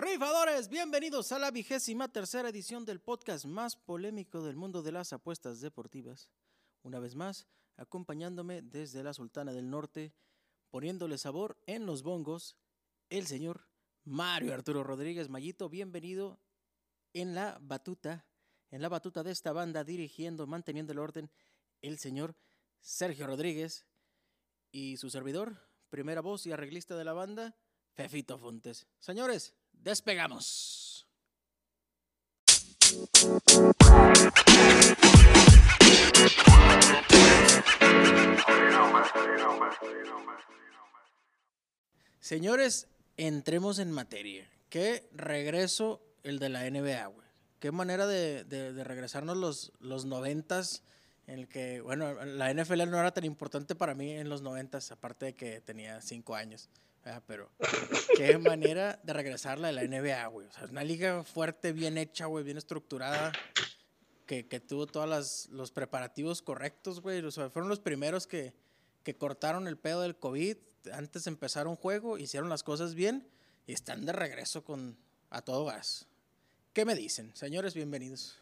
Rifadores, 0.00 0.70
bienvenidos 0.70 1.30
a 1.30 1.38
la 1.38 1.50
vigésima 1.50 2.08
tercera 2.08 2.48
edición 2.48 2.86
del 2.86 3.02
podcast 3.02 3.44
más 3.44 3.76
polémico 3.76 4.42
del 4.42 4.56
mundo 4.56 4.82
de 4.82 4.92
las 4.92 5.12
apuestas 5.12 5.60
deportivas. 5.60 6.30
Una 6.82 6.98
vez 6.98 7.14
más, 7.14 7.46
acompañándome 7.76 8.62
desde 8.62 9.02
la 9.02 9.12
Sultana 9.12 9.52
del 9.52 9.68
Norte, 9.68 10.14
poniéndole 10.70 11.18
sabor 11.18 11.62
en 11.66 11.84
los 11.84 12.02
bongos, 12.02 12.56
el 13.10 13.26
señor 13.26 13.68
Mario 14.04 14.54
Arturo 14.54 14.84
Rodríguez 14.84 15.28
Mayito, 15.28 15.68
bienvenido 15.68 16.40
en 17.12 17.34
la 17.34 17.58
batuta, 17.60 18.24
en 18.70 18.80
la 18.80 18.88
batuta 18.88 19.22
de 19.22 19.32
esta 19.32 19.52
banda, 19.52 19.84
dirigiendo, 19.84 20.46
manteniendo 20.46 20.94
el 20.94 20.98
orden, 20.98 21.30
el 21.82 21.98
señor 21.98 22.34
Sergio 22.80 23.26
Rodríguez 23.26 23.84
y 24.72 24.96
su 24.96 25.10
servidor, 25.10 25.60
primera 25.90 26.22
voz 26.22 26.46
y 26.46 26.52
arreglista 26.52 26.96
de 26.96 27.04
la 27.04 27.12
banda, 27.12 27.54
Fefito 27.92 28.38
Fontes. 28.38 28.86
Señores, 28.98 29.52
despegamos. 29.82 31.06
Señores, 42.20 42.86
entremos 43.16 43.78
en 43.78 43.90
materia. 43.90 44.48
Qué 44.68 45.08
regreso 45.12 46.00
el 46.22 46.38
de 46.38 46.48
la 46.48 46.68
NBA, 46.70 47.06
güey. 47.06 47.26
Qué 47.58 47.72
manera 47.72 48.06
de, 48.06 48.44
regresarnos 48.84 49.36
los, 49.36 49.72
los 49.80 50.04
noventas 50.04 50.82
en 51.26 51.40
el 51.40 51.48
que, 51.48 51.80
bueno, 51.80 52.24
la 52.24 52.52
NFL 52.52 52.88
no 52.88 52.98
era 52.98 53.12
tan 53.12 53.24
importante 53.24 53.74
para 53.74 53.94
mí 53.94 54.12
en 54.12 54.28
los 54.28 54.42
noventas, 54.42 54.90
aparte 54.90 55.26
de 55.26 55.34
que 55.34 55.60
tenía 55.60 56.00
cinco 56.00 56.34
años. 56.34 56.70
¿Verdad? 57.04 57.22
Pero 57.26 57.50
qué 58.16 58.38
manera 58.38 59.00
de 59.02 59.12
regresarla 59.12 59.68
de 59.68 59.74
la 59.74 59.82
NBA, 59.82 60.26
güey. 60.26 60.46
O 60.46 60.52
sea, 60.52 60.64
una 60.64 60.84
liga 60.84 61.24
fuerte, 61.24 61.72
bien 61.72 61.98
hecha, 61.98 62.26
güey, 62.26 62.44
bien 62.44 62.58
estructurada, 62.58 63.32
que, 64.26 64.46
que 64.46 64.60
tuvo 64.60 64.86
todos 64.86 65.48
los 65.50 65.72
preparativos 65.72 66.42
correctos, 66.42 67.00
güey. 67.00 67.24
O 67.24 67.30
sea, 67.30 67.50
fueron 67.50 67.68
los 67.68 67.80
primeros 67.80 68.26
que, 68.26 68.54
que 69.02 69.16
cortaron 69.16 69.66
el 69.66 69.76
pedo 69.76 70.02
del 70.02 70.16
COVID 70.16 70.56
antes 70.92 71.24
de 71.24 71.30
empezar 71.30 71.66
un 71.66 71.76
juego, 71.76 72.18
hicieron 72.18 72.48
las 72.48 72.62
cosas 72.62 72.94
bien 72.94 73.28
y 73.66 73.72
están 73.72 74.06
de 74.06 74.12
regreso 74.12 74.64
con 74.64 74.96
a 75.30 75.42
todo 75.42 75.64
gas. 75.64 76.06
¿Qué 76.72 76.84
me 76.84 76.94
dicen? 76.94 77.34
Señores, 77.34 77.74
bienvenidos. 77.74 78.38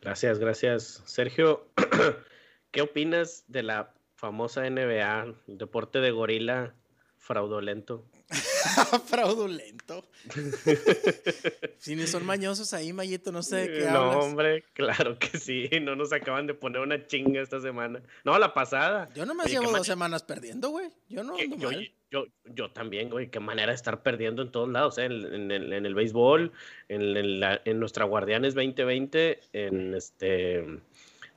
Gracias, 0.00 0.38
gracias. 0.38 1.02
Sergio, 1.06 1.66
¿qué 2.70 2.82
opinas 2.82 3.44
de 3.48 3.62
la 3.62 3.94
famosa 4.24 4.62
NBA, 4.70 5.34
deporte 5.48 6.00
de 6.00 6.10
gorila 6.10 6.72
fraudulento? 7.18 8.06
Fraudulento. 9.06 10.02
si 11.78 11.94
ni 11.94 12.06
son 12.06 12.24
mañosos 12.24 12.72
ahí, 12.72 12.94
Mayito, 12.94 13.32
no 13.32 13.42
sé 13.42 13.56
de 13.56 13.72
qué 13.80 13.84
no, 13.90 13.98
hablas. 13.98 14.24
hombre, 14.24 14.64
claro 14.72 15.18
que 15.18 15.38
sí. 15.38 15.68
No 15.82 15.94
nos 15.94 16.12
acaban 16.14 16.46
de 16.46 16.54
poner 16.54 16.80
una 16.80 17.06
chinga 17.06 17.42
esta 17.42 17.60
semana. 17.60 18.00
No, 18.24 18.38
la 18.38 18.54
pasada. 18.54 19.10
Yo 19.14 19.26
no 19.26 19.34
me 19.34 19.44
Oye, 19.44 19.52
llevo 19.52 19.70
dos 19.70 19.86
semanas 19.86 20.22
perdiendo, 20.22 20.70
güey. 20.70 20.88
Yo 21.10 21.22
no 21.22 21.36
ando 21.36 21.56
yo, 21.58 21.70
mal. 21.70 21.92
yo, 22.10 22.24
yo 22.46 22.70
también, 22.70 23.10
güey. 23.10 23.30
Qué 23.30 23.40
manera 23.40 23.72
de 23.72 23.76
estar 23.76 24.02
perdiendo 24.02 24.40
en 24.40 24.50
todos 24.50 24.70
lados, 24.70 24.96
¿eh? 24.96 25.04
en, 25.04 25.12
en 25.34 25.50
el, 25.50 25.72
en 25.74 25.84
el 25.84 25.94
béisbol, 25.94 26.50
en, 26.88 27.02
en 27.16 27.40
la- 27.40 27.60
en 27.66 27.78
nuestra 27.78 28.06
Guardianes 28.06 28.54
2020, 28.54 29.40
en 29.52 29.94
este. 29.94 30.80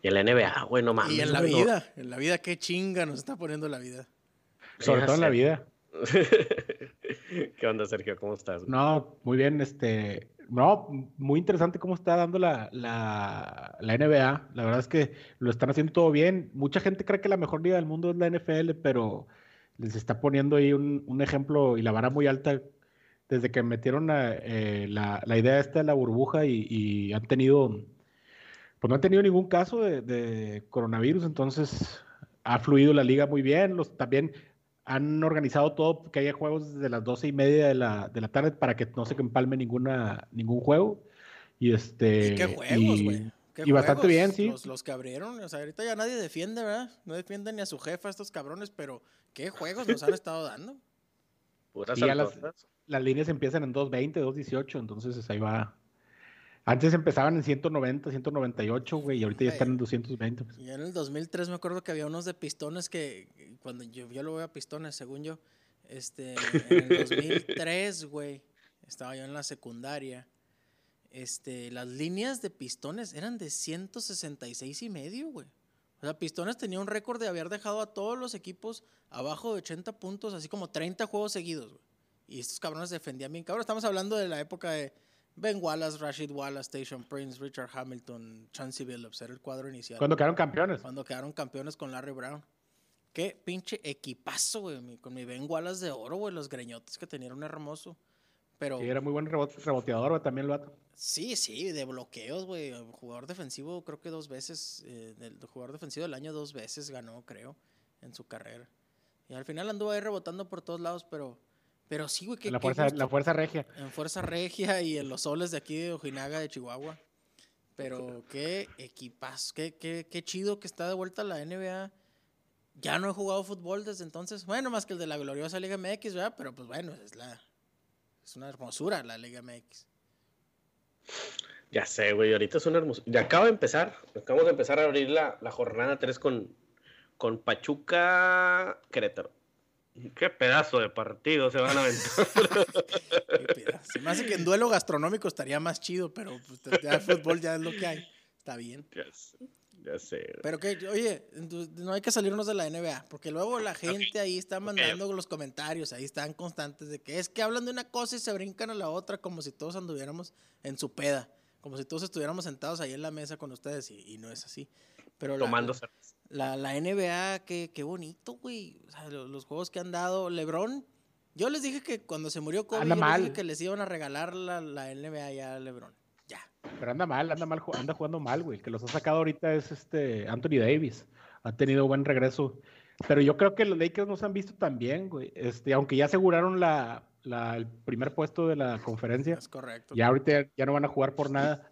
Y 0.08 0.10
en 0.10 0.14
la 0.14 0.24
NBA, 0.24 0.64
güey, 0.70 0.84
no 0.84 0.94
mames. 0.94 1.18
Y 1.18 1.20
en 1.20 1.34
la 1.34 1.40
güey, 1.42 1.52
no. 1.52 1.58
vida, 1.58 1.94
en 1.98 2.10
la 2.10 2.18
vida, 2.18 2.38
qué 2.38 2.58
chinga 2.58 3.06
nos 3.06 3.20
está 3.20 3.36
poniendo 3.36 3.68
la 3.68 3.78
vida. 3.78 4.08
Sobre 4.80 5.02
todo 5.02 5.16
en 5.16 5.22
la 5.22 5.30
vida. 5.30 5.66
¿Qué 7.60 7.68
onda, 7.68 7.86
Sergio? 7.86 8.16
¿Cómo 8.16 8.34
estás? 8.34 8.66
No, 8.70 9.18
muy 9.24 9.36
bien, 9.36 9.60
este, 9.60 10.30
no, 10.48 10.88
muy 11.18 11.42
interesante 11.42 11.78
cómo 11.78 11.94
está 11.94 12.16
dando 12.16 12.40
la, 12.40 12.70
la, 12.72 13.78
la 13.82 13.98
NBA. 13.98 14.50
La 14.54 14.64
verdad 14.64 14.80
es 14.80 14.88
que 14.88 15.12
lo 15.40 15.50
están 15.50 15.72
haciendo 15.72 15.92
todo 15.92 16.10
bien. 16.10 16.52
Mucha 16.54 16.80
gente 16.80 17.04
cree 17.04 17.20
que 17.20 17.28
la 17.28 17.36
mejor 17.36 17.62
liga 17.62 17.76
del 17.76 17.86
mundo 17.86 18.12
es 18.12 18.16
la 18.16 18.30
NFL, 18.30 18.76
pero 18.82 19.28
les 19.78 19.94
está 19.98 20.22
poniendo 20.22 20.56
ahí 20.56 20.72
un, 20.72 21.04
un 21.06 21.22
ejemplo 21.22 21.78
y 21.78 21.82
la 21.82 21.92
vara 21.92 22.10
muy 22.10 22.28
alta 22.28 22.62
desde 23.28 23.52
que 23.52 23.62
metieron 23.62 24.10
a, 24.10 24.32
eh, 24.36 24.88
la, 24.88 25.22
la 25.26 25.38
idea 25.38 25.60
esta 25.60 25.80
de 25.80 25.86
la 25.86 25.94
burbuja 25.94 26.46
y, 26.46 26.66
y 26.70 27.12
han 27.12 27.28
tenido, 27.28 27.84
pues 28.80 28.90
no 28.90 28.96
han 28.96 29.02
tenido 29.02 29.22
ningún 29.24 29.48
caso 29.48 29.82
de, 29.82 30.02
de 30.02 30.64
coronavirus, 30.70 31.24
entonces 31.24 32.00
ha 32.44 32.60
fluido 32.60 32.94
la 32.94 33.04
liga 33.04 33.28
muy 33.28 33.42
bien. 33.42 33.76
Los, 33.76 33.96
también 33.98 34.32
han 34.86 35.24
organizado 35.24 35.74
todo 35.74 36.10
que 36.12 36.20
haya 36.20 36.34
juegos 36.34 36.74
desde 36.74 36.90
las 36.90 37.04
doce 37.04 37.28
y 37.28 37.34
media 37.34 37.68
de 37.68 37.76
la, 37.76 38.08
de 38.08 38.22
la 38.22 38.30
tarde 38.30 38.52
para 38.52 38.76
que 38.76 38.86
no 38.96 39.06
se 39.06 39.16
empalme 39.16 39.58
ninguna, 39.58 40.28
ningún 40.32 40.62
juego. 40.62 41.04
Y 41.60 41.74
este. 41.74 42.34
¿Y 42.34 42.36
qué 42.36 42.46
juegos, 42.48 43.00
y- 43.00 43.04
güey? 43.04 43.32
¿Qué 43.54 43.64
y 43.66 43.72
bastante 43.72 44.02
juegos? 44.02 44.16
bien, 44.16 44.32
sí. 44.32 44.48
Los, 44.48 44.66
los 44.68 44.84
que 44.84 44.92
abrieron, 44.92 45.42
o 45.42 45.50
sea, 45.50 45.60
ahorita 45.60 45.84
ya 45.84 45.96
nadie 45.96 46.16
defiende, 46.16 46.62
¿verdad? 46.64 46.92
No 47.06 47.16
defienden 47.16 47.56
ni 47.56 47.64
a 47.64 47.66
su 47.66 47.80
jefa 47.80 48.08
estos 48.08 48.30
cabrones, 48.30 48.70
pero 48.70 49.02
¿qué 49.34 49.50
juegos 49.50 49.88
nos 49.88 50.04
han 50.04 50.14
estado 50.14 50.44
dando? 50.44 50.78
Puras 51.74 51.98
Y 51.98 52.02
ya 52.02 52.14
las-. 52.14 52.38
Las 52.86 53.02
líneas 53.04 53.28
empiezan 53.28 53.64
en 53.64 53.74
2.20, 53.74 54.14
2.18, 54.14 54.80
entonces 54.80 55.30
ahí 55.30 55.40
va. 55.40 55.76
Antes 56.68 56.94
empezaban 56.94 57.38
en 57.38 57.44
190, 57.44 58.10
198, 58.10 58.98
güey, 58.98 59.20
y 59.20 59.24
ahorita 59.24 59.46
ya 59.46 59.52
están 59.52 59.70
en 59.70 59.78
220. 59.78 60.44
pues. 60.44 60.58
Y 60.58 60.70
en 60.70 60.82
el 60.82 60.92
2003 60.92 61.48
me 61.48 61.56
acuerdo 61.56 61.82
que 61.82 61.92
había 61.92 62.06
unos 62.06 62.26
de 62.26 62.34
pistones 62.34 62.90
que, 62.90 63.56
cuando 63.62 63.86
yo, 63.86 64.12
yo 64.12 64.22
lo 64.22 64.36
veo 64.36 64.44
a 64.44 64.52
pistones, 64.52 64.94
según 64.94 65.24
yo, 65.24 65.40
este, 65.88 66.36
en 66.70 66.92
el 66.92 66.98
2003, 67.00 68.06
güey, 68.08 68.42
estaba 68.86 69.16
yo 69.16 69.24
en 69.24 69.34
la 69.34 69.44
secundaria, 69.44 70.28
este, 71.10 71.72
las 71.72 71.88
líneas 71.88 72.42
de 72.42 72.50
pistones 72.50 73.14
eran 73.14 73.38
de 73.38 73.50
166 73.50 74.82
y 74.82 74.90
medio, 74.90 75.28
güey. 75.30 75.48
O 76.00 76.02
sea, 76.02 76.20
Pistones 76.20 76.58
tenía 76.58 76.82
un 76.82 76.88
récord 76.88 77.18
de 77.18 77.30
haber 77.30 77.48
dejado 77.48 77.80
a 77.80 77.94
todos 77.94 78.20
los 78.20 78.36
equipos 78.36 78.84
abajo 79.10 79.54
de 79.54 79.60
80 79.60 80.00
puntos, 80.00 80.34
así 80.34 80.50
como 80.50 80.70
30 80.70 81.08
juegos 81.08 81.32
seguidos, 81.32 81.72
güey. 81.72 81.84
Y 82.28 82.42
estos 82.42 82.60
cabrones 82.60 82.90
defendían 82.90 83.32
bien. 83.32 83.46
Cabrón, 83.46 83.62
estamos 83.62 83.86
hablando 83.86 84.18
de 84.18 84.28
la 84.28 84.42
época 84.42 84.72
de 84.72 84.92
Ben 85.40 85.60
Wallace, 85.62 86.00
Rashid 86.00 86.32
Wallace, 86.32 86.62
Station 86.78 87.04
Prince, 87.04 87.40
Richard 87.40 87.70
Hamilton, 87.72 88.50
Chancey 88.52 88.86
Billups. 88.86 89.22
Era 89.22 89.34
el 89.34 89.40
cuadro 89.40 89.70
inicial. 89.70 90.00
Cuando 90.00 90.16
quedaron 90.16 90.36
campeones. 90.36 90.82
Cuando 90.82 91.04
quedaron 91.04 91.32
campeones 91.32 91.78
con 91.78 91.92
Larry 91.92 92.12
Brown. 92.12 92.44
Qué 93.14 93.40
pinche 93.46 93.80
equipazo, 93.84 94.62
güey. 94.62 94.98
Con 94.98 95.14
mi 95.14 95.26
Ben 95.26 95.46
Wallace 95.48 95.86
de 95.86 95.92
oro, 95.92 96.18
güey. 96.18 96.34
Los 96.34 96.50
greñotes 96.50 96.98
que 96.98 97.06
tenían 97.08 97.34
un 97.34 97.44
hermoso. 97.44 97.96
Pero 98.58 98.80
Sí, 98.80 98.88
era 98.90 99.00
muy 99.02 99.14
buen 99.14 99.28
rebot- 99.28 99.56
reboteador, 99.64 100.10
güey, 100.10 100.22
también 100.24 100.46
el 100.46 100.50
vato. 100.50 100.74
sí, 100.96 101.36
sí, 101.36 101.72
de 101.72 101.86
bloqueos, 101.86 102.46
güey. 102.46 102.74
Jugador 102.94 103.28
defensivo, 103.28 103.84
creo 103.84 104.02
que 104.02 104.10
dos 104.10 104.28
veces. 104.28 104.84
eh, 104.88 105.14
del 105.20 105.40
jugador 105.46 105.72
defensivo 105.74 106.04
del 106.04 106.16
año 106.16 106.34
dos 106.34 106.54
veces 106.54 106.90
ganó, 106.90 107.22
creo, 107.28 107.56
en 108.02 108.16
su 108.16 108.26
carrera. 108.26 108.68
Y 109.30 109.36
al 109.36 109.46
final 109.46 109.70
anduvo 109.70 109.92
ahí 109.92 110.00
rebotando 110.00 110.50
por 110.50 110.64
todos 110.64 110.82
lados, 110.82 111.04
pero. 111.04 111.38
Pero 111.88 112.08
sí, 112.08 112.26
güey, 112.26 112.38
que. 112.38 112.50
En 112.50 112.54
la 112.54 112.60
fuerza, 112.60 112.90
la 112.90 113.08
fuerza 113.08 113.34
regia. 113.34 113.66
En 113.78 113.92
Fuerza 113.92 114.22
Regia 114.22 114.82
y 114.82 114.98
en 114.98 115.10
los 115.10 115.22
soles 115.22 115.52
de 115.52 115.58
aquí 115.58 115.78
de 115.78 115.94
Ojinaga, 115.94 116.40
de 116.40 116.50
Chihuahua. 116.50 117.00
Pero 117.76 118.24
qué 118.30 118.68
equipazo, 118.78 119.54
qué, 119.54 119.76
qué, 119.76 120.08
qué 120.10 120.24
chido 120.24 120.60
que 120.60 120.68
está 120.68 120.88
de 120.88 120.96
vuelta 120.96 121.24
la 121.24 121.44
NBA. 121.46 121.92
Ya 122.80 123.00
no 123.00 123.10
he 123.10 123.14
jugado 123.14 123.44
fútbol 123.44 123.86
desde 123.86 124.04
entonces. 124.04 124.46
Bueno, 124.46 124.70
más 124.70 124.86
que 124.86 124.94
el 124.94 125.00
de 125.00 125.08
la 125.08 125.18
gloriosa 125.18 125.60
Liga 125.60 125.78
MX, 125.78 126.14
¿verdad? 126.14 126.36
Pero 126.38 126.54
pues 126.54 126.68
bueno, 126.68 126.94
es 126.94 127.16
la 127.16 127.40
es 128.28 128.36
una 128.36 128.50
hermosura 128.50 129.04
la 129.04 129.18
Liga 129.18 129.42
MX. 129.42 129.86
Ya 131.72 131.86
sé, 131.86 132.12
güey, 132.12 132.34
ahorita 132.34 132.58
es 132.58 132.66
una 132.66 132.80
hermosa. 132.80 133.02
Ya 133.06 133.22
acaba 133.22 133.46
de 133.46 133.52
empezar, 133.52 133.96
acabamos 134.16 134.46
de 134.46 134.52
empezar 134.52 134.80
a 134.80 134.84
abrir 134.84 135.10
la, 135.10 135.38
la 135.40 135.52
jornada 135.52 135.98
3 135.98 136.20
con, 136.20 136.54
con 137.18 137.40
Pachuca 137.40 138.80
Querétaro. 138.92 139.32
Qué 140.16 140.30
pedazo 140.30 140.80
de 140.80 140.90
partido 140.90 141.50
se 141.50 141.60
van 141.60 141.78
a 141.78 141.82
aventar. 141.82 142.28
Qué 143.30 143.54
peda. 143.54 143.82
Se 143.84 144.00
me 144.00 144.12
hace 144.12 144.26
que 144.26 144.36
en 144.36 144.46
duelo 144.46 144.70
gastronómico 144.70 145.28
estaría 145.28 145.60
más 145.60 145.80
chido, 145.80 146.14
pero 146.14 146.40
pues, 146.48 146.82
ya 146.82 146.96
el 146.96 147.02
fútbol 147.02 147.42
ya 147.42 147.56
es 147.56 147.62
lo 147.62 147.72
que 147.72 147.88
hay. 147.88 148.08
Está 148.38 148.56
bien. 148.56 148.88
ya 148.96 149.06
sé, 149.12 149.38
ya 149.84 149.98
sé. 149.98 150.34
Pero 150.44 150.60
que, 150.60 150.88
oye, 150.88 151.28
no 151.76 151.94
hay 151.94 152.02
que 152.02 152.12
salirnos 152.12 152.46
de 152.46 152.54
la 152.54 152.70
NBA, 152.70 153.06
porque 153.10 153.32
luego 153.32 153.60
la 153.60 153.74
gente 153.74 154.20
ahí 154.20 154.38
está 154.38 154.60
mandando 154.60 155.12
los 155.14 155.26
comentarios, 155.26 155.94
ahí 155.94 156.04
están 156.04 156.34
constantes 156.34 156.90
de 156.90 157.00
que 157.00 157.18
es 157.18 157.28
que 157.28 157.42
hablan 157.42 157.66
de 157.66 157.72
una 157.72 157.90
cosa 157.90 158.16
y 158.16 158.20
se 158.20 158.32
brincan 158.34 158.70
a 158.70 158.76
la 158.76 158.90
otra 158.90 159.18
como 159.18 159.42
si 159.42 159.52
todos 159.52 159.76
anduviéramos 159.76 160.34
en 160.64 160.78
su 160.78 160.94
peda, 160.94 161.30
como 161.60 161.78
si 161.78 161.86
todos 161.86 162.04
estuviéramos 162.04 162.46
sentados 162.46 162.82
ahí 162.82 162.94
en 162.94 163.02
la 163.02 163.12
mesa 163.12 163.38
con 163.38 163.52
ustedes 163.52 163.90
y, 163.90 164.00
y 164.14 164.18
no 164.20 164.32
es 164.32 164.46
así. 164.46 164.70
Pero 165.18 165.38
la, 165.38 165.46
Tomando 165.46 165.74
cerveza. 165.74 166.17
La, 166.30 166.56
la 166.58 166.74
NBA, 166.80 167.40
qué, 167.46 167.72
qué 167.74 167.84
bonito, 167.84 168.34
güey. 168.34 168.80
O 168.88 168.92
sea, 168.92 169.10
lo- 169.10 169.28
los, 169.28 169.46
juegos 169.46 169.70
que 169.70 169.80
han 169.80 169.92
dado. 169.92 170.30
LeBron, 170.30 170.86
yo 171.36 171.50
les 171.50 171.62
dije 171.64 171.82
que 171.82 172.02
cuando 172.02 172.30
se 172.30 172.42
murió 172.42 172.68
Kobe, 172.68 172.88
yo 172.88 172.96
les 172.96 173.18
dije 173.18 173.34
que 173.34 173.44
les 173.44 173.62
iban 173.62 173.82
a 173.82 173.86
regalar 173.86 174.36
la, 174.36 174.62
la 174.62 174.94
NBA 174.94 175.32
ya 175.34 175.56
a 175.56 175.60
LeBron. 175.60 175.94
Ya. 176.28 176.40
Pero 176.80 176.92
anda 176.92 177.06
mal, 177.06 177.32
anda 177.32 177.46
mal, 177.46 177.62
anda 177.74 177.94
jugando 177.94 178.20
mal, 178.20 178.44
güey. 178.44 178.58
El 178.58 178.64
que 178.64 178.72
los 178.72 178.84
ha 178.84 178.88
sacado 178.88 179.18
ahorita 179.18 179.54
es 179.54 179.72
este 179.72 180.28
Anthony 180.28 180.60
Davis. 180.60 181.06
Ha 181.44 181.52
tenido 181.56 181.88
buen 181.88 182.04
regreso. 182.06 182.60
Pero 183.08 183.22
yo 183.22 183.38
creo 183.38 183.54
que 183.56 183.66
los 183.66 183.78
Lakers 183.78 184.08
no 184.08 184.18
se 184.18 184.26
han 184.26 184.34
visto 184.34 184.54
tan 184.56 184.78
bien, 184.80 185.08
güey. 185.10 185.32
Este, 185.36 185.74
aunque 185.74 185.96
ya 185.96 186.06
aseguraron 186.06 186.60
la, 186.60 187.04
el 187.24 187.68
primer 187.68 188.14
puesto 188.14 188.48
de 188.48 188.56
la 188.56 188.80
conferencia. 188.80 189.36
Es 189.36 189.48
correcto. 189.48 189.94
Ya 189.96 190.08
ahorita 190.08 190.48
ya 190.58 190.66
no 190.66 190.74
van 190.74 190.86
a 190.86 190.90
jugar 190.90 191.14
por 191.16 191.30
nada. 191.30 191.72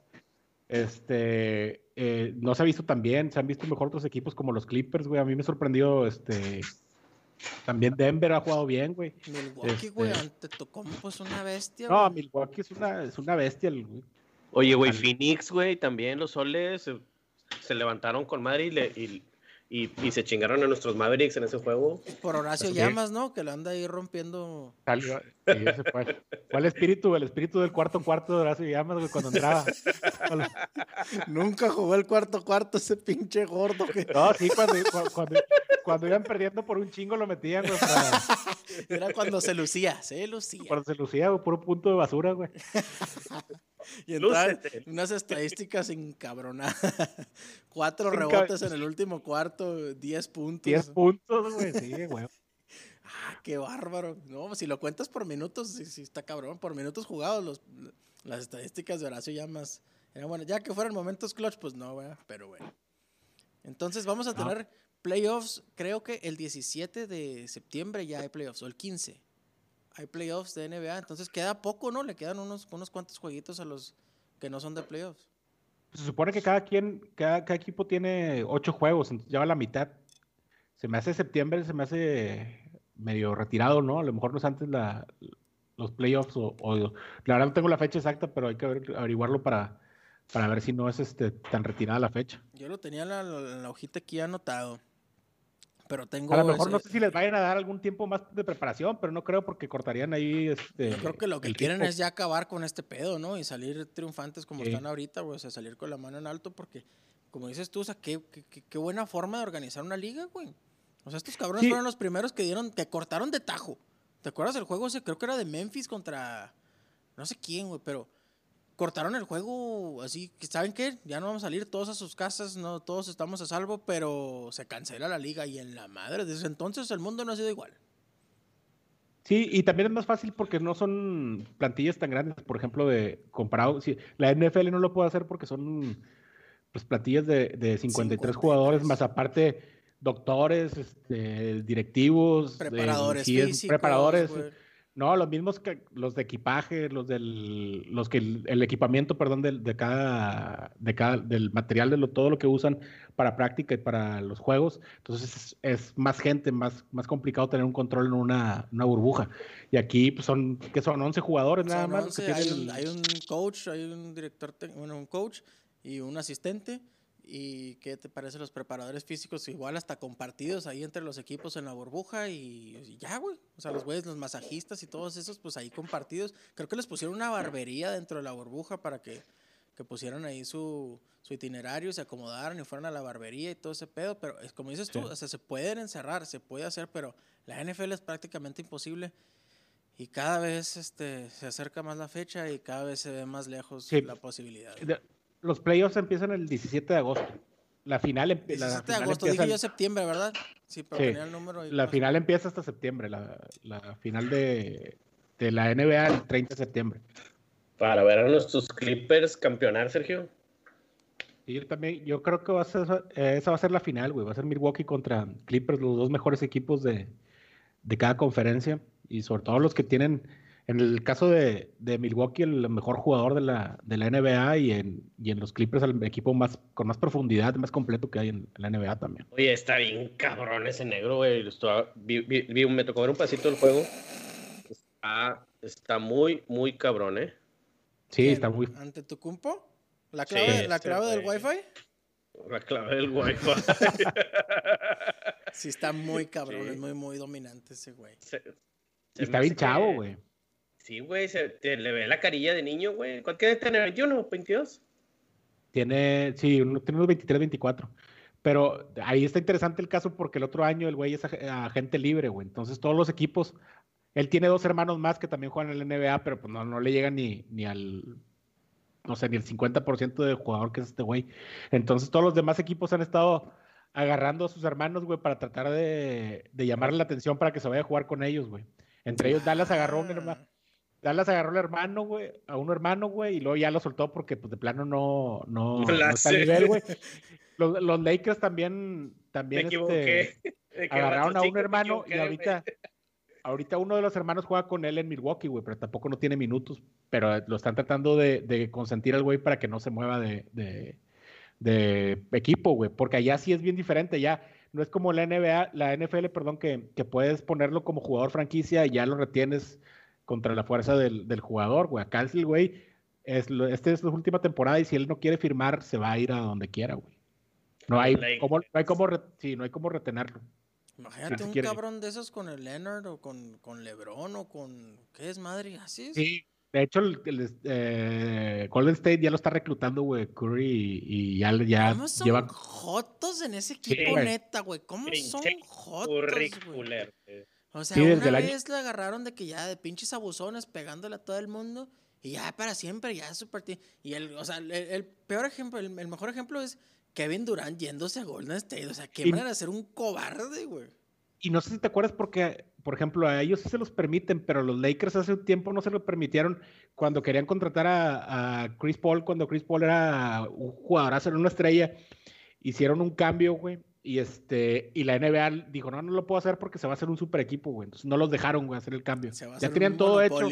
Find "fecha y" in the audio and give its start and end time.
192.08-192.60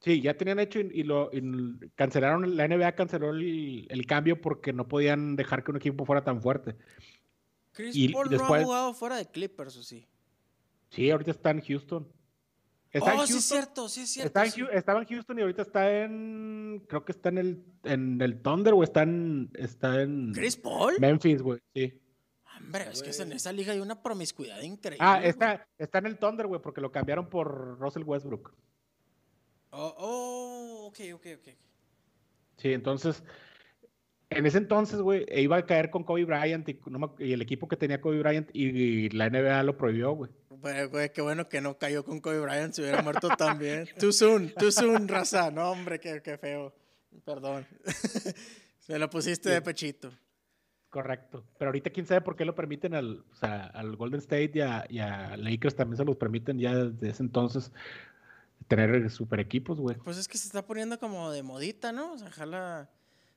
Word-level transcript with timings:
Sí, 0.00 0.20
ya 0.20 0.34
tenían 0.34 0.58
hecho 0.58 0.78
y, 0.78 1.02
lo 1.02 1.30
cancelaron, 1.94 2.56
la 2.56 2.68
NBA 2.68 2.92
canceló 2.92 3.30
el, 3.30 4.04
cambio 4.06 4.40
porque 4.42 4.74
no 4.74 4.86
podían 4.88 5.36
dejar 5.36 5.64
que 5.64 5.70
un 5.70 5.78
equipo 5.78 6.04
fuera 6.04 6.22
tan 6.22 6.42
fuerte. 6.42 6.76
Chris 7.72 8.12
Paul 8.12 8.30
no 8.30 8.54
ha 8.54 8.62
jugado 8.62 8.94
fuera 8.94 9.16
de 9.16 9.26
Clippers, 9.26 9.76
¿o 9.78 9.82
sí? 9.82 10.06
Sí, 10.90 11.10
ahorita 11.10 11.30
está 11.30 11.50
en 11.50 11.62
Houston. 11.62 12.06
Está 12.92 13.14
oh, 13.14 13.26
sí 13.26 13.38
es 13.38 13.44
cierto, 13.44 13.88
sí 13.88 14.02
es 14.02 14.10
cierto. 14.10 14.40
Estaba 14.72 15.00
en 15.00 15.06
Houston 15.06 15.38
y 15.38 15.42
ahorita 15.42 15.62
está 15.62 16.02
en, 16.02 16.82
creo 16.88 17.04
que 17.04 17.12
está 17.12 17.30
en 17.30 17.38
el, 17.38 17.64
en 17.84 18.20
el 18.20 18.42
Thunder 18.42 18.74
o 18.74 18.82
está 18.82 19.02
en, 19.02 19.50
está 19.54 20.02
en 20.02 20.32
¿Chris 20.34 20.56
Paul? 20.56 20.96
Memphis, 20.98 21.40
güey, 21.40 21.60
sí. 21.74 22.00
Hombre, 22.64 22.88
es 22.92 23.02
que 23.02 23.22
en 23.22 23.32
esa 23.32 23.52
liga 23.52 23.72
hay 23.72 23.80
una 23.80 24.02
promiscuidad 24.02 24.60
increíble. 24.62 25.04
Ah, 25.04 25.20
está, 25.22 25.66
está 25.78 25.98
en 25.98 26.06
el 26.06 26.18
Thunder, 26.18 26.46
güey, 26.46 26.60
porque 26.60 26.80
lo 26.80 26.92
cambiaron 26.92 27.28
por 27.28 27.78
Russell 27.78 28.04
Westbrook. 28.04 28.54
Oh, 29.70 29.94
oh, 29.98 30.86
ok, 30.86 30.98
ok, 31.14 31.26
ok. 31.38 31.54
Sí, 32.56 32.72
entonces, 32.72 33.22
en 34.28 34.46
ese 34.46 34.58
entonces, 34.58 35.00
güey, 35.00 35.26
iba 35.34 35.56
a 35.56 35.66
caer 35.66 35.90
con 35.90 36.04
Kobe 36.04 36.24
Bryant 36.24 36.68
y, 36.68 37.32
el 37.32 37.42
equipo 37.42 37.68
que 37.68 37.76
tenía 37.76 38.00
Kobe 38.00 38.20
Bryant 38.20 38.50
y, 38.52 39.08
la 39.10 39.28
NBA 39.30 39.62
lo 39.62 39.76
prohibió, 39.76 40.12
güey. 40.12 40.30
Güey, 40.50 41.12
qué 41.12 41.22
bueno 41.22 41.48
que 41.48 41.60
no 41.60 41.78
cayó 41.78 42.04
con 42.04 42.20
Kobe 42.20 42.40
Bryant, 42.40 42.74
se 42.74 42.82
hubiera 42.82 43.02
muerto 43.02 43.28
también. 43.36 43.88
too 43.98 44.12
soon, 44.12 44.52
too 44.58 44.70
soon, 44.70 45.08
raza. 45.08 45.50
No, 45.50 45.70
hombre, 45.70 45.98
qué, 45.98 46.20
qué 46.22 46.36
feo. 46.36 46.74
Perdón. 47.24 47.66
Se 48.78 48.98
lo 48.98 49.08
pusiste 49.08 49.50
de 49.50 49.62
pechito. 49.62 50.12
Correcto. 50.90 51.44
Pero 51.56 51.68
ahorita 51.68 51.90
quién 51.90 52.04
sabe 52.04 52.20
por 52.20 52.34
qué 52.34 52.44
lo 52.44 52.56
permiten 52.56 52.94
al, 52.94 53.24
o 53.30 53.34
sea, 53.36 53.66
al 53.66 53.94
Golden 53.94 54.18
State 54.18 54.50
y 54.54 54.60
a, 54.60 54.84
y 54.88 54.98
a, 54.98 55.36
Lakers 55.36 55.76
también 55.76 55.96
se 55.96 56.04
los 56.04 56.16
permiten 56.16 56.58
ya 56.58 56.74
desde 56.74 57.10
ese 57.10 57.22
entonces 57.22 57.70
tener 58.66 59.08
super 59.10 59.38
equipos, 59.38 59.78
güey. 59.78 59.96
Pues 59.98 60.18
es 60.18 60.26
que 60.26 60.36
se 60.36 60.48
está 60.48 60.66
poniendo 60.66 60.98
como 60.98 61.30
de 61.30 61.44
modita, 61.44 61.92
¿no? 61.92 62.12
O 62.12 62.18
sea, 62.18 62.30
jala. 62.30 62.90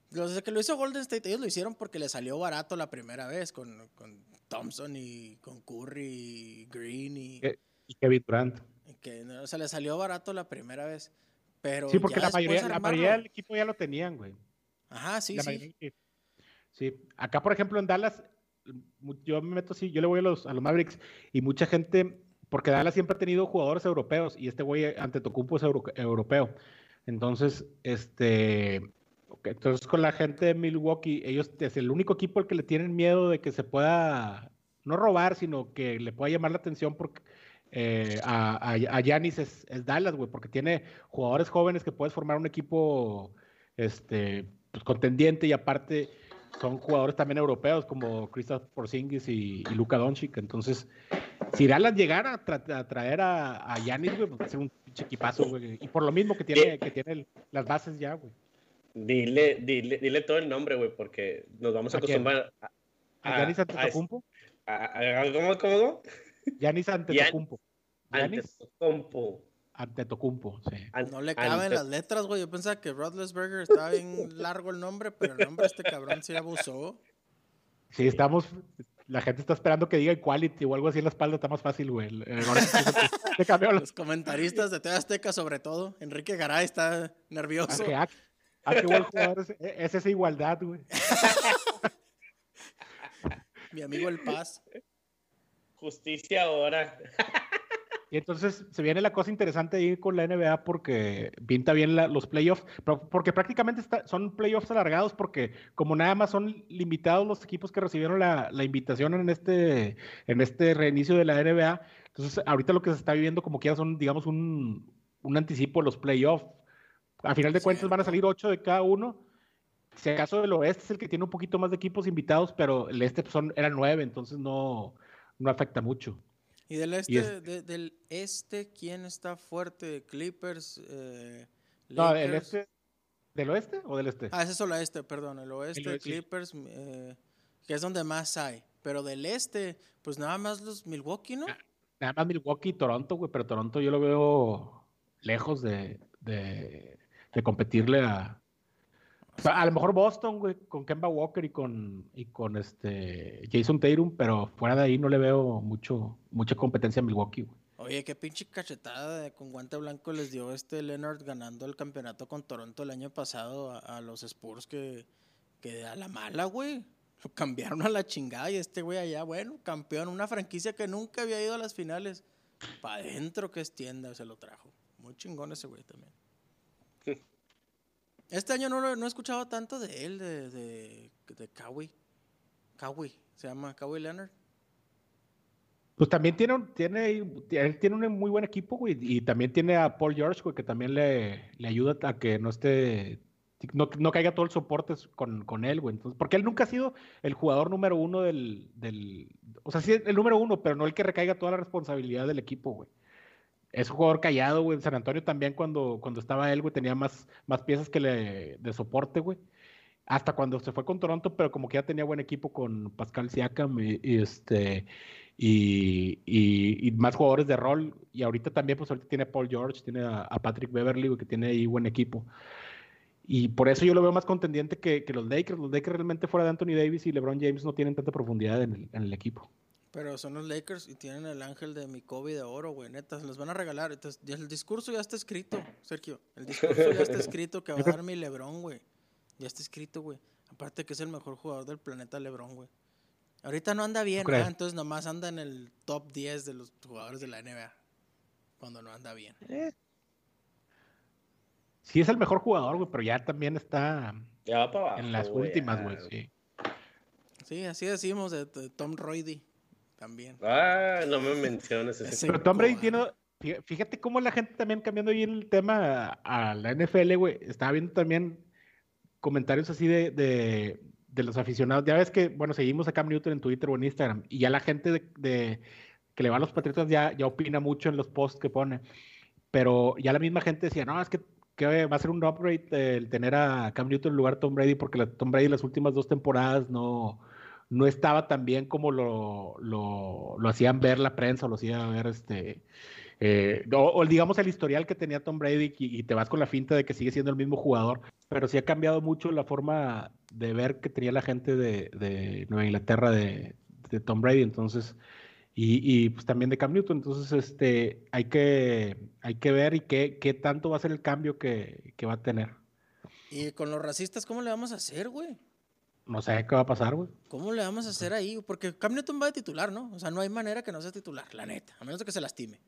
Los 0.10 0.41
que 0.41 0.51
lo 0.51 0.60
hizo 0.60 0.75
Golden 0.77 1.01
State, 1.03 1.27
ellos 1.29 1.39
lo 1.39 1.48
hicieron 1.48 1.75
porque 1.75 2.00
le 2.00 2.10
salió 2.10 2.38
barato 2.39 2.75
la 2.75 2.89
primera 2.89 3.27
vez 3.27 3.51
con, 3.51 3.88
con 3.95 4.24
Thompson 4.48 4.95
y 4.95 5.38
con 5.38 5.62
Curry 5.62 6.05
y 6.05 6.65
Green 6.72 7.17
y, 7.17 7.41
y 7.88 7.95
Kevin 7.95 8.24
Durant. 8.25 8.60
Que, 9.01 9.24
o 9.24 9.48
sea, 9.48 9.60
le 9.60 9.67
salió 9.67 9.98
barato 9.98 10.33
la 10.33 10.50
primera 10.50 10.86
vez. 10.86 11.12
Pero 11.62 11.89
sí, 11.89 12.00
porque 12.00 12.19
la 12.19 12.29
mayoría, 12.29 12.67
la 12.67 12.79
mayoría 12.79 13.12
del 13.13 13.27
equipo 13.27 13.55
ya 13.55 13.65
lo 13.65 13.74
tenían, 13.74 14.17
güey. 14.17 14.33
Ajá, 14.89 15.22
sí, 15.22 15.38
sí. 15.39 15.93
Sí, 16.74 17.00
acá 17.18 17.42
por 17.42 17.53
ejemplo 17.53 17.80
en 17.80 17.88
Dallas, 17.88 18.24
yo 19.24 19.42
me 19.42 19.56
meto 19.56 19.74
así, 19.74 19.92
yo 19.92 20.01
le 20.01 20.08
voy 20.08 20.20
a 20.20 20.24
los, 20.24 20.46
a 20.46 20.53
los 20.53 20.63
Mavericks 20.63 21.00
y 21.32 21.42
mucha 21.42 21.65
gente, 21.68 22.20
porque 22.50 22.72
Dallas 22.72 22.96
siempre 22.96 23.15
ha 23.15 23.20
tenido 23.20 23.46
jugadores 23.46 23.86
europeos 23.86 24.36
y 24.38 24.48
este 24.48 24.63
güey 24.63 24.96
ante 24.98 25.22
Tocumpo 25.22 25.58
es 25.58 25.63
europeo. 25.63 26.50
Entonces, 27.06 27.65
este, 27.84 28.82
entonces 29.44 29.88
con 29.88 30.01
la 30.01 30.12
gente 30.12 30.48
de 30.48 30.53
Milwaukee, 30.56 31.22
ellos 31.25 31.51
es 31.60 31.77
el 31.77 31.92
único 31.92 32.13
equipo 32.13 32.39
al 32.39 32.48
que 32.48 32.56
le 32.56 32.63
tienen 32.63 32.96
miedo 32.96 33.30
de 33.30 33.39
que 33.39 33.51
se 33.51 33.63
pueda, 33.63 34.51
no 34.84 34.98
robar, 34.98 35.36
sino 35.36 35.74
que 35.74 36.00
le 36.00 36.12
pueda 36.12 36.32
llamar 36.32 36.51
la 36.51 36.58
atención 36.58 36.96
porque 36.96 37.22
eh, 37.72 38.20
a, 38.24 38.77
Yanis 38.77 39.39
es, 39.39 39.65
es, 39.70 39.86
Dallas, 39.86 40.15
güey, 40.15 40.30
porque 40.30 40.50
tiene 40.50 40.84
jugadores 41.10 41.50
jóvenes 41.50 41.84
que 41.84 41.92
puedes 41.92 42.13
formar 42.13 42.38
un 42.38 42.46
equipo 42.46 43.36
este, 43.77 44.46
pues, 44.72 44.84
contendiente 44.84 45.48
y 45.48 45.53
aparte 45.53 46.10
son 46.60 46.77
jugadores 46.77 47.15
también 47.15 47.38
europeos 47.38 47.86
como 47.86 48.29
Christoph 48.31 48.63
Porzingis 48.74 49.27
y, 49.27 49.63
y 49.69 49.74
Luka 49.75 49.98
Doncic. 49.98 50.38
Entonces, 50.38 50.88
si 51.53 51.67
Dallas 51.67 51.95
llegara 51.95 52.33
a, 52.33 52.88
traer 52.88 53.22
a, 53.22 53.75
Yanis, 53.86 54.15
güey, 54.17 54.29
pues 54.29 54.41
va 54.41 54.45
a 54.45 54.50
ser 54.50 54.60
un 54.60 54.69
pinche 54.69 55.03
equipazo, 55.03 55.45
güey. 55.45 55.77
Y 55.81 55.88
por 55.88 56.03
lo 56.03 56.12
mismo 56.12 56.36
que 56.36 56.43
tiene, 56.43 56.79
que 56.79 56.91
tiene 56.91 57.27
las 57.51 57.65
bases 57.65 58.00
ya, 58.00 58.13
güey. 58.13 58.31
Dile, 58.93 59.57
dile, 59.62 59.98
dile 59.98 60.22
todo 60.22 60.38
el 60.38 60.48
nombre, 60.48 60.75
güey, 60.75 60.95
porque 60.95 61.45
nos 61.60 61.74
vamos 61.74 61.95
a, 61.95 61.98
acostumbrar 61.98 62.53
a, 62.62 62.69
a, 63.24 63.39
Yanis 63.39 63.60
Antetokounmpo. 63.60 64.24
¿Cómo, 65.33 65.57
cómo? 65.57 66.01
Yanis 66.60 66.89
Antetokounmpo. 66.89 67.60
Antetokounmpo. 68.12 69.41
Antetokounmpo, 69.74 70.62
sí. 70.70 70.77
No 71.10 71.22
le 71.22 71.36
caben 71.36 71.74
las 71.74 71.86
letras, 71.86 72.25
güey. 72.27 72.42
Yo 72.42 72.50
pensaba 72.50 72.80
que 72.80 72.94
Rodlesberger 72.94 73.62
estaba 73.70 73.89
bien 73.89 74.42
largo 74.42 74.70
el 74.70 74.80
nombre, 74.80 75.12
pero 75.12 75.34
el 75.34 75.46
nombre 75.46 75.63
de 75.63 75.68
este 75.68 75.84
cabrón 75.84 76.24
se 76.24 76.38
abusó. 76.38 77.01
Sí, 77.89 78.08
estamos. 78.08 78.46
La 79.08 79.22
gente 79.22 79.42
está 79.42 79.53
esperando 79.53 79.89
que 79.89 79.98
diga 79.98 80.13
equality 80.13 80.65
o 80.65 80.75
algo 80.75 80.88
así 80.88 81.00
en 81.00 81.06
la 81.06 81.10
espalda, 81.10 81.36
está 81.36 81.48
más 81.48 81.62
fácil, 81.62 81.92
güey. 81.92 82.10
Los 83.72 83.92
comentaristas 83.92 84.72
de 84.72 84.80
TV 84.80 84.96
Azteca, 84.96 85.34
sobre 85.34 85.60
todo. 85.60 85.96
Enrique 86.00 86.38
Garay 86.38 86.65
está 86.65 87.13
nervioso. 87.30 87.84
Ah, 87.94 88.08
ah, 88.63 88.75
qué 88.75 88.88
buen 88.88 89.03
jugador 89.03 89.39
es, 89.42 89.56
es 89.60 89.96
esa 89.96 90.10
igualdad, 90.10 90.60
güey. 90.62 90.82
Mi 93.74 93.82
amigo 93.82 94.08
El 94.08 94.22
Paz. 94.22 94.62
Justicia 95.75 96.44
ahora. 96.44 96.98
Y 98.13 98.17
entonces 98.17 98.67
se 98.70 98.84
viene 98.84 99.01
la 99.01 99.12
cosa 99.12 99.32
interesante 99.32 99.77
ahí 99.77 99.98
con 99.98 100.15
la 100.15 100.27
NBA 100.27 100.65
porque 100.65 101.32
pinta 101.48 101.74
bien 101.74 101.96
los 101.96 102.27
playoffs, 102.27 102.63
porque 103.10 103.34
prácticamente 103.34 103.82
son 104.05 104.36
playoffs 104.36 104.70
alargados 104.70 105.13
porque 105.13 105.53
como 105.74 105.96
nada 105.96 106.13
más 106.13 106.29
son 106.29 106.63
limitados 106.70 107.25
los 107.25 107.43
equipos 107.43 107.72
que 107.72 107.82
recibieron 107.82 108.20
la, 108.20 108.51
invitación 108.63 109.15
en 109.15 109.29
este, 109.29 109.98
en 110.27 110.41
este 110.41 110.75
reinicio 110.75 111.17
de 111.17 111.25
la 111.25 111.43
NBA, 111.43 111.82
entonces 112.10 112.39
ahorita 112.46 112.72
lo 112.72 112.84
que 112.84 112.91
se 112.91 112.98
está 112.98 113.13
viviendo 113.13 113.41
como 113.41 113.60
que 113.60 113.70
ya 113.70 113.75
son, 113.75 113.98
digamos, 113.98 114.27
un, 114.27 114.93
anticipo 115.36 115.79
de 115.79 115.86
los 115.86 115.98
playoffs. 115.98 116.46
A 117.24 117.34
final 117.34 117.51
de 117.51 117.62
cuentas 117.62 117.89
van 117.89 118.01
a 118.01 118.03
salir 118.03 118.24
ocho 118.25 118.48
de 118.48 118.62
cada 118.62 118.84
uno. 118.84 119.25
Si 119.96 120.12
acaso 120.12 120.43
el 120.43 120.53
oeste 120.53 120.84
es 120.84 120.91
el 120.91 121.00
que 121.00 121.10
tiene 121.10 121.24
un 121.24 121.32
poquito 121.32 121.58
más 121.58 121.72
de 121.72 121.77
equipos 121.77 122.05
invitados, 122.05 122.53
pero 122.53 122.89
el 122.89 123.01
este 123.01 123.27
son, 123.27 123.53
eran 123.55 123.74
nueve, 123.75 124.03
entonces 124.03 124.38
no, 124.38 124.93
no 125.39 125.50
afecta 125.50 125.82
mucho. 125.82 126.20
¿Y 126.67 126.75
del 126.77 126.93
este, 126.93 127.41
del 127.41 127.93
este 128.10 128.70
quién 128.70 129.05
está 129.05 129.36
fuerte? 129.36 130.03
¿Clippers? 130.03 130.82
Eh, 130.88 131.48
no, 131.89 132.13
del 132.13 132.36
este. 132.36 132.67
¿Del 133.34 133.50
oeste 133.50 133.82
o 133.86 133.98
del 133.98 134.08
este? 134.08 134.29
Ah, 134.32 134.43
ese 134.43 134.51
es 134.51 134.62
el 134.62 134.72
oeste, 134.72 135.03
perdón. 135.03 135.39
El 135.39 135.51
oeste, 135.51 136.00
Clippers, 136.00 136.53
eh, 136.67 137.15
que 137.65 137.74
es 137.74 137.82
donde 137.82 138.03
más 138.03 138.38
hay. 138.38 138.63
Pero 138.82 139.01
del 139.01 139.25
este, 139.25 139.77
pues 140.01 140.20
nada 140.20 140.38
más 140.38 140.62
los 140.62 140.86
Milwaukee, 140.86 141.36
¿no? 141.36 141.48
Nada 142.00 142.13
más 142.15 142.27
Milwaukee 142.27 142.70
y 142.70 142.74
Toronto, 142.74 143.15
güey. 143.15 143.32
Pero 143.32 143.46
Toronto 143.46 143.82
yo 143.82 143.89
lo 143.91 144.00
veo 144.00 144.86
lejos 145.22 145.62
de, 145.62 146.00
de 146.22 147.43
competirle 147.43 148.01
a, 148.01 148.43
a 149.44 149.66
lo 149.66 149.72
mejor 149.72 149.94
Boston, 149.94 150.40
güey, 150.40 150.56
con 150.68 150.86
Kemba 150.86 151.08
Walker 151.08 151.44
y 151.44 151.50
con, 151.50 152.10
y 152.13 152.25
con 152.25 152.58
este 152.58 153.42
Jason 153.52 153.80
Tatum, 153.80 154.16
pero 154.16 154.48
fuera 154.56 154.75
de 154.75 154.84
ahí 154.84 154.98
no 154.98 155.10
le 155.10 155.18
veo 155.18 155.62
mucho, 155.62 156.18
mucha 156.32 156.56
competencia 156.56 157.02
a 157.02 157.04
Milwaukee, 157.04 157.44
güey. 157.44 157.63
Oye, 157.78 158.04
qué 158.06 158.16
pinche 158.16 158.46
cachetada 158.46 159.30
con 159.32 159.52
guante 159.52 159.75
blanco 159.75 160.13
les 160.13 160.32
dio 160.32 160.54
este 160.54 160.82
Leonard 160.82 161.24
ganando 161.25 161.66
el 161.66 161.75
campeonato 161.75 162.30
con 162.30 162.44
Toronto 162.44 162.84
el 162.84 162.92
año 162.92 163.10
pasado 163.10 163.72
a, 163.72 164.00
los 164.00 164.24
Spurs 164.24 164.68
que, 164.68 165.06
que 165.60 165.84
a 165.84 165.96
la 165.96 166.08
mala, 166.08 166.46
güey. 166.46 166.86
Lo 167.24 167.34
cambiaron 167.34 167.82
a 167.82 167.90
la 167.90 168.06
chingada 168.06 168.52
y 168.52 168.56
este 168.56 168.82
güey 168.82 169.00
allá, 169.00 169.24
bueno, 169.24 169.60
campeón, 169.63 170.08
una 170.08 170.28
franquicia 170.28 170.74
que 170.74 170.88
nunca 170.88 171.24
había 171.24 171.44
ido 171.44 171.56
a 171.56 171.58
las 171.58 171.74
finales. 171.74 172.24
Pa' 172.82 172.96
adentro 172.96 173.52
que 173.52 173.60
es 173.60 173.75
tienda, 173.75 174.13
se 174.13 174.25
lo 174.25 174.38
trajo. 174.38 174.72
Muy 175.00 175.16
chingón 175.16 175.52
ese 175.52 175.68
güey 175.68 175.84
también. 175.84 176.13
Este 178.34 178.52
año 178.54 178.68
no, 178.68 178.96
no 178.96 179.06
he 179.06 179.08
escuchado 179.08 179.48
tanto 179.48 179.78
de 179.78 180.06
él, 180.06 180.18
de, 180.18 180.50
de, 180.50 181.12
de 181.38 181.48
Kawhi. 181.50 181.92
Kawhi, 182.78 183.13
se 183.36 183.48
llama 183.48 183.75
Kawhi 183.75 184.00
Leonard. 184.00 184.32
Pues 185.96 186.10
también 186.10 186.36
tiene, 186.36 186.56
un- 186.56 186.74
tiene, 186.74 187.24
tiene 187.80 187.96
un 187.96 188.18
muy 188.18 188.32
buen 188.32 188.44
equipo, 188.44 188.78
güey, 188.78 188.98
y 189.00 189.22
también 189.22 189.54
tiene 189.54 189.78
a 189.78 189.96
Paul 190.00 190.16
George, 190.16 190.42
güey, 190.42 190.56
que 190.56 190.63
también 190.63 190.96
le, 190.96 191.52
le 191.60 191.68
ayuda 191.68 191.96
a 192.02 192.18
que 192.18 192.40
no 192.40 192.50
esté, 192.50 193.20
no, 193.72 193.88
no 194.00 194.12
caiga 194.12 194.34
todo 194.34 194.46
el 194.48 194.52
soporte 194.52 194.96
con, 195.16 195.46
con 195.46 195.63
él, 195.63 195.80
güey. 195.80 195.96
Entonces, 195.96 196.18
porque 196.18 196.36
él 196.36 196.44
nunca 196.44 196.63
ha 196.63 196.68
sido 196.68 196.96
el 197.22 197.36
jugador 197.36 197.70
número 197.70 197.96
uno 197.96 198.22
del, 198.22 198.68
del, 198.74 199.30
o 199.62 199.72
sea, 199.72 199.82
sí 199.82 199.94
el 200.04 200.16
número 200.16 200.38
uno, 200.40 200.63
pero 200.63 200.75
no 200.75 200.88
el 200.88 200.96
que 200.96 201.04
recaiga 201.04 201.38
toda 201.38 201.52
la 201.52 201.58
responsabilidad 201.58 202.25
del 202.25 202.40
equipo, 202.40 202.72
güey. 202.72 202.90
Es 203.74 203.89
un 203.89 203.98
jugador 203.98 204.22
callado, 204.22 204.62
güey. 204.63 204.77
En 204.77 204.84
San 204.84 204.96
Antonio 204.96 205.24
también 205.24 205.53
cuando, 205.53 206.00
cuando 206.01 206.20
estaba 206.22 206.53
él, 206.53 206.62
güey, 206.62 206.74
tenía 206.74 206.96
más, 206.96 207.27
más 207.48 207.63
piezas 207.63 207.89
que 207.89 208.00
le, 208.00 208.58
de 208.60 208.74
soporte, 208.74 209.20
güey. 209.20 209.39
Hasta 210.06 210.34
cuando 210.36 210.60
se 210.60 210.72
fue 210.74 210.86
con 210.86 211.00
Toronto, 211.00 211.36
pero 211.36 211.51
como 211.51 211.68
que 211.70 211.75
ya 211.77 211.86
tenía 211.86 212.03
buen 212.06 212.20
equipo 212.20 212.53
con 212.53 212.92
Pascal 212.92 213.30
Siakam 213.30 213.80
y, 213.80 214.00
este 214.03 214.86
y, 215.38 216.22
y- 216.25 216.92
más 216.94 217.15
jugadores 217.15 217.48
de 217.48 217.56
rol. 217.58 217.96
Y 218.13 218.24
ahorita 218.24 218.51
también, 218.51 218.77
pues 218.77 218.92
ahorita 218.92 219.08
tiene 219.08 219.24
a 219.24 219.32
Paul 219.32 219.50
George, 219.50 219.82
tiene 219.84 220.01
a, 220.06 220.27
Patrick 220.42 220.72
Beverly, 220.72 221.08
güey, 221.10 221.20
que 221.20 221.25
tiene 221.25 221.48
ahí 221.48 221.65
buen 221.65 221.86
equipo. 221.86 222.25
Y 223.25 223.50
por 223.50 223.70
eso 223.70 223.86
yo 223.86 223.94
lo 223.94 224.01
veo 224.01 224.12
más 224.12 224.25
contendiente 224.25 224.80
que, 224.80 225.03
que 225.06 225.13
los 225.13 225.27
Lakers. 225.27 225.60
Los 225.60 225.72
Lakers 225.72 225.96
realmente 225.98 226.27
fuera 226.27 226.44
de 226.46 226.51
Anthony 226.51 226.75
Davis 226.75 227.06
y 227.08 227.12
LeBron 227.12 227.39
James 227.39 227.63
no 227.65 227.74
tienen 227.74 227.96
tanta 227.96 228.12
profundidad 228.12 228.62
en 228.62 228.89
el 228.94 229.13
equipo. 229.13 229.51
Pero 229.94 230.18
son 230.18 230.34
los 230.34 230.48
Lakers 230.48 230.90
y 230.90 230.96
tienen 230.96 231.28
el 231.28 231.44
ángel 231.44 231.76
de 231.76 231.88
mi 231.88 232.02
Kobe 232.02 232.34
de 232.34 232.42
oro, 232.42 232.72
güey. 232.72 232.90
Neta, 232.90 233.20
se 233.20 233.28
los 233.28 233.38
van 233.38 233.52
a 233.52 233.54
regalar. 233.54 233.92
Entonces, 233.92 234.20
el 234.28 234.48
discurso 234.48 234.92
ya 234.92 235.00
está 235.00 235.16
escrito, 235.16 235.64
Sergio. 235.84 236.20
El 236.36 236.48
discurso 236.48 236.92
ya 236.92 237.04
está 237.04 237.20
escrito 237.20 237.64
que 237.64 237.74
va 237.74 237.80
a 237.80 237.84
dar 237.98 238.02
mi 238.02 238.16
Lebron, 238.16 238.64
güey. 238.64 238.82
Ya 239.38 239.46
está 239.46 239.62
escrito, 239.62 240.02
güey. 240.02 240.18
Aparte 240.50 240.84
que 240.84 240.94
es 240.94 241.00
el 241.00 241.10
mejor 241.10 241.36
jugador 241.36 241.66
del 241.66 241.78
planeta 241.78 242.20
Lebron, 242.20 242.56
güey. 242.56 242.68
Ahorita 243.44 243.76
no 243.76 243.84
anda 243.84 244.02
bien, 244.02 244.24
crees? 244.24 244.46
¿ah? 244.46 244.48
entonces 244.48 244.74
nomás 244.74 245.06
anda 245.06 245.30
en 245.30 245.38
el 245.38 245.72
top 245.86 246.12
10 246.12 246.46
de 246.46 246.54
los 246.56 246.74
jugadores 246.88 247.20
de 247.22 247.28
la 247.28 247.44
NBA. 247.44 247.72
Cuando 248.58 248.82
no 248.82 248.92
anda 248.92 249.14
bien. 249.14 249.36
Sí 251.84 252.02
es 252.02 252.10
el 252.10 252.18
mejor 252.18 252.40
jugador, 252.40 252.78
güey, 252.78 252.90
pero 252.90 253.04
ya 253.04 253.24
también 253.24 253.58
está 253.58 254.16
Ya 254.44 254.58
va 254.58 254.72
para 254.72 254.86
abajo. 254.86 255.00
en 255.02 255.12
las 255.12 255.30
últimas, 255.30 255.84
güey, 255.84 255.98
sí. 256.10 256.32
Sí, 257.46 257.66
así 257.66 257.86
decimos 257.86 258.32
de, 258.32 258.46
de 258.46 258.72
Tom 258.72 258.96
Brady 258.96 259.44
también. 260.03 260.38
Ah, 260.41 261.01
no 261.07 261.22
me 261.22 261.33
menciones 261.36 262.01
ese. 262.01 262.27
Pero 262.27 262.41
Tom 262.41 262.57
Brady 262.57 262.75
tiene. 262.75 262.98
fí- 263.39 263.62
Fíjate 263.65 264.00
cómo 264.01 264.19
la 264.19 264.31
gente 264.31 264.53
también 264.55 264.81
cambiando 264.81 265.12
ahí 265.12 265.24
el 265.24 265.48
tema 265.50 266.07
a, 266.24 266.50
a 266.51 266.55
la 266.55 266.72
NFL, 266.75 267.15
güey. 267.15 267.38
Estaba 267.41 267.72
viendo 267.72 267.93
también 267.93 268.38
comentarios 269.22 269.69
así 269.69 269.88
de, 269.88 270.12
de, 270.12 270.81
de 271.07 271.24
los 271.24 271.38
aficionados. 271.38 271.86
Ya 271.86 271.95
ves 271.95 272.12
que, 272.12 272.27
bueno, 272.27 272.53
seguimos 272.53 272.88
a 272.88 272.91
Cam 272.91 273.07
Newton 273.07 273.31
en 273.33 273.39
Twitter 273.39 273.69
o 273.69 273.75
en 273.75 273.86
Instagram. 273.86 274.24
Y 274.27 274.39
ya 274.39 274.50
la 274.50 274.60
gente 274.60 274.91
de, 274.91 275.03
de- 275.17 275.62
que 276.15 276.24
le 276.24 276.29
va 276.29 276.36
a 276.36 276.39
los 276.39 276.51
Patriotas 276.51 276.89
ya, 276.89 277.13
ya 277.17 277.25
opina 277.25 277.60
mucho 277.62 277.88
en 277.89 277.95
los 277.98 278.07
posts 278.07 278.39
que 278.41 278.50
pone. 278.50 278.81
Pero 279.51 279.95
ya 280.00 280.12
la 280.12 280.19
misma 280.19 280.41
gente 280.41 280.65
decía, 280.67 280.83
no, 280.83 281.01
es 281.01 281.10
que, 281.10 281.22
que 281.55 281.86
va 281.86 281.95
a 281.95 282.00
ser 282.00 282.10
un 282.12 282.24
upgrade 282.25 282.67
el 282.98 283.10
tener 283.10 283.36
a 283.36 283.72
Cam 283.74 283.88
Newton 283.88 284.12
en 284.12 284.17
lugar 284.17 284.33
de 284.36 284.39
Tom 284.41 284.53
Brady, 284.53 284.75
porque 284.75 284.98
la, 284.98 285.05
Tom 285.05 285.31
Brady 285.31 285.48
las 285.48 285.63
últimas 285.63 285.94
dos 285.94 286.07
temporadas 286.09 286.70
no, 286.70 287.20
no 287.74 287.88
estaba 287.88 288.27
tan 288.27 288.46
bien 288.46 288.66
como 288.66 288.92
lo, 288.92 289.55
lo, 289.59 290.36
lo 290.38 290.50
hacían 290.50 290.79
ver 290.79 291.00
la 291.00 291.16
prensa, 291.16 291.46
o 291.46 291.50
lo 291.50 291.55
hacía 291.55 291.86
ver 291.88 292.07
este. 292.07 292.62
eh, 293.20 293.66
o, 293.74 293.92
o 293.94 294.05
digamos 294.05 294.38
el 294.40 294.48
historial 294.48 294.86
que 294.86 294.96
tenía 294.96 295.24
Tom 295.24 295.40
Brady 295.40 295.74
y, 295.77 296.00
y 296.00 296.03
te 296.03 296.14
vas 296.14 296.29
con 296.29 296.40
la 296.40 296.46
finta 296.48 296.75
de 296.75 296.86
que 296.86 296.94
sigue 296.94 297.12
siendo 297.12 297.31
el 297.31 297.38
mismo 297.38 297.57
jugador, 297.57 298.01
pero 298.29 298.48
sí 298.48 298.57
ha 298.57 298.66
cambiado 298.66 299.01
mucho 299.01 299.31
la 299.31 299.44
forma 299.44 300.12
de 300.33 300.53
ver 300.53 300.79
que 300.79 300.90
tenía 300.90 301.12
la 301.12 301.22
gente 301.22 301.55
de, 301.55 301.90
de 301.94 302.46
Nueva 302.50 302.66
Inglaterra 302.66 303.12
de, 303.12 303.55
de 303.90 304.00
Tom 304.00 304.22
Brady, 304.22 304.42
entonces, 304.42 304.96
y, 305.55 305.79
y, 305.83 306.09
pues 306.09 306.25
también 306.25 306.50
de 306.50 306.57
Cam 306.57 306.74
Newton, 306.74 306.98
entonces 306.98 307.31
este, 307.31 308.03
hay 308.12 308.25
que, 308.25 308.98
hay 309.22 309.36
que 309.36 309.51
ver 309.51 309.75
y 309.75 309.81
qué, 309.81 310.18
qué 310.20 310.33
tanto 310.33 310.70
va 310.72 310.77
a 310.77 310.79
ser 310.79 310.92
el 310.92 311.01
cambio 311.01 311.38
que, 311.38 311.94
que 311.96 312.05
va 312.07 312.14
a 312.14 312.24
tener. 312.24 312.55
Y 313.29 313.51
con 313.51 313.70
los 313.72 313.81
racistas, 313.81 314.25
¿cómo 314.25 314.42
le 314.42 314.50
vamos 314.50 314.72
a 314.72 314.75
hacer, 314.75 315.09
güey? 315.09 315.38
No 316.05 316.22
sé 316.22 316.46
qué 316.48 316.55
va 316.55 316.61
a 316.61 316.66
pasar, 316.66 316.96
güey. 316.96 317.09
¿Cómo 317.29 317.51
le 317.53 317.63
vamos 317.63 317.85
a 317.85 317.89
hacer 317.89 318.13
ahí? 318.13 318.42
Porque 318.42 318.77
Cam 318.77 318.94
Newton 318.94 319.22
va 319.22 319.27
de 319.27 319.31
titular, 319.31 319.72
¿no? 319.72 319.89
O 319.94 320.00
sea, 320.00 320.11
no 320.11 320.20
hay 320.22 320.29
manera 320.29 320.61
que 320.63 320.72
no 320.72 320.81
sea 320.81 320.92
titular, 320.92 321.33
la 321.33 321.46
neta. 321.46 321.74
A 321.79 321.85
menos 321.85 322.00
de 322.00 322.05
que 322.05 322.11
se 322.11 322.20
lastime. 322.22 322.59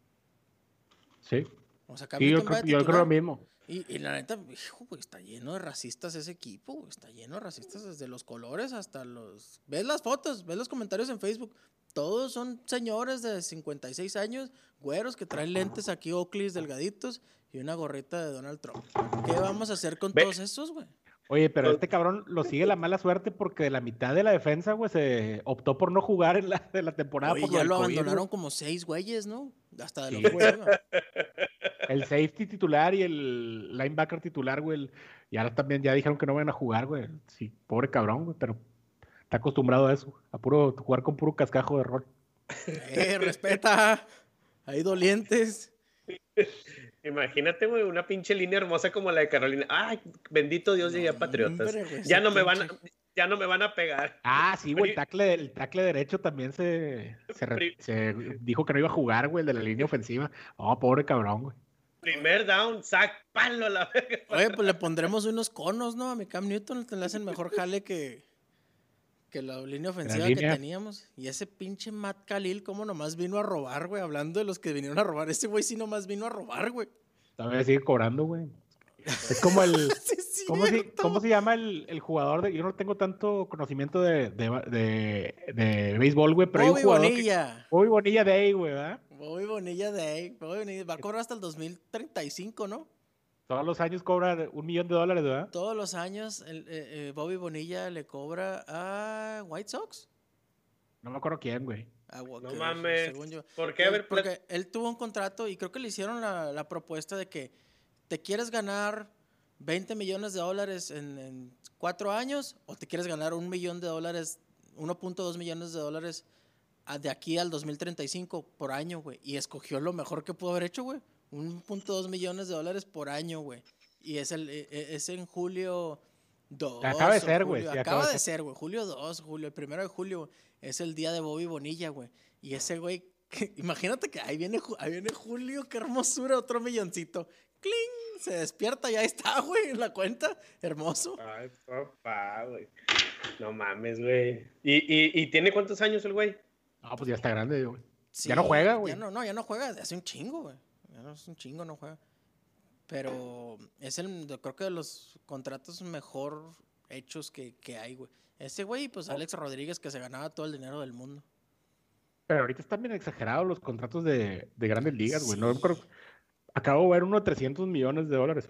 Sí, 1.22 1.44
O 1.88 1.98
sea, 1.98 2.08
Cam 2.08 2.20
Sí, 2.20 2.30
yo, 2.30 2.38
Newton 2.38 2.54
va 2.54 2.62
creo, 2.62 2.64
de 2.64 2.72
yo 2.72 2.78
creo 2.78 2.80
lo 2.80 3.04
titular. 3.04 3.08
mismo. 3.08 3.40
Y, 3.68 3.94
y 3.94 3.98
la 3.98 4.14
neta, 4.14 4.38
hijo, 4.52 4.86
güey, 4.88 5.00
está 5.00 5.20
lleno 5.20 5.54
de 5.54 5.60
racistas 5.60 6.14
ese 6.16 6.32
equipo, 6.32 6.74
güey. 6.74 6.90
Está 6.90 7.10
lleno 7.10 7.36
de 7.36 7.40
racistas 7.42 7.84
desde 7.84 8.08
los 8.08 8.24
colores 8.24 8.74
hasta 8.74 9.04
los... 9.04 9.60
¿Ves 9.68 9.86
las 9.86 10.02
fotos? 10.04 10.46
¿Ves 10.46 10.56
los 10.58 10.70
comentarios 10.70 11.10
en 11.10 11.20
Facebook? 11.20 11.56
Todos 11.94 12.32
son 12.32 12.62
señores 12.66 13.22
de 13.22 13.42
56 13.42 14.16
años, 14.18 14.52
güeros 14.80 15.16
que 15.16 15.26
traen 15.26 15.54
lentes 15.54 15.90
aquí, 15.90 16.12
Oakleys 16.12 16.54
delgaditos 16.54 17.22
y 17.52 17.58
una 17.58 17.74
gorrita 17.74 18.24
de 18.24 18.32
Donald 18.34 18.60
Trump. 18.60 18.84
¿Qué 19.26 19.32
vamos 19.32 19.70
a 19.70 19.74
hacer 19.74 19.98
con 19.98 20.14
todos 20.14 20.38
esos, 20.40 20.72
güey? 20.72 20.86
Oye, 21.28 21.50
pero 21.50 21.72
este 21.72 21.88
cabrón 21.88 22.24
lo 22.28 22.44
sigue 22.44 22.68
la 22.68 22.76
mala 22.76 23.00
suerte 23.00 23.32
porque 23.32 23.64
de 23.64 23.70
la 23.72 23.82
mitad 23.82 24.14
de 24.14 24.22
la 24.22 24.32
defensa, 24.32 24.74
güey, 24.74 24.92
se 24.92 25.42
optó 25.46 25.76
por 25.78 25.92
no 25.92 26.00
jugar 26.02 26.38
en 26.38 26.50
la, 26.50 26.70
de 26.72 26.84
la 26.84 26.92
temporada. 26.96 27.34
Oye, 27.34 27.42
por 27.42 27.52
ya 27.52 27.64
lo 27.64 27.78
COVID, 27.78 27.84
abandonaron 27.86 28.18
güey. 28.26 28.30
como 28.30 28.52
seis 28.52 28.86
güeyes, 28.86 29.26
¿no? 29.26 29.52
Hasta 29.82 30.06
de 30.10 30.18
Sí, 30.18 30.22
güey. 30.24 30.36
ofensiva. 30.36 30.82
El 31.90 32.02
safety 32.04 32.46
titular 32.46 32.94
y 32.94 33.02
el 33.04 33.76
linebacker 33.78 34.22
titular, 34.22 34.62
güey. 34.62 34.90
Y 35.32 35.38
ahora 35.38 35.54
también 35.56 35.82
ya 35.82 35.94
dijeron 35.94 36.18
que 36.18 36.26
no 36.28 36.36
van 36.36 36.50
a 36.50 36.54
jugar, 36.54 36.86
güey. 36.86 37.08
Sí, 37.28 37.52
pobre 37.68 37.90
cabrón, 37.90 38.26
güey, 38.26 38.38
pero 38.40 38.56
está 39.24 39.38
acostumbrado 39.38 39.88
a 39.88 39.94
eso, 39.94 40.14
a 40.32 40.38
puro 40.38 40.74
jugar 40.78 41.02
con 41.04 41.16
puro 41.18 41.36
cascajo 41.36 41.78
de 41.78 41.84
rol. 41.84 42.06
Eh, 42.68 43.18
respeta. 43.20 44.06
Hay 44.68 44.84
dolientes. 44.84 45.74
Imagínate, 47.04 47.66
güey, 47.68 47.84
una 47.84 48.08
pinche 48.08 48.34
línea 48.34 48.58
hermosa 48.58 48.92
como 48.92 49.12
la 49.12 49.22
de 49.22 49.30
Carolina. 49.30 49.66
Ay, 49.70 50.00
bendito 50.30 50.74
Dios, 50.74 50.92
llegué 50.94 51.10
a 51.10 51.14
Patriotas. 51.20 51.68
hombre, 51.68 51.84
güey, 51.90 52.04
ya 52.04 52.20
no 52.20 52.32
me 52.32 52.42
van 52.42 52.64
a, 52.64 52.68
ya 53.16 53.28
no 53.28 53.38
me 53.38 53.46
van 53.46 53.62
a 53.62 53.76
pegar. 53.76 54.20
Ah, 54.24 54.58
sí, 54.60 54.74
güey, 54.74 54.90
el 54.92 54.96
tackle, 54.96 55.34
el 55.34 55.52
tackle 55.52 55.84
derecho 55.84 56.20
también 56.20 56.52
se, 56.52 57.16
se, 57.34 57.46
re- 57.46 57.56
Pri- 57.56 57.76
se 57.80 58.14
dijo 58.40 58.66
que 58.66 58.74
no 58.74 58.80
iba 58.80 58.88
a 58.88 58.92
jugar, 58.92 59.28
güey, 59.28 59.42
el 59.42 59.46
de 59.48 59.54
la 59.54 59.62
línea 59.62 59.86
ofensiva. 59.86 60.32
Oh, 60.58 60.80
pobre 60.80 61.06
cabrón, 61.06 61.44
güey. 61.44 61.56
Primer 62.02 62.46
down, 62.46 62.84
sac, 62.84 63.26
palo 63.32 63.66
a 63.66 63.70
la 63.70 63.90
verga. 63.94 64.20
Oye, 64.30 64.50
pues 64.52 64.66
le 64.68 64.74
pondremos 64.76 65.26
unos 65.26 65.50
conos, 65.50 65.96
¿no? 65.96 66.12
A 66.12 66.16
mi 66.16 66.26
Cam 66.28 66.48
Newton 66.48 66.86
le 66.90 67.06
hacen 67.06 67.26
mejor 67.26 67.52
jale 67.56 67.84
que, 67.84 68.26
que 69.36 69.42
la 69.42 69.60
línea 69.62 69.90
ofensiva 69.92 70.28
que 70.28 70.36
línea. 70.36 70.54
teníamos. 70.54 71.04
Y 71.18 71.28
ese 71.28 71.46
pinche 71.46 71.92
Matt 71.92 72.26
Khalil, 72.26 72.64
¿cómo 72.64 72.86
nomás 72.86 73.18
vino 73.18 73.38
a 73.38 73.44
robar, 73.44 73.88
güey? 73.88 74.02
Hablando 74.02 74.40
de 74.40 74.46
los 74.46 74.60
que 74.60 74.72
vinieron 74.72 74.98
a 74.98 75.04
robar. 75.04 75.30
Ese 75.30 75.48
güey 75.48 75.62
sí 75.62 75.76
nomás 75.76 76.08
vino 76.08 76.26
a 76.26 76.30
robar, 76.30 76.72
güey. 76.72 76.88
Todavía 77.36 77.64
sigue 77.66 77.82
cobrando, 77.82 78.24
güey. 78.24 78.48
Es 79.06 79.40
como 79.42 79.62
el. 79.64 79.92
Sí, 80.36 80.44
¿Cómo 80.48 80.66
se, 80.66 80.94
cómo 80.96 81.22
se 81.22 81.30
llama 81.30 81.54
el, 81.54 81.86
el 81.88 82.02
jugador? 82.02 82.42
De, 82.42 82.54
yo 82.54 82.62
no 82.62 82.76
tengo 82.76 82.98
tanto 82.98 83.48
conocimiento 83.50 84.02
de, 84.02 84.30
de, 84.32 84.50
de, 84.68 85.54
de 85.54 85.98
béisbol, 85.98 86.34
güey, 86.36 86.48
pero 86.52 86.66
hay 86.66 86.70
Bobby 86.72 86.80
un 86.82 86.84
jugador. 86.84 87.08
que- 87.08 87.14
Bonilla. 87.14 87.68
Bobby 87.72 87.88
Bonilla 87.88 88.24
Day, 88.26 88.52
güey, 88.52 88.74
¿verdad? 88.74 89.00
Bobby 89.12 89.46
Bonilla 89.46 89.94
ahí. 89.96 90.32
Bobby 90.38 90.60
Bonilla. 90.60 90.84
Va 90.84 90.96
a 90.96 90.98
cobrar 90.98 91.22
hasta 91.22 91.34
el 91.34 91.40
2035, 91.40 92.68
¿no? 92.68 92.88
Todos 93.48 93.64
los 93.66 93.80
años 93.80 94.02
cobra 94.02 94.50
un 94.52 94.66
millón 94.66 94.88
de 94.88 94.96
dólares, 94.96 95.24
¿verdad? 95.24 95.50
Todos 95.52 95.76
los 95.76 95.94
años 95.94 96.42
el, 96.48 96.60
eh, 96.68 97.08
eh, 97.10 97.12
Bobby 97.16 97.36
Bonilla 97.36 97.90
le 97.92 98.06
cobra 98.06 98.66
a 98.68 99.44
White 99.44 99.70
Sox. 99.70 100.10
No 101.04 101.12
me 101.12 101.18
acuerdo 101.18 101.40
quién, 101.40 101.64
güey. 101.64 101.88
A 102.10 102.24
Wa- 102.24 102.42
No 102.42 102.54
mames. 102.56 103.06
según 103.06 103.30
yo. 103.30 103.44
¿Por 103.56 103.74
qué? 103.76 103.84
A 103.84 103.88
Él- 103.88 103.92
ver, 103.92 104.08
porque 104.08 104.42
él 104.50 104.68
tuvo 104.72 104.90
un 104.90 104.96
contrato 104.96 105.48
y 105.48 105.58
creo 105.58 105.72
que 105.72 105.80
le 105.80 105.90
hicieron 105.90 106.22
la, 106.22 106.52
la 106.52 106.68
propuesta 106.68 107.16
de 107.18 107.30
que 107.30 107.52
te 108.08 108.20
quieres 108.20 108.50
ganar 108.50 109.12
20 109.60 109.94
millones 109.96 110.34
de 110.34 110.40
dólares 110.40 110.90
en, 110.90 111.20
en 111.20 111.58
cuatro 111.78 112.12
años 112.12 112.56
o 112.66 112.76
te 112.76 112.88
quieres 112.88 113.06
ganar 113.06 113.36
un 113.36 113.48
millón 113.48 113.80
de 113.80 113.88
dólares, 113.88 114.40
1.2 114.76 115.38
millones 115.38 115.72
de 115.72 115.80
dólares 115.80 116.26
a- 116.86 116.98
de 116.98 117.12
aquí 117.12 117.38
al 117.38 117.52
2035 117.52 118.44
por 118.58 118.72
año, 118.72 119.00
güey. 119.02 119.20
Y 119.22 119.38
escogió 119.38 119.80
lo 119.80 119.94
mejor 119.94 120.24
que 120.24 120.34
pudo 120.34 120.50
haber 120.52 120.64
hecho, 120.64 120.82
güey. 120.84 121.00
1.2 121.36 122.08
millones 122.10 122.48
de 122.48 122.56
dólares 122.56 122.86
por 122.86 123.10
año, 123.10 123.40
güey. 123.40 123.62
Y 124.02 124.18
es, 124.18 124.32
el, 124.32 124.50
e- 124.50 124.68
e- 124.72 124.96
es 124.96 125.10
en 125.10 125.26
julio 125.26 126.00
2. 126.50 126.86
Acaba 126.86 127.14
de 127.14 127.20
ser, 127.20 127.46
güey, 127.46 127.64
acaba 127.64 127.82
acaba 127.82 128.08
de 128.08 128.14
de 128.14 128.20
ser, 128.20 128.42
güey. 128.44 128.56
Julio 128.56 128.86
2, 128.86 129.22
julio, 129.22 129.48
el 129.48 129.54
primero 129.54 129.82
de 129.82 129.88
julio 129.88 130.30
es 130.62 130.80
el 130.82 130.96
día 130.96 131.12
de 131.12 131.20
Bobby 131.20 131.46
Bonilla, 131.46 131.90
güey. 131.90 132.10
Y 132.42 132.54
ese 132.54 132.78
güey 132.80 133.04
imagínate 133.58 134.10
que 134.10 134.20
ahí 134.22 134.38
viene, 134.38 134.60
ahí 134.80 134.92
viene 134.92 135.12
Julio, 135.12 135.68
qué 135.68 135.78
hermosura, 135.78 136.38
otro 136.38 136.60
milloncito. 136.60 137.28
¡Cling! 137.60 138.22
Se 138.22 138.32
despierta, 138.32 138.90
ya 138.90 139.04
está, 139.04 139.40
güey, 139.42 139.70
en 139.70 139.80
la 139.80 139.92
cuenta. 139.92 140.38
Hermoso. 140.62 141.18
Ay, 141.20 141.50
papá, 141.66 142.46
güey. 142.46 142.68
No 143.40 143.52
mames, 143.52 144.00
güey. 144.00 144.48
¿Y, 144.64 144.76
y, 144.76 145.12
y 145.14 145.28
tiene 145.32 145.52
cuántos 145.52 145.82
años 145.82 146.06
el 146.06 146.14
güey? 146.14 146.38
Ah, 146.82 146.96
pues 146.96 147.10
ya 147.10 147.16
está 147.16 147.30
grande, 147.30 147.66
güey. 147.66 147.82
ya 148.24 148.36
no 148.36 148.44
juega, 148.44 148.76
güey. 148.76 148.94
Ya 148.94 149.00
no, 149.00 149.10
no, 149.12 149.26
ya 149.26 149.34
no 149.34 149.44
juega. 149.44 149.70
Hace 149.70 149.96
un 149.96 150.04
chingo, 150.04 150.44
güey. 150.44 150.56
Es 151.14 151.28
un 151.28 151.36
chingo, 151.36 151.66
no 151.66 151.76
juega. 151.76 151.98
Pero 152.88 153.58
es 153.80 153.98
el, 154.00 154.28
creo 154.42 154.56
que 154.56 154.64
de 154.66 154.70
los 154.70 155.20
contratos 155.26 155.82
mejor 155.82 156.52
hechos 156.90 157.32
que, 157.32 157.56
que 157.56 157.78
hay, 157.78 157.96
güey. 157.96 158.10
Ese 158.38 158.64
güey, 158.64 158.90
pues 158.90 159.10
Alex 159.10 159.34
Rodríguez, 159.34 159.80
que 159.80 159.90
se 159.92 160.00
ganaba 160.00 160.30
todo 160.30 160.46
el 160.46 160.52
dinero 160.52 160.82
del 160.82 160.94
mundo. 160.94 161.24
Pero 162.28 162.42
ahorita 162.42 162.62
están 162.62 162.82
bien 162.82 162.94
exagerados 162.94 163.48
los 163.48 163.60
contratos 163.60 164.04
de, 164.04 164.52
de 164.56 164.68
grandes 164.68 164.94
ligas, 164.94 165.24
güey. 165.24 165.40
No, 165.40 165.54
acabo 166.54 166.84
de 166.84 166.90
ver 166.90 167.04
uno 167.04 167.20
de 167.20 167.26
300 167.26 167.68
millones 167.68 168.10
de 168.10 168.16
dólares. 168.18 168.50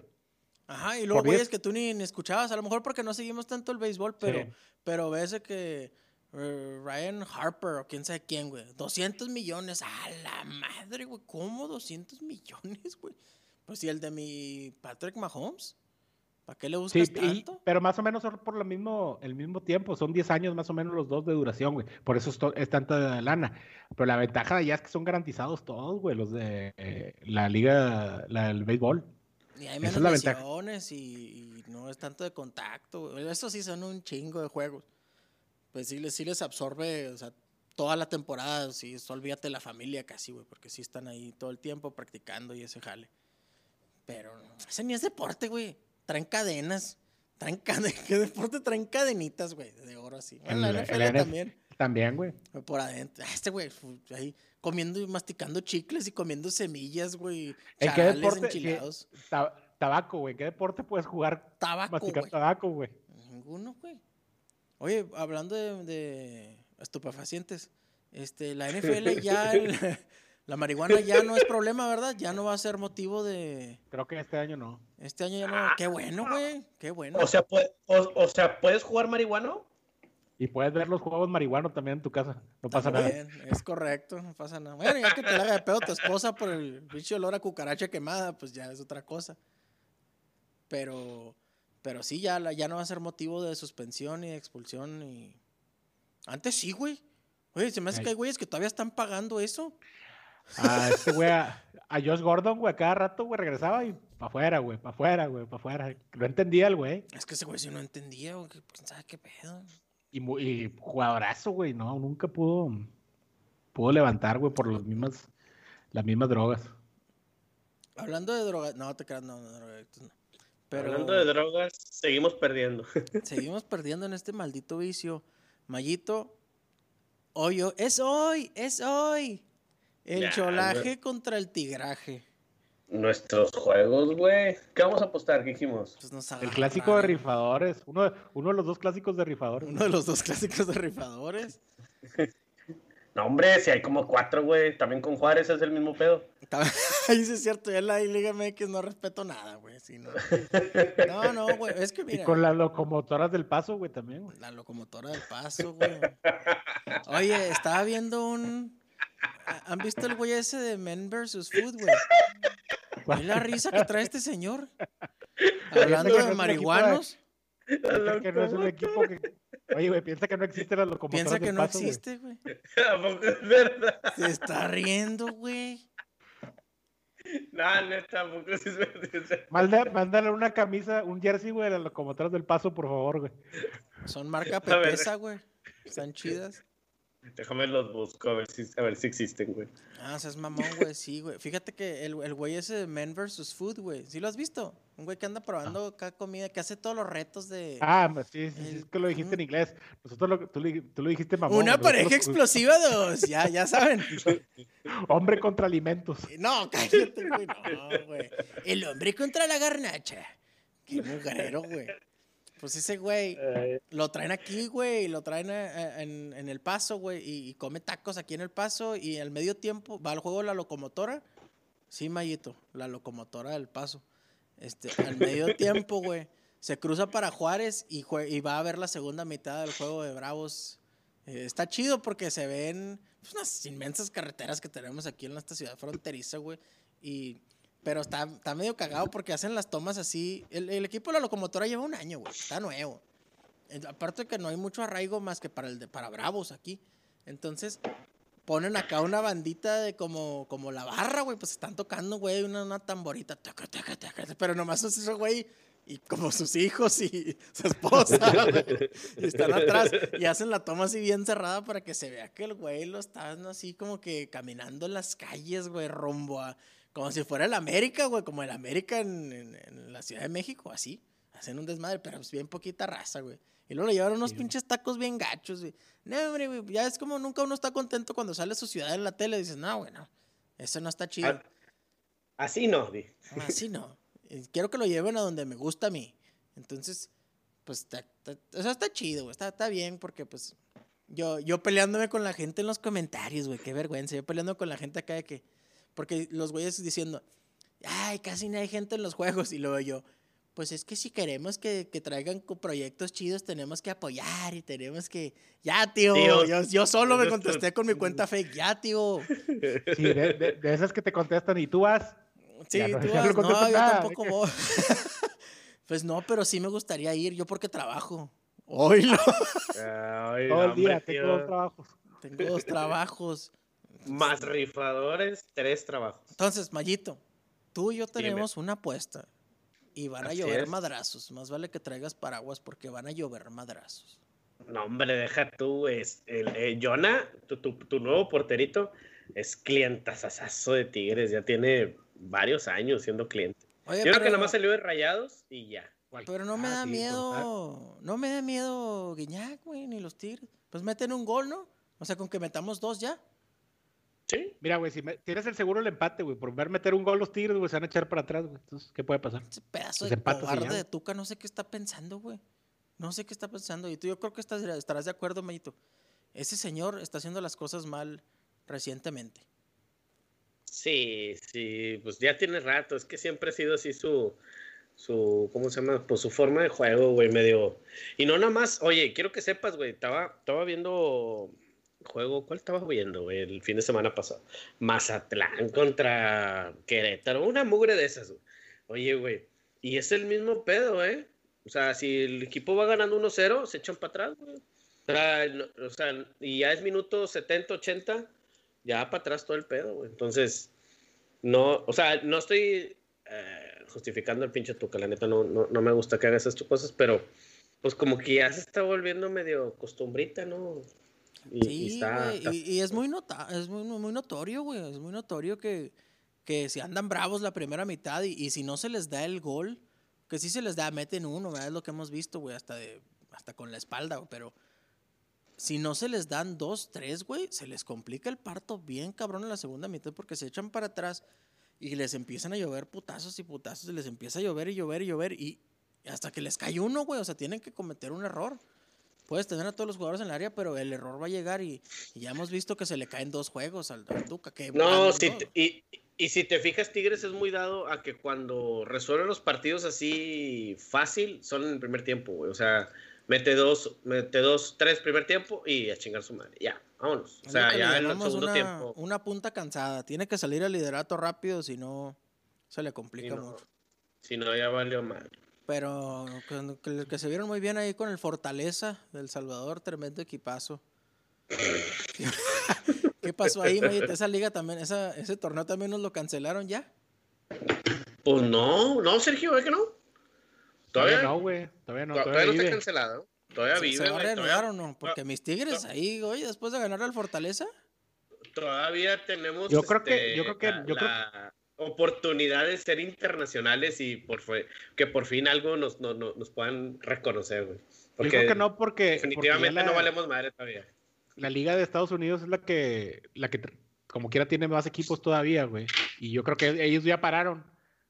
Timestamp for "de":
14.00-14.10, 21.26-21.32, 26.30-26.72, 32.22-32.30, 34.40-34.46, 49.72-49.98, 65.54-65.84, 65.84-66.58, 73.24-73.80, 85.54-85.62, 93.44-93.54, 94.30-94.36, 118.34-118.42, 121.12-121.24, 136.96-137.02, 138.50-138.54, 139.16-139.24, 139.82-139.88, 140.68-140.74, 160.58-160.76, 166.16-166.34, 192.74-192.86, 197.48-197.78, 230.02-230.14, 241.12-241.18, 244.22-244.28, 245.78-245.86, 249.82-249.94, 270.22-270.28, 295.14-295.24, 310.02-310.34, 310.34-310.52, 310.52-310.74, 314.24-314.30, 340.74-340.84, 344.70-344.76, 360.10-360.16, 360.74-360.84, 365.04-365.10, 376.62-376.68, 383.76-383.82, 387.96-388.04, 422.76-423.00, 486.72-486.78, 492.66-492.76, 501.76-501.82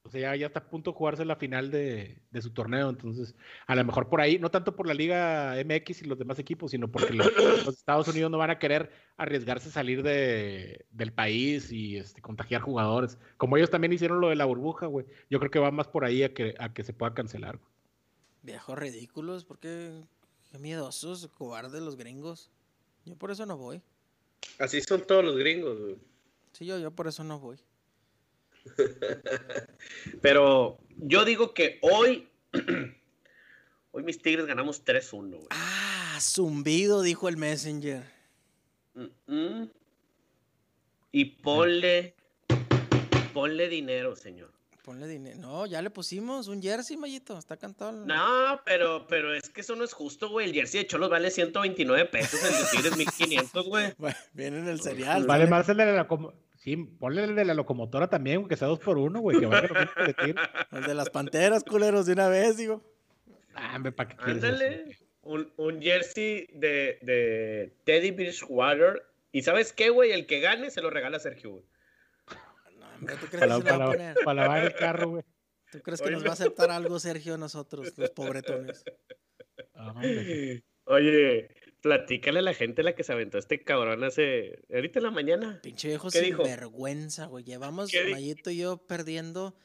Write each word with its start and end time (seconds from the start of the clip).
O 0.07 0.11
sea, 0.11 0.21
ya, 0.21 0.37
ya 0.37 0.47
está 0.47 0.61
a 0.61 0.71
punto 0.71 0.93
de 0.93 0.97
jugarse 0.97 1.25
la 1.25 1.37
final 1.37 1.71
de, 1.71 2.19
de 2.31 2.43
su 2.43 2.51
torneo. 2.51 2.89
Entonces, 2.89 3.35
a 3.67 3.75
lo 3.75 3.85
mejor 3.85 4.09
por 4.09 4.21
ahí, 4.21 4.39
no 4.39 4.51
tanto 4.51 4.77
por 4.77 4.87
la 4.87 4.95
Liga 4.95 5.57
MX 5.65 6.03
y 6.03 6.05
los 6.05 6.19
demás 6.19 6.39
equipos, 6.39 6.71
sino 6.71 6.89
porque 6.89 7.13
los, 7.13 7.27
los 7.67 7.77
Estados 7.77 8.07
Unidos 8.09 8.31
no 8.31 8.39
van 8.39 8.51
a 8.51 8.59
querer 8.59 8.93
arriesgarse 9.17 9.69
a 9.69 9.73
salir 9.73 10.03
de, 10.03 10.87
del 10.93 11.13
país 11.13 11.73
y 11.73 11.97
este, 11.97 12.23
contagiar 12.23 12.63
jugadores. 12.63 13.19
Como 13.37 13.57
ellos 13.57 13.71
también 13.71 13.93
hicieron 13.93 14.21
lo 14.21 14.29
de 14.29 14.37
la 14.37 14.45
burbuja, 14.45 14.87
güey. 14.87 15.07
Yo 15.29 15.41
creo 15.41 15.51
que 15.51 15.59
va 15.59 15.71
más 15.71 15.89
por 15.89 16.05
ahí 16.05 16.23
a 16.23 16.33
que, 16.33 16.55
a 16.59 16.73
que 16.73 16.85
se 16.85 16.93
pueda 16.93 17.13
cancelar. 17.13 17.59
güey. 17.59 17.71
Viejos 18.43 18.79
ridículos, 18.79 19.45
porque 19.45 20.05
qué 20.53 20.59
miedosos, 20.59 21.27
cobardes 21.37 21.83
los 21.83 21.97
gringos. 21.97 22.51
Yo 23.05 23.17
por 23.17 23.33
eso 23.33 23.45
no 23.45 23.57
voy. 23.57 23.83
Así 24.61 24.81
son 24.81 25.05
todos 25.05 25.25
los 25.25 25.37
gringos, 25.37 25.81
güey. 25.81 25.97
Sí, 26.53 26.65
yo, 26.65 26.79
yo 26.79 26.93
por 26.93 27.09
eso 27.09 27.25
no 27.25 27.41
voy. 27.41 27.59
Pero 30.23 30.79
yo 30.97 31.25
digo 31.25 31.55
que 31.55 31.79
hoy, 31.83 32.29
hoy 33.93 34.03
mis 34.03 34.21
Tigres 34.21 34.47
ganamos 34.47 34.85
3-1, 34.85 35.31
güey. 35.31 35.47
Ah, 35.51 36.19
zumbido, 36.21 37.03
dijo 37.03 37.29
el 37.29 37.37
Messenger. 37.37 38.05
Mm, 38.95 39.33
mm. 39.33 39.71
Y 41.13 41.25
ponle, 41.25 42.15
ponle 43.33 43.69
dinero, 43.69 44.17
señor. 44.17 44.53
Ponle 44.87 45.09
dinero. 45.09 45.39
No, 45.39 45.67
ya 45.67 45.83
le 45.83 45.91
pusimos 45.91 46.47
un 46.47 46.63
jersey, 46.63 46.97
Mayito. 46.97 47.37
Está 47.37 47.57
cantado. 47.57 48.05
No, 48.07 48.61
pero, 48.65 49.07
pero 49.09 49.35
es 49.35 49.49
que 49.49 49.63
eso 49.63 49.75
no 49.75 49.83
es 49.83 49.93
justo, 49.93 50.29
güey. 50.29 50.47
El 50.47 50.55
jersey 50.55 50.83
de 50.83 50.87
Cholos 50.87 51.11
vale 51.11 51.31
129 51.31 52.05
pesos, 52.05 52.41
el 52.45 52.53
de 52.53 52.71
Tigres 52.71 52.97
1500, 52.97 53.67
güey. 53.67 53.93
viene 54.33 54.59
en 54.59 54.69
el 54.69 54.81
cereal. 54.81 55.27
Vale 55.27 55.49
más 55.49 55.69
el 55.69 55.79
de 55.79 55.87
la 55.87 56.07
Sí, 56.67 56.75
ponle 56.77 57.23
el 57.23 57.37
de 57.37 57.45
la 57.45 57.55
locomotora 57.55 58.09
también, 58.09 58.49
que 58.49 58.57
sea 58.57 58.67
dos 58.67 58.81
por 58.81 58.99
uno, 58.99 59.21
güey. 59.21 59.39
Que 59.39 59.45
El 59.47 60.85
de 60.89 60.95
las 60.95 61.11
panteras, 61.11 61.63
culeros, 61.63 62.07
de 62.07 62.15
una 62.15 62.29
vez, 62.29 62.57
digo. 62.57 62.83
Ah, 63.55 63.79
¿para 63.95 64.09
qué 64.09 64.17
Ándale. 64.19 64.99
Un, 65.23 65.53
un, 65.59 65.81
jersey 65.81 66.49
de, 66.55 66.99
de 67.03 67.73
Teddy 67.85 68.11
Bridgewater. 68.11 69.01
Y 69.31 69.43
¿sabes 69.43 69.73
qué, 69.73 69.91
güey? 69.91 70.11
El 70.11 70.27
que 70.27 70.41
gane 70.41 70.73
se 70.73 70.83
lo 70.83 70.91
regala 70.91 71.19
a 71.19 71.21
Sergio, 71.21 71.51
güey. 71.51 71.65
¿tú 72.99 73.27
crees 73.29 73.47
para, 73.47 73.61
que 73.61 73.71
se 73.71 73.77
va 73.77 73.85
a 73.85 73.91
poner? 73.93 74.17
Para 74.25 74.43
lavar 74.43 74.65
el 74.65 74.75
carro, 74.75 75.09
güey. 75.11 75.23
¿Tú 75.71 75.81
crees 75.83 76.03
que 76.03 76.11
nos 76.11 76.25
va 76.25 76.31
a 76.31 76.33
aceptar 76.33 76.73
algo, 76.73 76.99
Sergio, 76.99 77.39
nosotros, 77.39 77.97
los 77.97 78.11
pobretones? 78.11 78.85
Oye, 80.87 81.49
platícale 81.87 82.41
a 82.41 82.43
la 82.43 82.55
gente 82.55 82.83
la 82.83 82.95
que 82.95 83.05
se 83.05 83.13
aventó 83.13 83.39
este 83.39 83.63
cabrón 83.63 84.03
hace. 84.05 84.61
ahorita 84.73 84.99
en 84.99 85.03
la 85.05 85.11
mañana. 85.11 85.61
Pinche 85.63 85.89
viejo 85.89 86.11
sin 86.11 86.37
vergüenza, 86.37 87.27
güey. 87.27 87.45
Llevamos, 87.45 87.91
Mayito 88.11 88.51
y 88.51 88.59
yo, 88.59 88.79
perdiendo. 88.79 89.57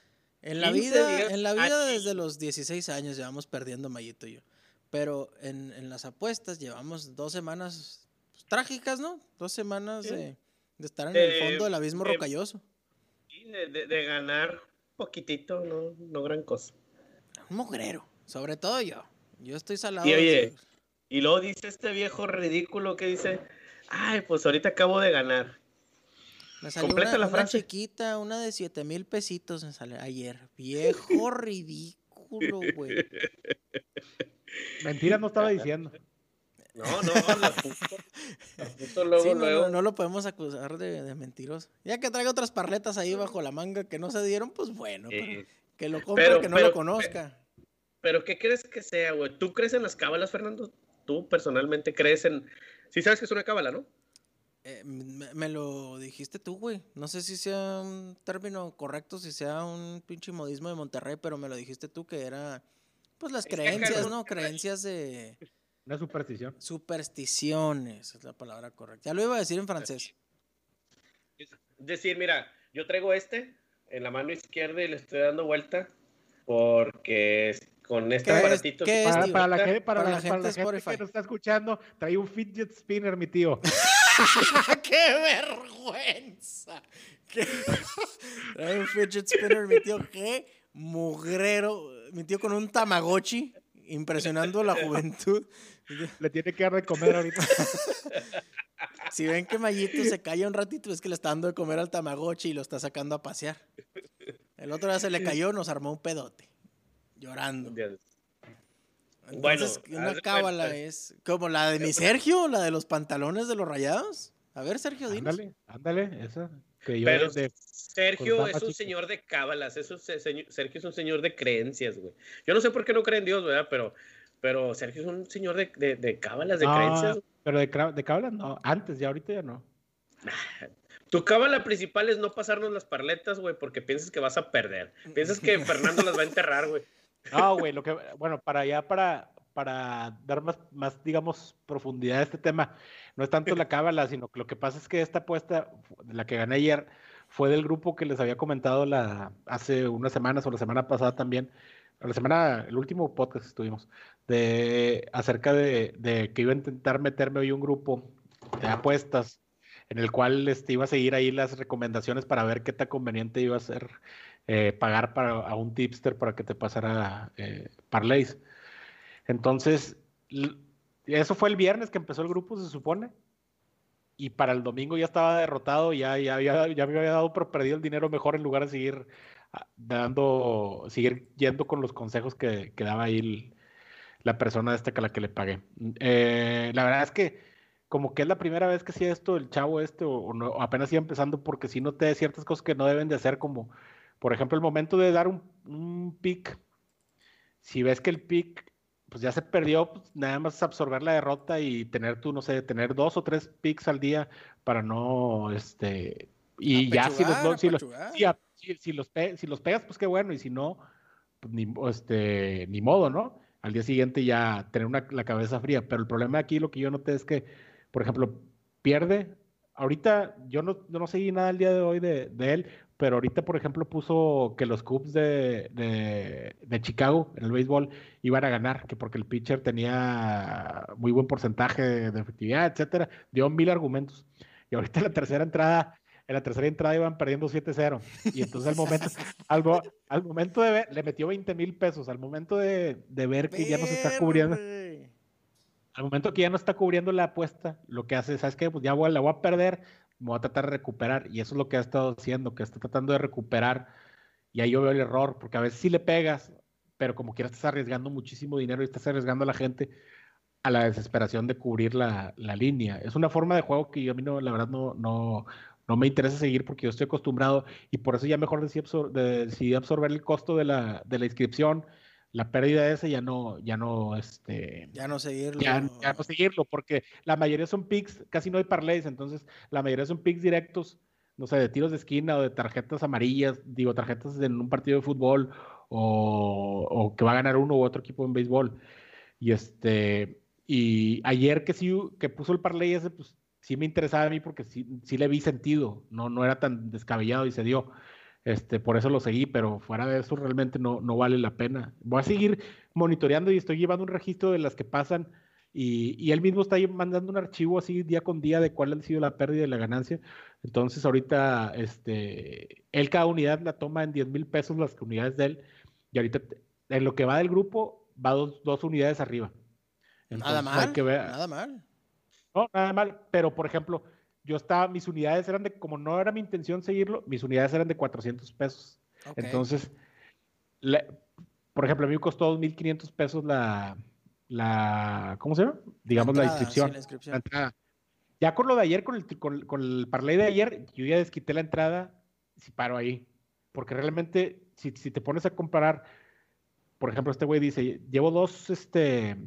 En 0.44 0.60
la 0.62 0.72
vida, 0.72 1.32
en 1.32 1.44
la 1.44 1.54
vida 1.54 1.86
desde 1.86 2.16
los 2.16 2.40
16 2.40 2.90
años 2.90 3.16
llevamos 3.18 3.48
perdiendo 3.48 3.90
Mayito 3.90 4.28
y 4.28 4.34
yo. 4.36 4.42
Pero 4.90 5.32
en, 5.42 5.72
en 5.74 5.90
las 5.90 6.06
apuestas 6.06 6.60
llevamos 6.60 7.16
dos 7.16 7.32
semanas 7.32 8.08
pues, 8.32 8.46
trágicas, 8.46 9.00
¿no? 9.00 9.20
Dos 9.40 9.52
semanas 9.52 10.06
de, 10.06 10.38
de, 10.78 10.86
estar 10.86 11.08
en 11.08 11.16
el 11.16 11.40
fondo 11.40 11.64
del 11.64 11.74
abismo 11.74 12.04
rocalloso 12.04 12.62
de, 13.52 14.06
ganar 14.06 14.62
poquitito, 14.96 15.62
no, 15.62 15.96
no 15.98 16.24
gran 16.24 16.44
cosa. 16.44 16.74
Un 17.50 17.58
mugrero, 17.58 18.06
sobre 18.26 18.58
todo 18.58 18.82
yo. 18.82 19.04
Yo 19.40 19.58
estoy 19.58 19.78
salado. 19.78 20.08
Y 20.08 20.14
oye, 20.14 20.54
y 21.12 21.20
luego 21.20 21.42
dice 21.42 21.68
este 21.68 21.92
viejo 21.92 22.26
ridículo 22.26 22.96
que 22.96 23.06
dice, 23.06 23.42
ay, 23.90 24.22
pues 24.22 24.46
ahorita 24.46 24.70
acabo 24.70 25.02
de 25.02 25.12
ganar. 25.12 25.60
Me 26.62 26.72
salió 26.72 26.88
Completa 26.88 27.18
una, 27.18 27.18
la 27.18 27.28
frase. 27.28 27.58
chiquita, 27.60 28.18
una 28.18 28.40
de 28.40 28.54
siete 28.54 28.86
mil 28.86 29.04
pesitos 29.04 29.66
me 29.66 29.74
salió 29.74 30.00
ayer. 30.00 30.40
Viejo 30.56 31.30
ridículo, 31.32 32.62
güey. 32.74 32.96
Mentira 34.86 35.18
no 35.18 35.28
estaba 35.28 35.50
diciendo. 35.50 35.92
No, 36.76 36.86
no, 37.02 37.14
la 37.42 37.52
puso, 37.52 39.04
luego, 39.04 39.36
no, 39.36 39.68
No, 39.68 39.82
lo 39.82 39.94
podemos 39.94 40.26
acusar 40.26 40.78
de, 40.78 41.14
mentiroso. 41.16 41.68
Ya 41.84 42.00
que 42.00 42.10
traiga 42.10 42.32
otras 42.32 42.52
parletas 42.52 42.98
ahí 42.98 43.16
bajo 43.16 43.42
la 43.42 43.52
manga 43.52 43.84
que 43.84 44.00
no 44.00 44.12
se 44.12 44.24
dieron, 44.24 44.52
pues 44.52 44.70
bueno, 44.70 45.10
que 45.10 45.90
lo 45.90 46.02
compre, 46.02 46.40
que 46.40 46.48
no 46.48 46.58
lo 46.58 46.72
conozca. 46.72 47.38
Pero, 48.00 48.24
¿qué 48.24 48.40
crees 48.40 48.64
que 48.64 48.82
sea, 48.82 49.12
güey? 49.12 49.38
¿Tú 49.38 49.54
crees 49.54 49.74
en 49.74 49.84
las 49.84 49.98
cábalas, 49.98 50.32
Fernando? 50.32 50.72
¿Tú 51.12 51.28
personalmente 51.28 51.94
crees 51.94 52.24
en...? 52.24 52.46
Sí 52.90 53.02
sabes 53.02 53.20
que 53.20 53.26
es 53.26 53.32
una 53.32 53.44
cábala, 53.44 53.70
¿no? 53.70 53.86
Eh, 54.64 54.82
me, 54.86 55.50
lo 55.50 56.00
dijiste 56.00 56.40
tú, 56.40 56.58
güey. 56.58 56.82
No 56.96 57.10
sé 57.10 57.22
si 57.22 57.36
sea 57.36 57.82
un 57.82 58.18
término 58.24 58.78
correcto, 58.78 59.20
si 59.20 59.34
sea 59.34 59.66
un 59.66 60.02
pinche 60.06 60.32
modismo 60.32 60.70
de 60.70 60.76
Monterrey, 60.76 61.18
pero 61.22 61.38
me 61.38 61.50
lo 61.50 61.58
dijiste 61.58 61.90
tú 61.90 62.06
que 62.06 62.22
era, 62.22 62.64
pues 63.18 63.34
las 63.34 63.46
creencias, 63.46 64.10
¿no? 64.10 64.24
Creencias 64.24 64.84
de 64.84 65.38
una 65.86 65.98
superstición. 65.98 66.56
Supersticiones 66.60 68.16
es 68.16 68.24
la 68.24 68.32
palabra 68.32 68.72
correcta. 68.72 69.10
Ya 69.10 69.14
lo 69.14 69.22
iba 69.22 69.36
a 69.36 69.40
decir 69.40 69.60
en 69.60 69.68
francés. 69.68 70.16
Es 71.38 71.50
decir, 71.78 72.18
mira, 72.18 72.50
yo 72.74 72.88
traigo 72.88 73.12
este 73.12 73.54
en 73.88 74.04
la 74.04 74.12
mano 74.12 74.32
izquierda 74.32 74.82
y 74.82 74.88
le 74.88 74.96
estoy 74.96 75.20
dando 75.20 75.44
vuelta 75.44 75.90
porque 76.46 77.50
con 77.92 78.10
este 78.14 78.32
aparatito. 78.32 78.86
para, 78.86 79.48
la, 79.50 79.58
gente, 79.58 79.82
para, 79.82 80.04
la, 80.10 80.22
gente, 80.22 80.54
que 80.54 80.98
nos 80.98 81.10
está 81.10 81.20
escuchando, 81.20 81.78
trae 82.00 82.16
un 82.16 82.26
fidget 82.26 82.72
spinner, 82.74 83.18
mi 83.18 83.28
tío. 83.28 83.60
¡Qué 84.82 85.14
vergüenza! 85.20 86.82
trae 88.56 88.80
un 88.80 88.88
fidget 88.88 89.28
spinner, 89.28 89.68
mi 89.68 89.82
tío. 89.82 90.00
¡Qué 90.10 90.46
mugrero! 90.72 91.90
Mi 92.14 92.24
tío 92.24 92.40
con 92.40 92.54
un 92.54 92.70
tamagotchi 92.70 93.54
impresionando 93.88 94.62
a 94.62 94.64
la 94.64 94.76
juventud. 94.76 95.46
Le 96.20 96.30
tiene 96.30 96.54
que 96.54 96.64
dar 96.64 96.76
de 96.76 96.86
comer 96.86 97.14
ahorita. 97.14 97.46
Si 99.12 99.28
ven 99.28 99.46
que 99.46 99.60
Mayito 99.60 100.06
se 100.06 100.22
calla 100.22 100.48
un 100.48 100.54
ratito, 100.54 100.92
es 100.94 101.02
que 101.02 101.10
le 101.10 101.16
está 101.16 101.30
dando 101.30 101.48
de 101.48 101.54
comer 101.54 101.78
al 101.78 101.90
Tamagotchi 101.90 102.50
y 102.50 102.54
lo 102.54 102.62
está 102.62 102.80
sacando 102.80 103.14
a 103.14 103.22
pasear. 103.22 103.58
El 104.56 104.72
otro 104.72 104.90
día 104.90 105.00
se 105.00 105.10
le 105.10 105.22
cayó, 105.22 105.52
nos 105.52 105.68
armó 105.68 105.92
un 105.92 106.02
pedote. 106.02 106.51
Llorando. 107.22 107.72
Entonces, 109.32 109.80
una 109.90 110.14
cábala 110.16 110.76
es 110.76 111.16
como 111.24 111.48
la 111.48 111.72
de 111.72 111.80
mi 111.80 111.94
Sergio, 111.94 112.48
la 112.48 112.62
de 112.62 112.72
los 112.72 112.86
pantalones 112.86 113.48
de 113.48 113.56
los 113.56 113.68
rayados. 113.68 114.34
A 114.56 114.64
ver, 114.64 114.80
Sergio, 114.80 115.10
dinos. 115.10 115.40
Ándale, 115.40 115.54
ándale, 115.68 116.26
esa. 116.26 116.50
Pero 116.86 117.30
Sergio 117.30 118.48
es 118.48 118.62
un 118.62 118.74
señor 118.74 119.08
de 119.08 119.22
cábalas, 119.22 119.76
Sergio 119.76 120.80
es 120.80 120.84
un 120.84 120.94
señor 120.94 121.22
de 121.22 121.36
creencias, 121.36 121.98
güey. 121.98 122.14
Yo 122.46 122.54
no 122.54 122.60
sé 122.60 122.72
por 122.72 122.84
qué 122.84 122.92
no 122.92 123.04
cree 123.04 123.20
en 123.20 123.26
Dios, 123.26 123.46
¿verdad? 123.46 123.68
Pero 123.70 123.94
pero 124.42 124.74
Sergio 124.74 125.04
es 125.04 125.08
un 125.08 125.30
señor 125.30 125.56
de, 125.56 125.72
de, 125.78 125.96
de 125.96 126.20
cábalas, 126.20 126.60
de 126.60 126.66
creencias. 126.66 127.20
Pero 127.44 127.60
de, 127.60 127.68
de 127.68 128.04
cábalas 128.04 128.34
no, 128.34 128.60
antes, 128.64 128.98
ya 128.98 129.08
ahorita 129.08 129.34
ya 129.34 129.44
no. 129.44 129.64
Tu 131.12 131.24
cábala 131.24 131.64
principal 131.64 132.10
es 132.10 132.18
no 132.18 132.32
pasarnos 132.32 132.72
las 132.72 132.86
parletas, 132.86 133.40
güey, 133.40 133.56
porque 133.58 133.82
piensas 133.82 134.10
que 134.10 134.20
vas 134.20 134.38
a 134.38 134.50
perder. 134.50 134.94
Piensas 135.14 135.40
que 135.40 135.60
Fernando 135.66 136.02
las 136.02 136.18
va 136.18 136.22
a 136.22 136.26
enterrar, 136.26 136.68
güey. 136.68 136.82
No, 137.32 137.58
güey, 137.58 137.72
lo 137.72 137.84
que, 137.84 137.96
bueno, 138.18 138.40
para 138.40 138.62
allá, 138.62 138.88
para, 138.88 139.32
para 139.54 140.18
dar 140.26 140.42
más, 140.42 140.58
más, 140.72 141.04
digamos, 141.04 141.56
profundidad 141.66 142.20
a 142.20 142.24
este 142.24 142.38
tema, 142.38 142.76
no 143.16 143.24
es 143.24 143.30
tanto 143.30 143.56
la 143.56 143.68
cábala, 143.68 144.08
sino 144.08 144.28
que 144.28 144.40
lo 144.40 144.48
que 144.48 144.56
pasa 144.56 144.78
es 144.78 144.88
que 144.88 145.02
esta 145.02 145.20
apuesta, 145.20 145.72
la 146.08 146.26
que 146.26 146.38
gané 146.38 146.56
ayer, 146.56 146.88
fue 147.28 147.50
del 147.50 147.64
grupo 147.64 147.96
que 147.96 148.06
les 148.06 148.20
había 148.20 148.38
comentado 148.38 148.86
la, 148.86 149.32
hace 149.46 149.88
unas 149.88 150.12
semanas 150.12 150.46
o 150.46 150.52
la 150.52 150.58
semana 150.58 150.88
pasada 150.88 151.16
también, 151.16 151.52
la 152.00 152.14
semana, 152.14 152.66
el 152.68 152.78
último 152.78 153.14
podcast 153.14 153.46
estuvimos, 153.46 153.88
de 154.28 155.08
acerca 155.14 155.54
de, 155.54 156.32
que 156.34 156.42
iba 156.42 156.52
a 156.52 156.56
intentar 156.56 157.00
meterme 157.00 157.42
hoy 157.42 157.52
un 157.52 157.62
grupo 157.62 158.04
de 158.60 158.68
apuestas 158.68 159.40
en 159.90 160.00
el 160.00 160.12
cual 160.12 160.48
este, 160.48 160.74
iba 160.74 160.86
a 160.86 160.88
seguir 160.88 161.16
ahí 161.16 161.32
las 161.32 161.58
recomendaciones 161.58 162.26
para 162.26 162.44
ver 162.44 162.64
qué 162.64 162.74
tan 162.74 162.88
conveniente 162.88 163.42
iba 163.42 163.58
a 163.58 163.60
ser 163.60 163.90
eh, 164.48 164.74
pagar 164.74 165.14
para, 165.14 165.32
a 165.32 165.56
un 165.56 165.74
tipster 165.74 166.18
para 166.18 166.36
que 166.36 166.44
te 166.44 166.56
pasara 166.56 167.32
eh, 167.38 167.70
parlays. 167.90 168.38
Entonces, 169.28 169.98
eso 171.06 171.36
fue 171.36 171.50
el 171.50 171.56
viernes 171.56 171.90
que 171.90 171.98
empezó 171.98 172.22
el 172.22 172.28
grupo, 172.28 172.58
se 172.58 172.70
supone. 172.70 173.10
Y 174.18 174.32
para 174.32 174.52
el 174.52 174.64
domingo 174.64 174.98
ya 174.98 175.06
estaba 175.06 175.40
derrotado, 175.40 175.94
ya, 175.94 176.18
ya, 176.18 176.40
ya, 176.42 176.68
ya 176.68 176.88
me 176.88 176.98
había 177.00 177.12
dado 177.12 177.34
por 177.34 177.50
perdido 177.50 177.76
el 177.76 177.82
dinero 177.82 178.10
mejor 178.10 178.36
en 178.36 178.44
lugar 178.44 178.64
de 178.64 178.72
seguir 178.72 179.08
dando, 179.76 180.86
seguir 180.90 181.30
yendo 181.38 181.66
con 181.66 181.82
los 181.82 181.94
consejos 181.94 182.36
que, 182.36 182.74
que 182.76 182.84
daba 182.84 183.04
ahí 183.04 183.54
la 184.24 184.38
persona 184.38 184.76
esta 184.76 184.94
que 184.94 185.02
la 185.02 185.10
que 185.10 185.22
le 185.22 185.30
pagué. 185.30 185.62
Eh, 186.00 186.72
la 186.74 186.84
verdad 186.84 187.04
es 187.04 187.12
que 187.12 187.42
como 187.88 188.14
que 188.14 188.22
es 188.22 188.28
la 188.28 188.38
primera 188.38 188.68
vez 188.68 188.84
que 188.84 188.92
hacía 188.92 189.12
esto 189.12 189.36
el 189.36 189.50
chavo 189.50 189.82
este 189.82 190.06
o, 190.06 190.34
no, 190.34 190.62
apenas 190.62 190.92
iba 190.94 191.02
empezando 191.02 191.44
porque 191.44 191.68
si 191.68 191.82
no 191.82 191.94
te 191.94 192.14
ciertas 192.16 192.46
cosas 192.46 192.64
que 192.64 192.76
no 192.76 192.86
deben 192.86 193.10
de 193.10 193.16
hacer 193.16 193.38
como 193.38 193.70
por 194.22 194.32
ejemplo 194.32 194.56
el 194.56 194.62
momento 194.62 194.98
de 194.98 195.12
dar 195.12 195.28
un, 195.28 195.42
un 195.66 196.18
pick 196.22 196.58
si 197.60 197.84
ves 197.84 198.00
que 198.00 198.12
el 198.12 198.22
pick 198.22 198.72
pues 199.10 199.22
ya 199.22 199.34
se 199.34 199.42
perdió 199.42 199.92
pues 199.92 200.16
nada 200.16 200.40
más 200.40 200.64
absorber 200.64 201.04
la 201.04 201.14
derrota 201.14 201.60
y 201.60 201.84
tener 201.84 202.22
tú 202.22 202.32
no 202.32 202.42
sé 202.42 202.62
tener 202.62 202.96
dos 202.96 203.18
o 203.18 203.24
tres 203.24 203.50
picks 203.60 203.90
al 203.90 204.00
día 204.00 204.30
para 204.64 204.82
no 204.82 205.52
este 205.52 206.32
y 206.64 206.92
ya 206.92 207.10
si 207.10 207.24
los, 207.24 207.60
si, 207.60 207.70
los, 207.72 207.82
si, 208.80 208.94
los 208.94 209.12
si 209.36 209.48
los 209.48 209.62
pegas, 209.62 209.82
pues 209.82 209.98
qué 209.98 210.06
bueno, 210.06 210.32
y 210.32 210.38
si 210.38 210.52
no, 210.52 210.78
pues 211.40 211.52
ni, 211.52 211.74
este, 211.90 212.68
ni 212.68 212.82
modo, 212.82 213.10
¿no? 213.10 213.40
Al 213.64 213.74
día 213.74 213.82
siguiente 213.82 214.24
ya 214.24 214.70
tener 214.72 214.86
una, 214.86 215.08
la 215.10 215.24
cabeza 215.24 215.60
fría. 215.60 215.88
Pero 215.88 216.04
el 216.04 216.08
problema 216.08 216.38
aquí, 216.38 216.60
lo 216.60 216.70
que 216.70 216.80
yo 216.80 216.92
noté 216.92 217.16
es 217.16 217.26
que, 217.26 217.46
por 217.90 218.04
ejemplo, 218.04 218.40
pierde. 218.84 219.36
Ahorita 219.74 220.36
yo 220.50 220.62
no, 220.62 220.86
no 220.90 221.08
seguí 221.08 221.32
nada 221.32 221.50
el 221.50 221.58
día 221.58 221.74
de 221.74 221.82
hoy 221.82 222.00
de, 222.00 222.30
de, 222.30 222.54
él, 222.54 222.68
pero 223.02 223.16
ahorita, 223.16 223.42
por 223.42 223.56
ejemplo, 223.56 223.90
puso 223.90 224.54
que 224.56 224.68
los 224.68 224.84
Cubs 224.84 225.12
de, 225.12 225.72
de, 225.74 226.56
de, 226.62 226.82
Chicago 226.82 227.34
en 227.36 227.46
el 227.46 227.52
béisbol 227.52 227.90
iban 228.22 228.46
a 228.46 228.50
ganar, 228.50 228.86
que 228.86 228.96
porque 228.96 229.18
el 229.18 229.26
pitcher 229.26 229.64
tenía 229.64 230.86
muy 230.98 231.12
buen 231.12 231.26
porcentaje 231.26 231.82
de 231.82 232.22
efectividad, 232.22 232.68
etcétera. 232.68 233.10
Dio 233.32 233.50
mil 233.50 233.72
argumentos. 233.72 234.24
Y 234.70 234.76
ahorita 234.76 235.02
la 235.02 235.10
tercera 235.10 235.44
entrada 235.44 235.96
en 236.28 236.36
la 236.36 236.44
tercera 236.44 236.68
entrada 236.68 236.96
iban 236.96 237.18
perdiendo 237.18 237.48
7-0. 237.50 238.02
Y 238.36 238.44
entonces 238.44 238.70
al 238.70 238.76
momento, 238.76 239.08
al, 239.48 239.64
al, 240.08 240.24
momento 240.24 240.62
de 240.62 240.72
ver, 240.72 240.88
le 240.92 241.02
metió 241.02 241.26
20 241.26 241.56
mil 241.56 241.76
pesos. 241.76 242.08
Al 242.08 242.20
momento 242.20 242.56
de, 242.56 243.04
de 243.10 243.26
ver 243.26 243.50
que 243.50 243.68
ya 243.68 243.80
no 243.80 243.88
se 243.88 243.96
está 243.96 244.20
cubriendo. 244.20 244.58
Al 245.94 246.04
momento 246.04 246.36
que 246.36 246.44
ya 246.44 246.52
no 246.52 246.56
está 246.56 246.76
cubriendo 246.76 247.12
la 247.12 247.24
apuesta, 247.24 247.80
lo 247.88 248.06
que 248.06 248.16
hace, 248.16 248.38
¿sabes 248.38 248.56
qué? 248.56 248.70
Pues 248.70 248.84
ya 248.84 248.94
voy, 248.94 249.12
la 249.12 249.22
voy 249.22 249.32
a 249.32 249.42
perder, 249.42 249.82
me 250.22 250.36
a 250.36 250.42
tratar 250.42 250.66
de 250.66 250.72
recuperar. 250.72 251.28
Y 251.32 251.42
eso 251.42 251.56
es 251.56 251.58
lo 251.58 251.70
que 251.70 251.78
ha 251.78 251.82
estado 251.82 252.16
haciendo, 252.18 252.56
que 252.56 252.64
está 252.64 252.80
tratando 252.80 253.14
de 253.14 253.20
recuperar 253.20 253.88
Y 254.54 254.62
ahí 254.62 254.72
yo 254.72 254.82
veo 254.82 254.92
el 254.92 255.00
error, 255.00 255.38
porque 255.40 255.58
a 255.58 255.62
veces 255.62 255.80
sí 255.80 255.90
le 255.90 256.00
pegas, 256.00 256.52
pero 256.98 257.16
como 257.16 257.34
quieras 257.34 257.54
estás 257.54 257.66
arriesgando 257.66 258.10
muchísimo 258.10 258.58
dinero 258.58 258.82
y 258.84 258.86
estás 258.86 259.08
arriesgando 259.08 259.44
a 259.44 259.48
la 259.48 259.54
gente 259.54 259.90
a 260.64 260.72
la 260.72 260.86
desesperación 260.86 261.48
de 261.48 261.58
cubrir 261.58 261.96
la, 261.96 262.34
línea. 262.38 262.98
Es 262.98 263.16
una 263.16 263.30
forma 263.30 263.56
de 263.56 263.62
juego 263.62 263.92
que 263.92 264.04
yo 264.04 264.12
a 264.12 264.16
mí 264.16 264.22
no, 264.24 264.42
la 264.42 264.52
verdad 264.52 264.68
no, 264.68 264.94
no, 264.94 265.46
no 265.88 265.98
me 265.98 266.08
interesa 266.08 266.38
seguir 266.38 266.66
porque 266.66 266.84
yo 266.84 266.90
estoy 266.90 267.06
acostumbrado 267.06 267.66
y 267.90 267.98
por 267.98 268.16
eso 268.16 268.28
ya 268.28 268.38
mejor 268.38 268.62
decidí, 268.62 269.74
absorber 269.74 270.12
el 270.12 270.22
costo 270.22 270.56
de 270.56 270.66
la, 270.66 271.02
de 271.06 271.20
la 271.20 271.26
inscripción 271.26 271.86
la 272.34 272.52
pérdida 272.52 272.84
de 272.84 272.94
ese 272.94 273.10
ya 273.10 273.22
no, 273.22 273.60
ya 273.60 273.78
no, 273.78 274.16
este. 274.16 274.90
Ya 274.94 275.08
no 275.08 275.20
seguirlo. 275.20 275.62
Ya, 275.62 275.82
no 275.82 276.24
seguirlo, 276.24 276.66
porque 276.66 277.04
la 277.26 277.36
mayoría 277.36 277.68
son 277.68 277.88
picks, 277.88 278.24
casi 278.30 278.50
no 278.50 278.58
hay 278.58 278.64
parlays, 278.64 279.06
entonces 279.06 279.46
la 279.70 279.84
mayoría 279.84 280.06
son 280.06 280.20
picks 280.20 280.42
directos, 280.42 280.98
no 281.36 281.46
sé, 281.48 281.58
de 281.58 281.70
tiros 281.70 281.92
de 281.92 281.98
esquina 281.98 282.38
o 282.38 282.42
de 282.42 282.50
tarjetas 282.50 283.04
amarillas, 283.04 283.62
digo, 283.66 283.94
tarjetas 283.94 284.40
en 284.40 284.60
un 284.60 284.70
partido 284.70 285.00
de 285.00 285.06
fútbol 285.06 285.52
o, 285.90 287.14
que 287.18 287.26
va 287.26 287.32
a 287.32 287.36
ganar 287.36 287.58
uno 287.58 287.76
u 287.76 287.84
otro 287.84 288.02
equipo 288.02 288.24
en 288.26 288.34
béisbol. 288.34 288.80
Y 289.40 289.52
este, 289.52 290.42
y 290.66 291.20
ayer 291.26 291.66
que 291.66 291.74
sí, 291.74 291.94
que 292.18 292.30
puso 292.30 292.54
el 292.54 292.62
parlay 292.62 292.94
ese, 292.94 293.10
pues 293.10 293.36
sí 293.60 293.76
me 293.76 293.86
interesaba 293.86 294.26
a 294.26 294.30
mí 294.30 294.40
porque 294.40 294.64
sí, 294.64 294.88
sí 295.04 295.18
le 295.18 295.28
vi 295.28 295.42
sentido, 295.42 296.04
no, 296.10 296.30
no 296.30 296.46
era 296.46 296.60
tan 296.60 296.92
descabellado 296.92 297.46
y 297.46 297.52
se 297.52 297.64
dio. 297.64 297.92
Este, 298.44 298.80
por 298.80 298.98
eso 298.98 299.10
lo 299.10 299.20
seguí, 299.20 299.46
pero 299.46 299.80
fuera 299.80 300.08
de 300.08 300.20
eso 300.20 300.36
realmente 300.36 300.80
no, 300.80 301.00
no 301.02 301.16
vale 301.18 301.38
la 301.38 301.56
pena. 301.56 301.94
Voy 302.02 302.20
a 302.20 302.24
seguir 302.24 302.64
monitoreando 302.94 303.52
y 303.52 303.58
estoy 303.58 303.78
llevando 303.78 304.04
un 304.04 304.10
registro 304.10 304.52
de 304.52 304.60
las 304.60 304.76
que 304.76 304.84
pasan 304.84 305.32
y, 305.74 306.16
y 306.18 306.32
él 306.32 306.42
mismo 306.42 306.62
está 306.62 306.76
mandando 306.90 307.32
un 307.32 307.38
archivo 307.38 307.78
así 307.78 308.04
día 308.04 308.22
con 308.22 308.42
día 308.42 308.60
de 308.60 308.74
cuál 308.74 308.94
ha 308.94 309.02
sido 309.02 309.22
la 309.22 309.38
pérdida 309.38 309.64
y 309.64 309.68
la 309.68 309.78
ganancia. 309.78 310.20
Entonces 310.64 311.06
ahorita, 311.06 311.74
este, 311.76 312.84
él 312.92 313.10
cada 313.10 313.28
unidad 313.28 313.62
la 313.62 313.78
toma 313.78 314.04
en 314.04 314.12
10 314.12 314.28
mil 314.28 314.48
pesos 314.48 314.78
las 314.78 315.00
unidades 315.00 315.38
de 315.38 315.46
él 315.46 315.60
y 316.12 316.18
ahorita 316.18 316.42
en 316.90 317.04
lo 317.04 317.16
que 317.16 317.26
va 317.26 317.38
del 317.38 317.50
grupo 317.50 318.08
va 318.24 318.32
dos, 318.32 318.62
dos 318.64 318.84
unidades 318.84 319.20
arriba. 319.20 319.52
nada 320.30 320.62
mal, 320.62 320.94
nada 320.94 321.48
mal. 321.48 321.84
No, 322.54 322.68
nada 322.74 322.92
mal, 322.92 323.22
pero 323.32 323.56
por 323.56 323.66
ejemplo, 323.66 324.04
yo 324.44 324.56
estaba, 324.56 324.88
mis 324.88 325.08
unidades 325.08 325.48
eran 325.48 325.64
de, 325.64 325.74
como 325.74 325.98
no 325.98 326.20
era 326.20 326.32
mi 326.32 326.40
intención 326.40 326.82
seguirlo, 326.84 327.24
mis 327.28 327.44
unidades 327.44 327.74
eran 327.74 327.88
de 327.88 327.96
400 327.96 328.52
pesos. 328.54 329.00
Entonces, 329.36 329.92
por 331.74 331.86
ejemplo, 331.86 332.06
a 332.06 332.10
mí 332.10 332.16
me 332.16 332.20
costó 332.20 332.58
2.500 332.58 333.12
pesos 333.12 333.46
la, 333.46 333.98
la, 334.48 335.38
¿cómo 335.40 335.56
se 335.56 335.64
llama? 335.64 335.80
Digamos 336.04 336.36
la, 336.36 336.46
inscripción. 336.46 336.94
Ya 338.40 338.56
con 338.56 338.68
lo 338.68 338.76
de 338.76 338.82
ayer, 338.82 339.04
con 339.04 339.16
el, 339.16 339.38
con, 339.38 339.82
el 339.82 340.08
parlay 340.10 340.38
de 340.38 340.46
ayer, 340.46 340.86
yo 340.96 341.06
ya 341.06 341.18
desquité 341.18 341.54
la 341.54 341.62
entrada, 341.62 342.20
si 342.58 342.72
paro 342.72 342.98
ahí. 342.98 343.28
Porque 343.72 343.94
realmente, 343.94 344.64
si, 344.74 344.92
si 344.92 345.12
te 345.12 345.22
pones 345.22 345.46
a 345.46 345.52
comparar, 345.52 346.04
por 346.98 347.12
ejemplo, 347.12 347.32
este 347.32 347.46
güey 347.46 347.60
dice, 347.60 348.02
llevo 348.10 348.32
dos, 348.32 348.72
este, 348.72 349.38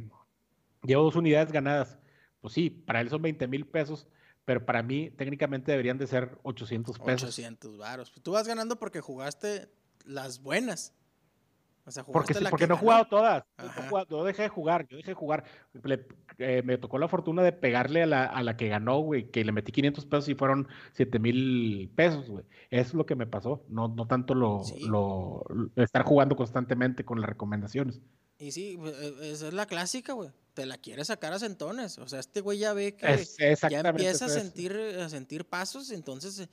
llevo 0.85 1.03
dos 1.03 1.17
unidades 1.17 1.51
ganadas. 1.51 1.99
Pues 2.41 2.55
sí, 2.55 2.71
para 2.71 3.01
él 3.01 3.09
son 3.09 3.23
20 3.23 3.49
mil 3.49 3.67
pesos 3.67 4.07
pero 4.45 4.65
para 4.65 4.83
mí 4.83 5.11
técnicamente 5.11 5.73
deberían 5.73 5.99
de 5.99 6.07
ser 6.07 6.39
800 6.43 6.99
pesos. 6.99 7.29
800 7.29 7.79
varos. 7.79 8.13
Tú 8.23 8.33
vas 8.33 8.47
ganando 8.47 8.77
porque 8.79 9.01
jugaste 9.01 9.69
las 10.05 10.43
buenas. 10.43 10.93
O 11.87 11.91
sea, 11.91 12.03
porque, 12.03 12.35
porque 12.49 12.67
no 12.67 12.77
he 12.77 12.79
jugado 12.79 13.07
todas. 13.07 13.45
Yo 14.09 14.25
dejé 14.25 14.43
de 14.43 14.49
jugar, 14.49 14.87
yo 14.89 14.97
dejé 14.97 15.11
de 15.11 15.15
jugar. 15.15 15.45
Eh, 16.39 16.63
me 16.65 16.79
tocó 16.79 16.99
la 16.99 17.09
fortuna 17.09 17.43
de 17.43 17.53
pegarle 17.53 18.03
a 18.03 18.07
la, 18.07 18.25
a 18.25 18.43
la 18.43 18.57
que 18.57 18.69
ganó, 18.69 19.01
güey, 19.01 19.31
que 19.31 19.45
le 19.45 19.53
metí 19.53 19.71
500 19.71 20.07
pesos 20.07 20.29
y 20.31 20.35
fueron 20.35 20.67
7 20.95 21.19
mil 21.19 21.91
pesos, 21.95 22.31
güey. 22.31 22.45
Eso 22.71 22.89
es 22.89 22.95
lo 22.95 23.05
que 23.05 23.17
me 23.17 23.27
pasó. 23.27 23.65
No, 23.69 23.89
no 23.89 24.07
tanto 24.07 24.35
lo, 24.35 24.63
lo, 24.89 25.45
estar 25.77 26.05
jugando 26.05 26.37
constantemente 26.37 27.05
con 27.05 27.21
las 27.21 27.29
recomendaciones. 27.29 28.01
Y 28.39 28.53
sí, 28.53 28.79
pues, 28.79 28.95
e, 28.99 29.33
esa 29.33 29.49
es 29.49 29.55
la 29.55 29.67
clásica, 29.67 30.15
güey 30.15 30.31
te 30.55 30.67
la 30.67 30.79
quiere 30.79 31.05
sacar 31.05 31.33
a 31.33 31.39
centones. 31.39 31.99
O 31.99 32.09
sea, 32.09 32.21
este 32.21 32.41
güey 32.41 32.59
ya 32.59 32.73
ve 32.73 32.97
que 32.97 33.27
ya 33.71 33.81
empieza 33.81 34.27
a 34.27 34.29
sentir, 34.29 34.73
a 34.73 35.09
sentir 35.09 35.45
pasos, 35.45 35.91
entonces, 35.91 36.49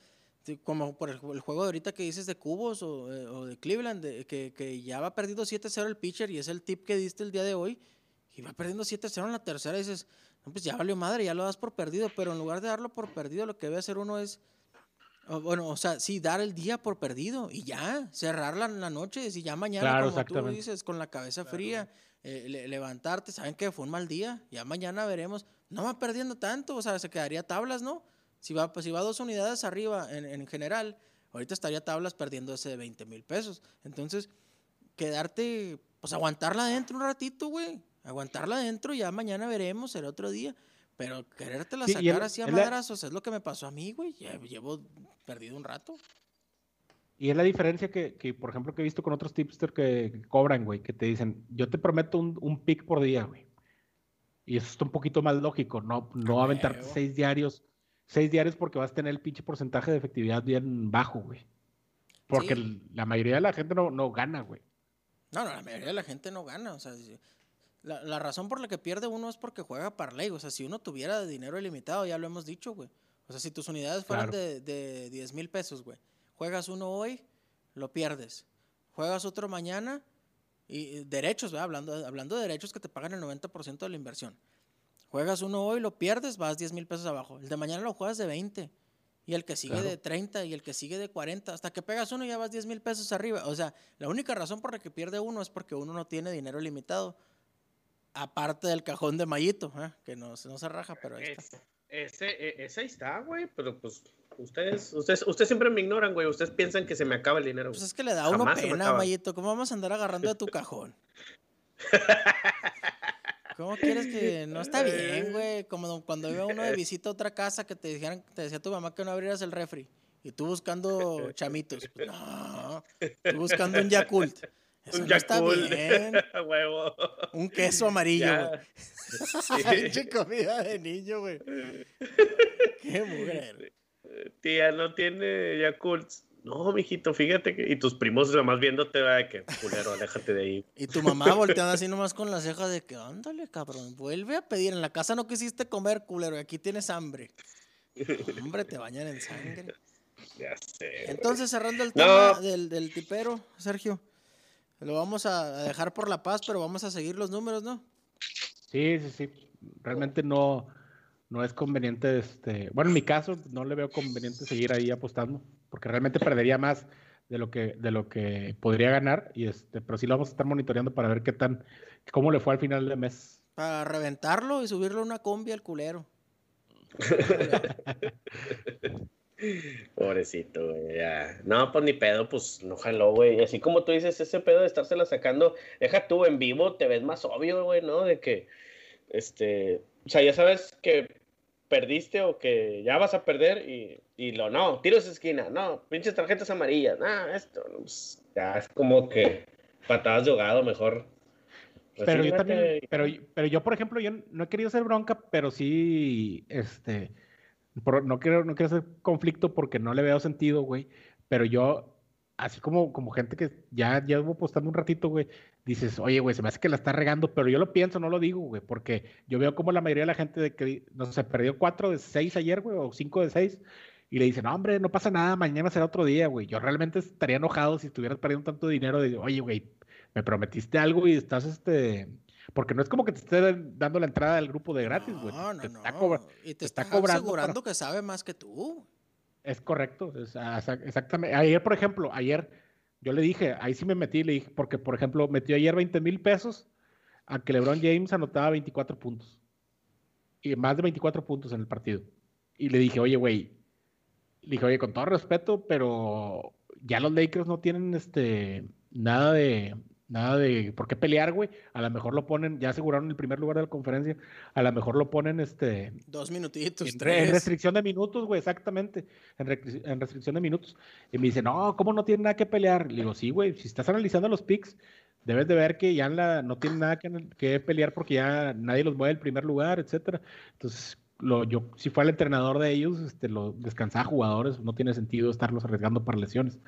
eh, 0.46 0.58
como 0.62 0.96
por 0.96 1.08
el, 1.08 1.18
juego 1.18 1.62
de 1.62 1.68
ahorita 1.68 1.92
que 1.92 2.02
dices 2.02 2.26
de 2.26 2.34
Cubos 2.34 2.82
o, 2.82 3.12
eh, 3.12 3.48
de 3.48 3.56
Cleveland, 3.58 4.02
que, 4.26 4.82
ya 4.84 5.00
va 5.00 5.14
perdiendo 5.14 5.44
7-0 5.44 5.86
el 5.86 5.96
pitcher 5.96 6.30
y 6.30 6.38
es 6.38 6.48
el 6.48 6.62
tip 6.62 6.84
que 6.84 6.96
diste 6.96 7.22
el 7.22 7.30
día 7.30 7.44
de 7.44 7.54
hoy, 7.54 7.78
y 8.34 8.42
va 8.42 8.52
perdiendo 8.52 8.84
7-0 8.84 9.24
en 9.24 9.32
la 9.32 9.44
tercera 9.44 9.76
y 9.76 9.80
dices, 9.80 10.06
no, 10.44 10.52
pues 10.52 10.64
ya 10.64 10.76
valió 10.76 10.96
madre, 10.96 11.24
ya 11.24 11.34
lo 11.34 11.44
das 11.44 11.56
por 11.56 11.74
perdido, 11.74 12.10
pero 12.14 12.32
en 12.32 12.38
lugar 12.38 12.60
de 12.60 12.68
darlo 12.68 12.88
por 12.88 13.14
perdido, 13.14 13.46
lo 13.46 13.58
que 13.58 13.68
debe 13.68 13.78
hacer 13.78 13.98
uno 13.98 14.18
es 14.18 14.40
bueno, 15.28 15.68
o 15.68 15.76
sea, 15.76 16.00
sí, 16.00 16.18
dar 16.18 16.40
el 16.40 16.52
día 16.52 16.78
por 16.78 16.98
perdido 16.98 17.48
y 17.50 17.62
ya, 17.62 18.08
cerrarla 18.12 18.66
en 18.66 18.80
la 18.80 18.90
noche 18.90 19.20
y 19.20 19.24
decir 19.24 19.44
ya 19.44 19.54
mañana, 19.54 20.02
como 20.02 20.24
tú 20.24 20.48
dices, 20.48 20.82
con 20.82 20.98
la 20.98 21.06
cabeza 21.06 21.44
fría, 21.44 21.88
eh, 22.24 22.66
levantarte, 22.68 23.32
saben 23.32 23.54
que 23.54 23.72
fue 23.72 23.84
un 23.84 23.90
mal 23.90 24.08
día, 24.08 24.42
ya 24.50 24.64
mañana 24.64 25.06
veremos. 25.06 25.46
No 25.70 25.84
va 25.84 25.98
perdiendo 25.98 26.36
tanto, 26.36 26.76
o 26.76 26.82
sea, 26.82 26.98
se 26.98 27.10
quedaría 27.10 27.42
tablas, 27.42 27.82
¿no? 27.82 28.02
Si 28.40 28.54
va, 28.54 28.72
pues, 28.72 28.84
si 28.84 28.90
va 28.90 29.00
dos 29.00 29.20
unidades 29.20 29.64
arriba 29.64 30.06
en, 30.12 30.24
en 30.24 30.46
general, 30.46 30.98
ahorita 31.32 31.54
estaría 31.54 31.84
tablas 31.84 32.14
perdiendo 32.14 32.54
ese 32.54 32.68
de 32.68 32.76
20 32.76 33.04
mil 33.06 33.24
pesos. 33.24 33.62
Entonces, 33.84 34.28
quedarte, 34.96 35.78
pues 36.00 36.12
aguantarla 36.12 36.66
adentro 36.66 36.96
un 36.96 37.02
ratito, 37.02 37.48
güey. 37.48 37.82
Aguantarla 38.04 38.56
adentro, 38.56 38.94
ya 38.94 39.10
mañana 39.12 39.46
veremos, 39.46 39.92
será 39.92 40.08
otro 40.08 40.30
día. 40.30 40.54
Pero 40.96 41.28
querértela 41.30 41.88
sacar 41.88 42.22
así 42.22 42.42
a 42.42 42.46
madrazos 42.46 43.02
es 43.02 43.12
lo 43.12 43.22
que 43.22 43.30
me 43.30 43.40
pasó 43.40 43.66
a 43.66 43.70
mí, 43.70 43.92
güey. 43.92 44.12
Llevo 44.48 44.80
perdido 45.24 45.56
un 45.56 45.64
rato. 45.64 45.96
Y 47.22 47.30
es 47.30 47.36
la 47.36 47.44
diferencia 47.44 47.88
que, 47.88 48.16
que, 48.16 48.34
por 48.34 48.50
ejemplo, 48.50 48.74
que 48.74 48.82
he 48.82 48.84
visto 48.84 49.00
con 49.00 49.12
otros 49.12 49.32
tipsters 49.32 49.72
que, 49.72 50.22
cobran, 50.26 50.64
güey, 50.64 50.82
que 50.82 50.92
te 50.92 51.06
dicen, 51.06 51.46
yo 51.50 51.70
te 51.70 51.78
prometo 51.78 52.18
un, 52.18 52.36
un 52.40 52.58
pick 52.58 52.84
por 52.84 53.00
día, 53.00 53.22
güey. 53.22 53.46
Y 54.44 54.56
eso 54.56 54.66
está 54.66 54.84
un 54.84 54.90
poquito 54.90 55.22
más 55.22 55.36
lógico, 55.36 55.80
no, 55.80 56.10
no 56.14 56.42
aventarte 56.42 56.82
seis 56.82 57.14
diarios, 57.14 57.62
seis 58.06 58.28
diarios 58.28 58.56
porque 58.56 58.80
vas 58.80 58.90
a 58.90 58.94
tener 58.94 59.10
el 59.10 59.20
pinche 59.20 59.44
porcentaje 59.44 59.92
de 59.92 59.98
efectividad 59.98 60.42
bien 60.42 60.90
bajo, 60.90 61.20
güey. 61.20 61.46
Porque 62.26 62.56
la 62.92 63.06
mayoría 63.06 63.36
de 63.36 63.40
la 63.42 63.52
gente 63.52 63.76
no, 63.76 63.92
no 63.92 64.10
gana, 64.10 64.40
güey. 64.40 64.60
No, 65.30 65.44
no, 65.44 65.50
la 65.50 65.62
mayoría 65.62 65.86
de 65.86 65.92
la 65.92 66.02
gente 66.02 66.32
no 66.32 66.44
gana. 66.44 66.74
O 66.74 66.80
sea, 66.80 66.92
la, 67.84 68.02
la, 68.02 68.18
razón 68.18 68.48
por 68.48 68.58
la 68.58 68.66
que 68.66 68.78
pierde 68.78 69.06
uno 69.06 69.28
es 69.28 69.36
porque 69.36 69.62
juega 69.62 69.96
parlay. 69.96 70.30
O 70.30 70.40
sea, 70.40 70.50
si 70.50 70.64
uno 70.64 70.80
tuviera 70.80 71.24
dinero 71.24 71.56
ilimitado, 71.56 72.04
ya 72.04 72.18
lo 72.18 72.26
hemos 72.26 72.46
dicho, 72.46 72.74
güey. 72.74 72.90
O 73.28 73.32
sea, 73.32 73.38
si 73.38 73.52
tus 73.52 73.68
unidades 73.68 74.04
fueran 74.04 74.32
de, 74.32 74.60
de 74.60 75.08
10 75.08 75.34
mil 75.34 75.48
pesos, 75.48 75.84
güey 75.84 75.98
Juegas 76.42 76.68
uno 76.68 76.90
hoy, 76.90 77.20
lo 77.74 77.92
pierdes. 77.92 78.46
Juegas 78.94 79.24
otro 79.24 79.48
mañana 79.48 80.02
y 80.66 81.04
derechos, 81.04 81.54
Hablando, 81.54 82.04
hablando 82.04 82.34
de 82.34 82.42
derechos 82.42 82.72
que 82.72 82.80
te 82.80 82.88
pagan 82.88 83.12
el 83.12 83.20
90% 83.20 83.78
de 83.78 83.88
la 83.88 83.94
inversión. 83.94 84.36
Juegas 85.08 85.42
uno 85.42 85.64
hoy, 85.64 85.78
lo 85.78 85.96
pierdes, 85.98 86.38
vas 86.38 86.58
10 86.58 86.72
mil 86.72 86.88
pesos 86.88 87.06
abajo. 87.06 87.38
El 87.38 87.48
de 87.48 87.56
mañana 87.56 87.84
lo 87.84 87.94
juegas 87.94 88.18
de 88.18 88.26
20. 88.26 88.70
Y 89.24 89.34
el 89.34 89.44
que 89.44 89.54
sigue 89.54 89.82
de 89.82 89.96
30 89.96 90.44
y 90.44 90.52
el 90.52 90.64
que 90.64 90.74
sigue 90.74 90.98
de 90.98 91.08
40. 91.08 91.54
Hasta 91.54 91.72
que 91.72 91.80
pegas 91.80 92.10
uno 92.10 92.24
ya 92.24 92.36
vas 92.38 92.50
10 92.50 92.66
mil 92.66 92.80
pesos 92.82 93.12
arriba. 93.12 93.46
O 93.46 93.54
sea, 93.54 93.72
la 93.98 94.08
única 94.08 94.34
razón 94.34 94.60
por 94.60 94.72
la 94.72 94.80
que 94.80 94.90
pierde 94.90 95.20
uno 95.20 95.42
es 95.42 95.48
porque 95.48 95.76
uno 95.76 95.92
no 95.92 96.08
tiene 96.08 96.32
dinero 96.32 96.58
limitado. 96.58 97.16
Aparte 98.14 98.66
del 98.66 98.82
cajón 98.82 99.16
de 99.16 99.26
Mayito, 99.26 99.72
¿eh? 99.78 99.92
que 100.04 100.16
no, 100.16 100.30
no, 100.30 100.58
se 100.58 100.68
raja, 100.68 100.96
pero 101.00 101.18
ahí 101.18 101.36
está. 101.38 101.62
Ese, 101.88 102.30
e, 102.30 102.64
ese 102.64 102.80
ahí 102.80 102.86
está, 102.86 103.20
güey, 103.20 103.46
pero 103.54 103.78
pues 103.78 104.02
Ustedes, 104.38 104.92
ustedes, 104.92 105.24
ustedes 105.26 105.48
siempre 105.48 105.70
me 105.70 105.80
ignoran, 105.80 106.14
güey. 106.14 106.26
Ustedes 106.26 106.50
piensan 106.50 106.86
que 106.86 106.96
se 106.96 107.04
me 107.04 107.14
acaba 107.14 107.38
el 107.38 107.44
dinero. 107.44 107.70
Pues 107.70 107.82
es 107.82 107.94
que 107.94 108.02
le 108.02 108.14
da 108.14 108.28
uno 108.28 108.44
pena, 108.54 108.92
Mayito. 108.92 109.34
¿Cómo 109.34 109.48
vamos 109.48 109.70
a 109.70 109.74
andar 109.74 109.92
agarrando 109.92 110.28
de 110.28 110.34
tu 110.34 110.46
cajón? 110.46 110.94
¿Cómo 113.56 113.76
quieres 113.76 114.06
que.? 114.06 114.46
No 114.46 114.60
está 114.60 114.82
bien, 114.82 115.32
güey. 115.32 115.64
Como 115.64 116.04
cuando 116.04 116.30
iba 116.30 116.46
uno 116.46 116.62
de 116.62 116.74
visita 116.74 117.08
a 117.08 117.12
otra 117.12 117.32
casa 117.34 117.66
que 117.66 117.76
te 117.76 117.88
dijeran, 117.88 118.24
te 118.34 118.42
decía 118.42 118.60
tu 118.60 118.70
mamá 118.70 118.94
que 118.94 119.04
no 119.04 119.10
abrieras 119.10 119.42
el 119.42 119.52
refri. 119.52 119.86
Y 120.22 120.32
tú 120.32 120.46
buscando 120.46 121.30
chamitos. 121.34 121.88
Pues, 121.92 122.06
no. 122.06 122.84
Tú 123.22 123.36
buscando 123.36 123.80
un 123.80 123.90
Yakult. 123.90 124.44
Eso 124.84 125.02
un 125.02 125.08
no 125.08 125.16
está 125.16 125.40
bien. 125.40 126.12
Un 127.32 127.48
queso 127.48 127.86
amarillo, 127.86 128.48
güey. 128.48 130.08
comida 130.10 130.62
de 130.62 130.78
niño, 130.78 131.20
güey. 131.20 131.38
Qué 132.82 133.04
mujer 133.04 133.72
tía, 134.40 134.72
no 134.72 134.94
tiene 134.94 135.58
Yakult. 135.60 136.08
No, 136.44 136.72
mijito, 136.72 137.14
fíjate 137.14 137.54
que. 137.54 137.72
Y 137.72 137.76
tus 137.76 137.94
primos 137.94 138.30
nomás 138.34 138.58
viéndote, 138.58 139.00
va 139.00 139.28
que 139.28 139.44
culero, 139.60 139.92
aléjate 139.92 140.34
de 140.34 140.42
ahí. 140.42 140.64
Y 140.76 140.88
tu 140.88 141.00
mamá 141.02 141.34
volteando 141.34 141.72
así 141.72 141.86
nomás 141.86 142.14
con 142.14 142.30
la 142.30 142.40
ceja 142.40 142.66
de 142.66 142.82
que, 142.82 142.96
ándale, 142.96 143.48
cabrón, 143.48 143.94
vuelve 143.96 144.36
a 144.36 144.42
pedir. 144.42 144.72
En 144.72 144.80
la 144.80 144.90
casa 144.90 145.14
no 145.14 145.28
quisiste 145.28 145.68
comer, 145.68 146.04
culero, 146.04 146.36
y 146.36 146.40
aquí 146.40 146.58
tienes 146.58 146.90
hambre. 146.90 147.30
Hombre, 148.42 148.64
te 148.64 148.78
bañan 148.78 149.06
en 149.06 149.20
sangre. 149.20 149.74
Ya 150.38 150.56
sé. 150.56 151.10
Entonces, 151.10 151.50
cerrando 151.50 151.84
el 151.84 151.92
tema 151.92 152.40
del, 152.40 152.68
del 152.68 152.92
tipero, 152.92 153.38
Sergio, 153.56 154.00
lo 154.80 154.94
vamos 154.94 155.26
a 155.26 155.64
dejar 155.64 155.92
por 155.94 156.08
la 156.08 156.22
paz, 156.24 156.40
pero 156.44 156.58
vamos 156.58 156.82
a 156.82 156.90
seguir 156.90 157.16
los 157.16 157.30
números, 157.30 157.62
¿no? 157.62 157.84
Sí, 158.70 158.98
sí, 158.98 159.10
sí. 159.10 159.30
Realmente 159.82 160.24
no 160.24 160.66
no 161.32 161.42
es 161.42 161.54
conveniente, 161.54 162.18
este, 162.18 162.68
bueno, 162.74 162.90
en 162.90 162.94
mi 162.94 163.00
caso 163.00 163.38
no 163.50 163.64
le 163.64 163.74
veo 163.74 163.90
conveniente 163.90 164.44
seguir 164.44 164.70
ahí 164.70 164.90
apostando, 164.90 165.40
porque 165.70 165.88
realmente 165.88 166.20
perdería 166.20 166.58
más 166.58 166.84
de 167.30 167.38
lo 167.38 167.50
que, 167.50 167.74
de 167.78 167.90
lo 167.90 168.10
que 168.10 168.54
podría 168.60 168.90
ganar. 168.90 169.32
Y 169.34 169.46
este, 169.46 169.80
pero 169.80 169.96
sí 169.96 170.06
lo 170.06 170.14
vamos 170.14 170.28
a 170.28 170.32
estar 170.32 170.44
monitoreando 170.44 170.92
para 170.92 171.08
ver 171.08 171.22
qué 171.22 171.32
tan, 171.32 171.64
cómo 172.12 172.30
le 172.30 172.38
fue 172.38 172.52
al 172.52 172.60
final 172.60 172.86
de 172.86 172.96
mes. 172.96 173.40
Para 173.54 173.84
reventarlo 173.84 174.62
y 174.62 174.68
subirlo 174.68 175.00
a 175.00 175.04
una 175.04 175.20
combi 175.20 175.52
al 175.52 175.62
culero. 175.62 176.04
Pobrecito, 179.94 180.66
güey. 180.66 180.98
Ya. 180.98 181.40
No, 181.44 181.72
pues 181.72 181.82
ni 181.82 181.94
pedo, 181.94 182.28
pues 182.28 182.62
no 182.62 182.76
jaló, 182.76 183.14
güey. 183.14 183.38
Y 183.38 183.42
así 183.42 183.58
como 183.58 183.84
tú 183.84 183.92
dices, 183.92 184.20
ese 184.20 184.40
pedo 184.40 184.60
de 184.60 184.66
estársela 184.66 185.06
sacando, 185.06 185.54
deja 185.80 186.08
tú 186.08 186.26
en 186.26 186.38
vivo, 186.38 186.74
te 186.74 186.88
ves 186.88 187.02
más 187.02 187.24
obvio, 187.24 187.64
güey, 187.64 187.80
¿no? 187.80 188.04
De 188.04 188.20
que, 188.20 188.48
este, 189.08 189.80
o 190.04 190.10
sea, 190.10 190.22
ya 190.22 190.34
sabes 190.34 190.76
que 190.82 191.21
perdiste 191.72 192.20
o 192.20 192.36
que 192.36 192.82
ya 192.84 192.98
vas 192.98 193.14
a 193.14 193.24
perder 193.24 193.66
y, 193.66 193.98
y 194.18 194.32
lo 194.32 194.50
no, 194.50 194.80
tiros 194.80 195.06
de 195.06 195.12
esquina, 195.12 195.48
no, 195.48 195.80
pinches 195.88 196.14
tarjetas 196.14 196.50
amarillas, 196.50 196.98
no, 196.98 197.28
esto, 197.28 197.64
pues, 197.78 198.22
ya 198.36 198.58
es 198.58 198.68
como 198.68 199.08
que 199.08 199.46
patadas 199.88 200.26
de 200.26 200.32
ahogado, 200.32 200.62
mejor. 200.62 201.06
Pero 201.96 202.24
yo 202.24 202.36
también, 202.36 202.78
pero, 202.90 203.06
pero 203.32 203.46
yo, 203.46 203.62
por 203.62 203.72
ejemplo, 203.72 204.00
yo 204.00 204.10
no 204.30 204.44
he 204.44 204.48
querido 204.48 204.68
hacer 204.68 204.84
bronca, 204.84 205.18
pero 205.30 205.50
sí, 205.50 206.44
este, 206.50 207.10
no 208.04 208.20
quiero, 208.20 208.44
no 208.44 208.54
quiero 208.54 208.66
hacer 208.66 208.84
conflicto 209.00 209.54
porque 209.54 209.78
no 209.78 209.94
le 209.94 210.02
veo 210.02 210.20
sentido, 210.20 210.60
güey. 210.60 210.88
Pero 211.28 211.46
yo, 211.46 211.96
así 212.36 212.60
como, 212.60 212.92
como 212.92 213.12
gente 213.12 213.34
que 213.34 213.50
ya 213.70 214.04
llevo 214.04 214.36
postando 214.36 214.68
un 214.68 214.74
ratito, 214.74 215.08
güey, 215.08 215.26
dices, 215.64 215.98
oye, 215.98 216.20
güey, 216.20 216.34
se 216.34 216.42
me 216.42 216.48
hace 216.48 216.58
que 216.58 216.68
la 216.68 216.76
está 216.76 216.92
regando, 216.92 217.34
pero 217.34 217.48
yo 217.48 217.58
lo 217.58 217.72
pienso, 217.72 218.00
no 218.00 218.08
lo 218.08 218.18
digo, 218.18 218.40
güey, 218.40 218.60
porque 218.60 219.04
yo 219.26 219.38
veo 219.38 219.54
como 219.54 219.72
la 219.72 219.80
mayoría 219.80 220.02
de 220.02 220.06
la 220.06 220.14
gente 220.14 220.40
de 220.40 220.54
que, 220.54 220.84
no 220.94 221.06
sé, 221.06 221.24
perdió 221.24 221.58
cuatro 221.58 221.90
de 221.90 221.98
seis 221.98 222.36
ayer, 222.36 222.60
güey, 222.60 222.76
o 222.76 222.92
cinco 222.92 223.20
de 223.20 223.30
seis, 223.30 223.58
y 224.10 224.18
le 224.18 224.26
dicen, 224.26 224.44
no, 224.44 224.54
hombre, 224.54 224.78
no 224.80 224.90
pasa 224.90 225.10
nada, 225.10 225.36
mañana 225.36 225.70
será 225.70 225.86
otro 225.86 226.04
día, 226.04 226.26
güey. 226.26 226.46
Yo 226.46 226.58
realmente 226.58 226.98
estaría 226.98 227.36
enojado 227.36 227.78
si 227.78 227.86
estuvieras 227.86 228.18
perdiendo 228.18 228.50
tanto 228.50 228.68
dinero 228.68 229.00
de, 229.00 229.16
oye, 229.16 229.40
güey, 229.40 229.72
me 230.14 230.22
prometiste 230.22 230.78
algo 230.78 231.06
y 231.06 231.14
estás, 231.14 231.46
este, 231.46 232.08
porque 232.52 232.74
no 232.74 232.82
es 232.82 232.88
como 232.88 233.04
que 233.04 233.12
te 233.12 233.20
esté 233.20 233.40
dando 233.40 234.00
la 234.00 234.06
entrada 234.06 234.36
al 234.36 234.48
grupo 234.48 234.74
de 234.74 234.84
gratis, 234.84 235.14
güey. 235.14 235.34
No, 235.34 235.54
no, 235.54 235.62
te 235.62 235.68
no. 235.68 235.82
Está 235.82 236.20
y 236.44 236.54
te, 236.54 236.64
está, 236.66 236.84
cobrando 236.84 237.22
asegurando 237.22 237.62
que 237.62 237.72
sabe 237.72 238.02
más 238.02 238.22
que 238.22 238.34
tú. 238.34 238.86
Es 239.44 239.60
correcto, 239.60 240.12
exactamente. 240.16 241.34
Ayer, 241.34 241.62
por 241.62 241.72
ejemplo, 241.72 242.10
ayer 242.12 242.50
yo 243.02 243.12
le 243.12 243.20
dije, 243.20 243.56
ahí 243.60 243.74
sí 243.74 243.84
me 243.84 243.96
metí, 243.96 244.22
le 244.22 244.34
dije, 244.34 244.50
porque, 244.54 244.78
por 244.78 244.94
ejemplo, 244.94 245.26
metió 245.28 245.56
ayer 245.56 245.74
20 245.74 246.00
mil 246.00 246.20
pesos 246.20 246.68
a 247.26 247.40
que 247.40 247.52
LeBron 247.52 247.80
James 247.82 248.12
anotaba 248.12 248.50
24 248.50 248.98
puntos. 248.98 249.40
Y 250.40 250.54
más 250.56 250.76
de 250.76 250.82
24 250.82 251.24
puntos 251.24 251.52
en 251.52 251.60
el 251.60 251.66
partido. 251.66 252.02
Y 252.56 252.68
le 252.68 252.78
dije, 252.78 253.00
oye, 253.00 253.16
güey, 253.16 253.50
le 254.42 254.52
dije, 254.52 254.64
oye, 254.64 254.78
con 254.78 254.92
todo 254.92 255.04
respeto, 255.06 255.66
pero 255.66 256.54
ya 256.80 257.00
los 257.00 257.12
Lakers 257.12 257.48
no 257.48 257.58
tienen 257.58 257.94
este 257.94 258.68
nada 258.90 259.32
de, 259.32 259.74
Nada 260.12 260.36
de 260.36 260.74
por 260.76 260.86
qué 260.86 260.94
pelear, 260.94 261.32
güey. 261.32 261.48
A 261.72 261.80
lo 261.80 261.88
mejor 261.88 262.12
lo 262.12 262.26
ponen, 262.26 262.60
ya 262.60 262.68
aseguraron 262.68 263.08
el 263.08 263.16
primer 263.16 263.40
lugar 263.40 263.56
de 263.56 263.62
la 263.62 263.68
conferencia. 263.68 264.14
A 264.52 264.62
lo 264.62 264.70
mejor 264.70 264.94
lo 264.94 265.08
ponen 265.08 265.40
este. 265.40 265.94
Dos 266.06 266.30
minutitos, 266.30 266.86
en, 266.86 266.98
tres. 266.98 267.28
En 267.28 267.32
restricción 267.32 267.72
de 267.72 267.82
minutos, 267.82 268.26
güey, 268.26 268.38
exactamente. 268.38 269.06
En, 269.38 269.50
en, 269.50 270.00
restricción 270.00 270.34
de 270.34 270.42
minutos. 270.42 270.76
Y 271.10 271.16
me 271.16 271.28
dice, 271.28 271.40
no, 271.40 271.74
¿cómo 271.78 271.94
no 271.94 272.04
tiene 272.04 272.24
nada 272.24 272.36
que 272.36 272.44
pelear? 272.44 272.92
Le 272.92 272.96
digo, 272.96 273.14
sí, 273.14 273.30
güey, 273.30 273.54
si 273.54 273.66
estás 273.66 273.88
analizando 273.88 274.28
los 274.28 274.42
picks, 274.42 274.76
debes 275.24 275.48
de 275.48 275.54
ver 275.54 275.78
que 275.78 275.94
ya 275.94 276.10
la, 276.10 276.42
no 276.42 276.58
tienen 276.58 276.80
nada 276.80 276.98
que, 276.98 277.28
que, 277.38 277.58
pelear 277.58 277.94
porque 277.94 278.14
ya 278.14 278.52
nadie 278.52 278.84
los 278.84 278.94
mueve 278.94 279.12
el 279.12 279.18
primer 279.18 279.46
lugar, 279.46 279.78
etcétera. 279.78 280.20
Entonces, 280.52 280.98
lo, 281.20 281.44
yo, 281.44 281.70
si 281.76 281.88
fue 281.88 282.04
el 282.04 282.10
entrenador 282.10 282.58
de 282.58 282.70
ellos, 282.70 283.00
este, 283.00 283.30
lo 283.30 283.52
descansaba 283.52 284.04
jugadores, 284.04 284.60
no 284.60 284.74
tiene 284.74 284.92
sentido 284.92 285.30
estarlos 285.30 285.64
arriesgando 285.64 286.04
para 286.04 286.18
lesiones. 286.18 286.58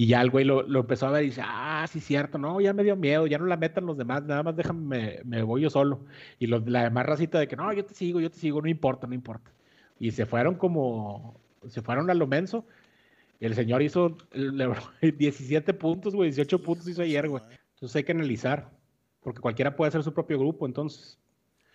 Y 0.00 0.06
ya 0.06 0.22
el 0.22 0.30
güey 0.30 0.44
lo, 0.44 0.62
lo, 0.62 0.78
empezó 0.78 1.08
a 1.08 1.10
ver 1.10 1.24
y 1.24 1.26
dice, 1.26 1.42
ah, 1.44 1.84
sí, 1.90 1.98
cierto, 1.98 2.38
no, 2.38 2.60
ya 2.60 2.72
me 2.72 2.84
dio 2.84 2.94
miedo, 2.94 3.26
ya 3.26 3.36
no 3.36 3.46
la 3.46 3.56
metan 3.56 3.84
los 3.84 3.98
demás, 3.98 4.22
nada 4.22 4.44
más 4.44 4.54
déjame, 4.54 5.20
me, 5.24 5.42
voy 5.42 5.62
yo 5.62 5.70
solo. 5.70 6.04
Y 6.38 6.46
los, 6.46 6.64
la 6.68 6.84
demás 6.84 7.04
racita 7.04 7.40
de 7.40 7.48
que, 7.48 7.56
no, 7.56 7.72
yo 7.72 7.84
te 7.84 7.94
sigo, 7.94 8.20
yo 8.20 8.30
te 8.30 8.38
sigo, 8.38 8.62
no 8.62 8.68
importa, 8.68 9.08
no 9.08 9.14
importa. 9.14 9.50
Y 9.98 10.12
se 10.12 10.24
fueron 10.24 10.54
como, 10.54 11.34
se 11.66 11.82
fueron 11.82 12.10
a 12.10 12.14
lo 12.14 12.28
menso. 12.28 12.64
Y 13.40 13.46
el 13.46 13.56
señor 13.56 13.82
hizo 13.82 14.16
17 15.02 15.74
puntos, 15.74 16.14
güey, 16.14 16.30
18 16.30 16.62
puntos 16.62 16.86
hizo 16.86 17.02
ayer, 17.02 17.28
güey. 17.28 17.42
Entonces 17.74 17.96
hay 17.96 18.04
que 18.04 18.12
analizar, 18.12 18.70
porque 19.20 19.40
cualquiera 19.40 19.74
puede 19.74 19.88
hacer 19.88 20.04
su 20.04 20.14
propio 20.14 20.38
grupo, 20.38 20.64
entonces. 20.66 21.18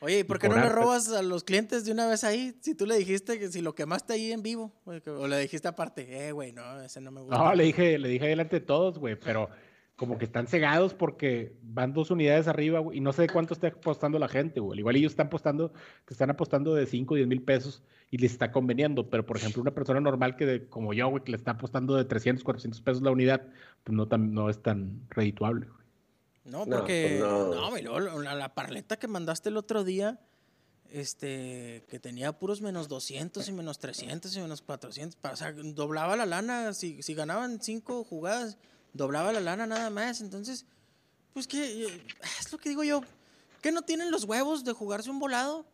Oye, 0.04 0.20
¿y 0.20 0.24
por 0.26 0.38
qué 0.38 0.50
no 0.50 0.56
le 0.56 0.68
robas 0.68 1.10
a 1.14 1.22
los 1.22 1.46
clientes 1.46 1.86
de 1.86 1.94
una 1.94 2.06
vez 2.08 2.26
ahí? 2.26 2.54
Si 2.60 2.76
tú 2.76 2.86
le 2.86 2.98
dijiste 2.98 3.40
que 3.40 3.48
si 3.48 3.62
lo 3.62 3.74
quemaste 3.74 4.12
ahí 4.12 4.34
en 4.34 4.44
vivo, 4.44 4.74
o 4.86 5.28
le 5.28 5.40
dijiste 5.40 5.70
aparte, 5.70 6.28
eh, 6.28 6.34
güey, 6.34 6.52
no, 6.52 6.82
ese 6.82 7.00
no 7.00 7.10
me 7.10 7.22
gusta. 7.22 7.38
No, 7.38 7.56
le 7.56 7.64
dije, 7.64 7.98
le 7.98 8.10
dije 8.10 8.28
delante 8.28 8.60
de 8.60 8.66
todos, 8.66 9.00
güey, 9.00 9.16
pero 9.16 9.50
como 9.96 10.18
que 10.18 10.26
están 10.26 10.48
cegados 10.48 10.94
porque 10.94 11.56
van 11.62 11.94
dos 11.94 12.12
unidades 12.12 12.50
arriba, 12.50 12.80
güey, 12.80 12.98
y 12.98 13.02
no 13.02 13.14
sé 13.14 13.30
cuánto 13.30 13.54
está 13.54 13.68
apostando 13.68 14.20
la 14.20 14.28
gente, 14.28 14.60
güey. 14.60 14.80
Igual 14.80 14.98
ellos 14.98 15.14
están 15.14 15.28
apostando, 15.28 15.72
que 16.06 16.14
están 16.14 16.30
apostando 16.30 16.76
de 16.76 16.86
5 16.86 17.14
o 17.14 17.16
10 17.16 17.28
mil 17.30 17.42
pesos 17.42 17.82
y 18.12 18.18
les 18.18 18.34
está 18.34 18.52
conveniendo, 18.52 19.10
pero 19.10 19.26
por 19.26 19.38
ejemplo, 19.38 19.62
una 19.62 19.72
persona 19.74 20.02
normal 20.02 20.36
que 20.36 20.68
como 20.68 20.94
yo, 20.94 21.08
güey, 21.08 21.24
que 21.24 21.32
le 21.32 21.38
está 21.38 21.52
apostando 21.52 21.96
de 21.96 22.04
300, 22.04 22.44
400 22.44 22.82
pesos 22.82 23.02
la 23.02 23.12
unidad, 23.12 23.48
pues 23.86 23.96
no, 23.96 24.06
tan, 24.10 24.34
no 24.34 24.50
es 24.50 24.62
tan 24.62 25.00
redituable, 25.10 25.68
güey. 25.68 25.83
No, 26.46 26.66
porque 26.66 27.18
no, 27.20 27.70
pues 27.70 27.84
no. 27.84 28.00
la, 28.00 28.36
la, 28.36 28.54
parleta 28.54 28.98
que 28.98 29.08
mandaste 29.08 29.50
el 29.50 29.58
otro 29.58 29.84
día, 29.84 30.20
este, 30.92 31.86
que 31.88 32.00
tenía 32.00 32.34
puros 32.34 32.62
menos 32.62 32.90
200 32.90 33.48
y 33.48 33.52
menos 33.54 33.80
300 33.80 34.36
y 34.36 34.42
menos 34.42 34.62
400, 34.62 35.20
o 35.32 35.36
sea, 35.36 35.54
doblaba 35.54 36.16
la 36.18 36.26
lana, 36.26 36.74
si, 36.74 37.02
si 37.02 37.14
ganaban 37.14 37.62
cinco 37.62 38.04
jugadas, 38.04 38.58
doblaba 38.92 39.32
la 39.32 39.40
lana 39.40 39.66
nada 39.66 39.90
más, 39.90 40.20
entonces, 40.20 40.66
pues 41.34 41.48
que, 41.48 41.86
es 42.40 42.52
lo 42.52 42.58
que 42.58 42.70
digo 42.70 42.84
yo, 42.84 43.02
que 43.62 43.72
no 43.72 43.84
tienen 43.84 44.12
los 44.12 44.26
huevos 44.26 44.66
de 44.66 44.74
jugarse 44.74 45.10
un 45.10 45.20
volado, 45.20 45.66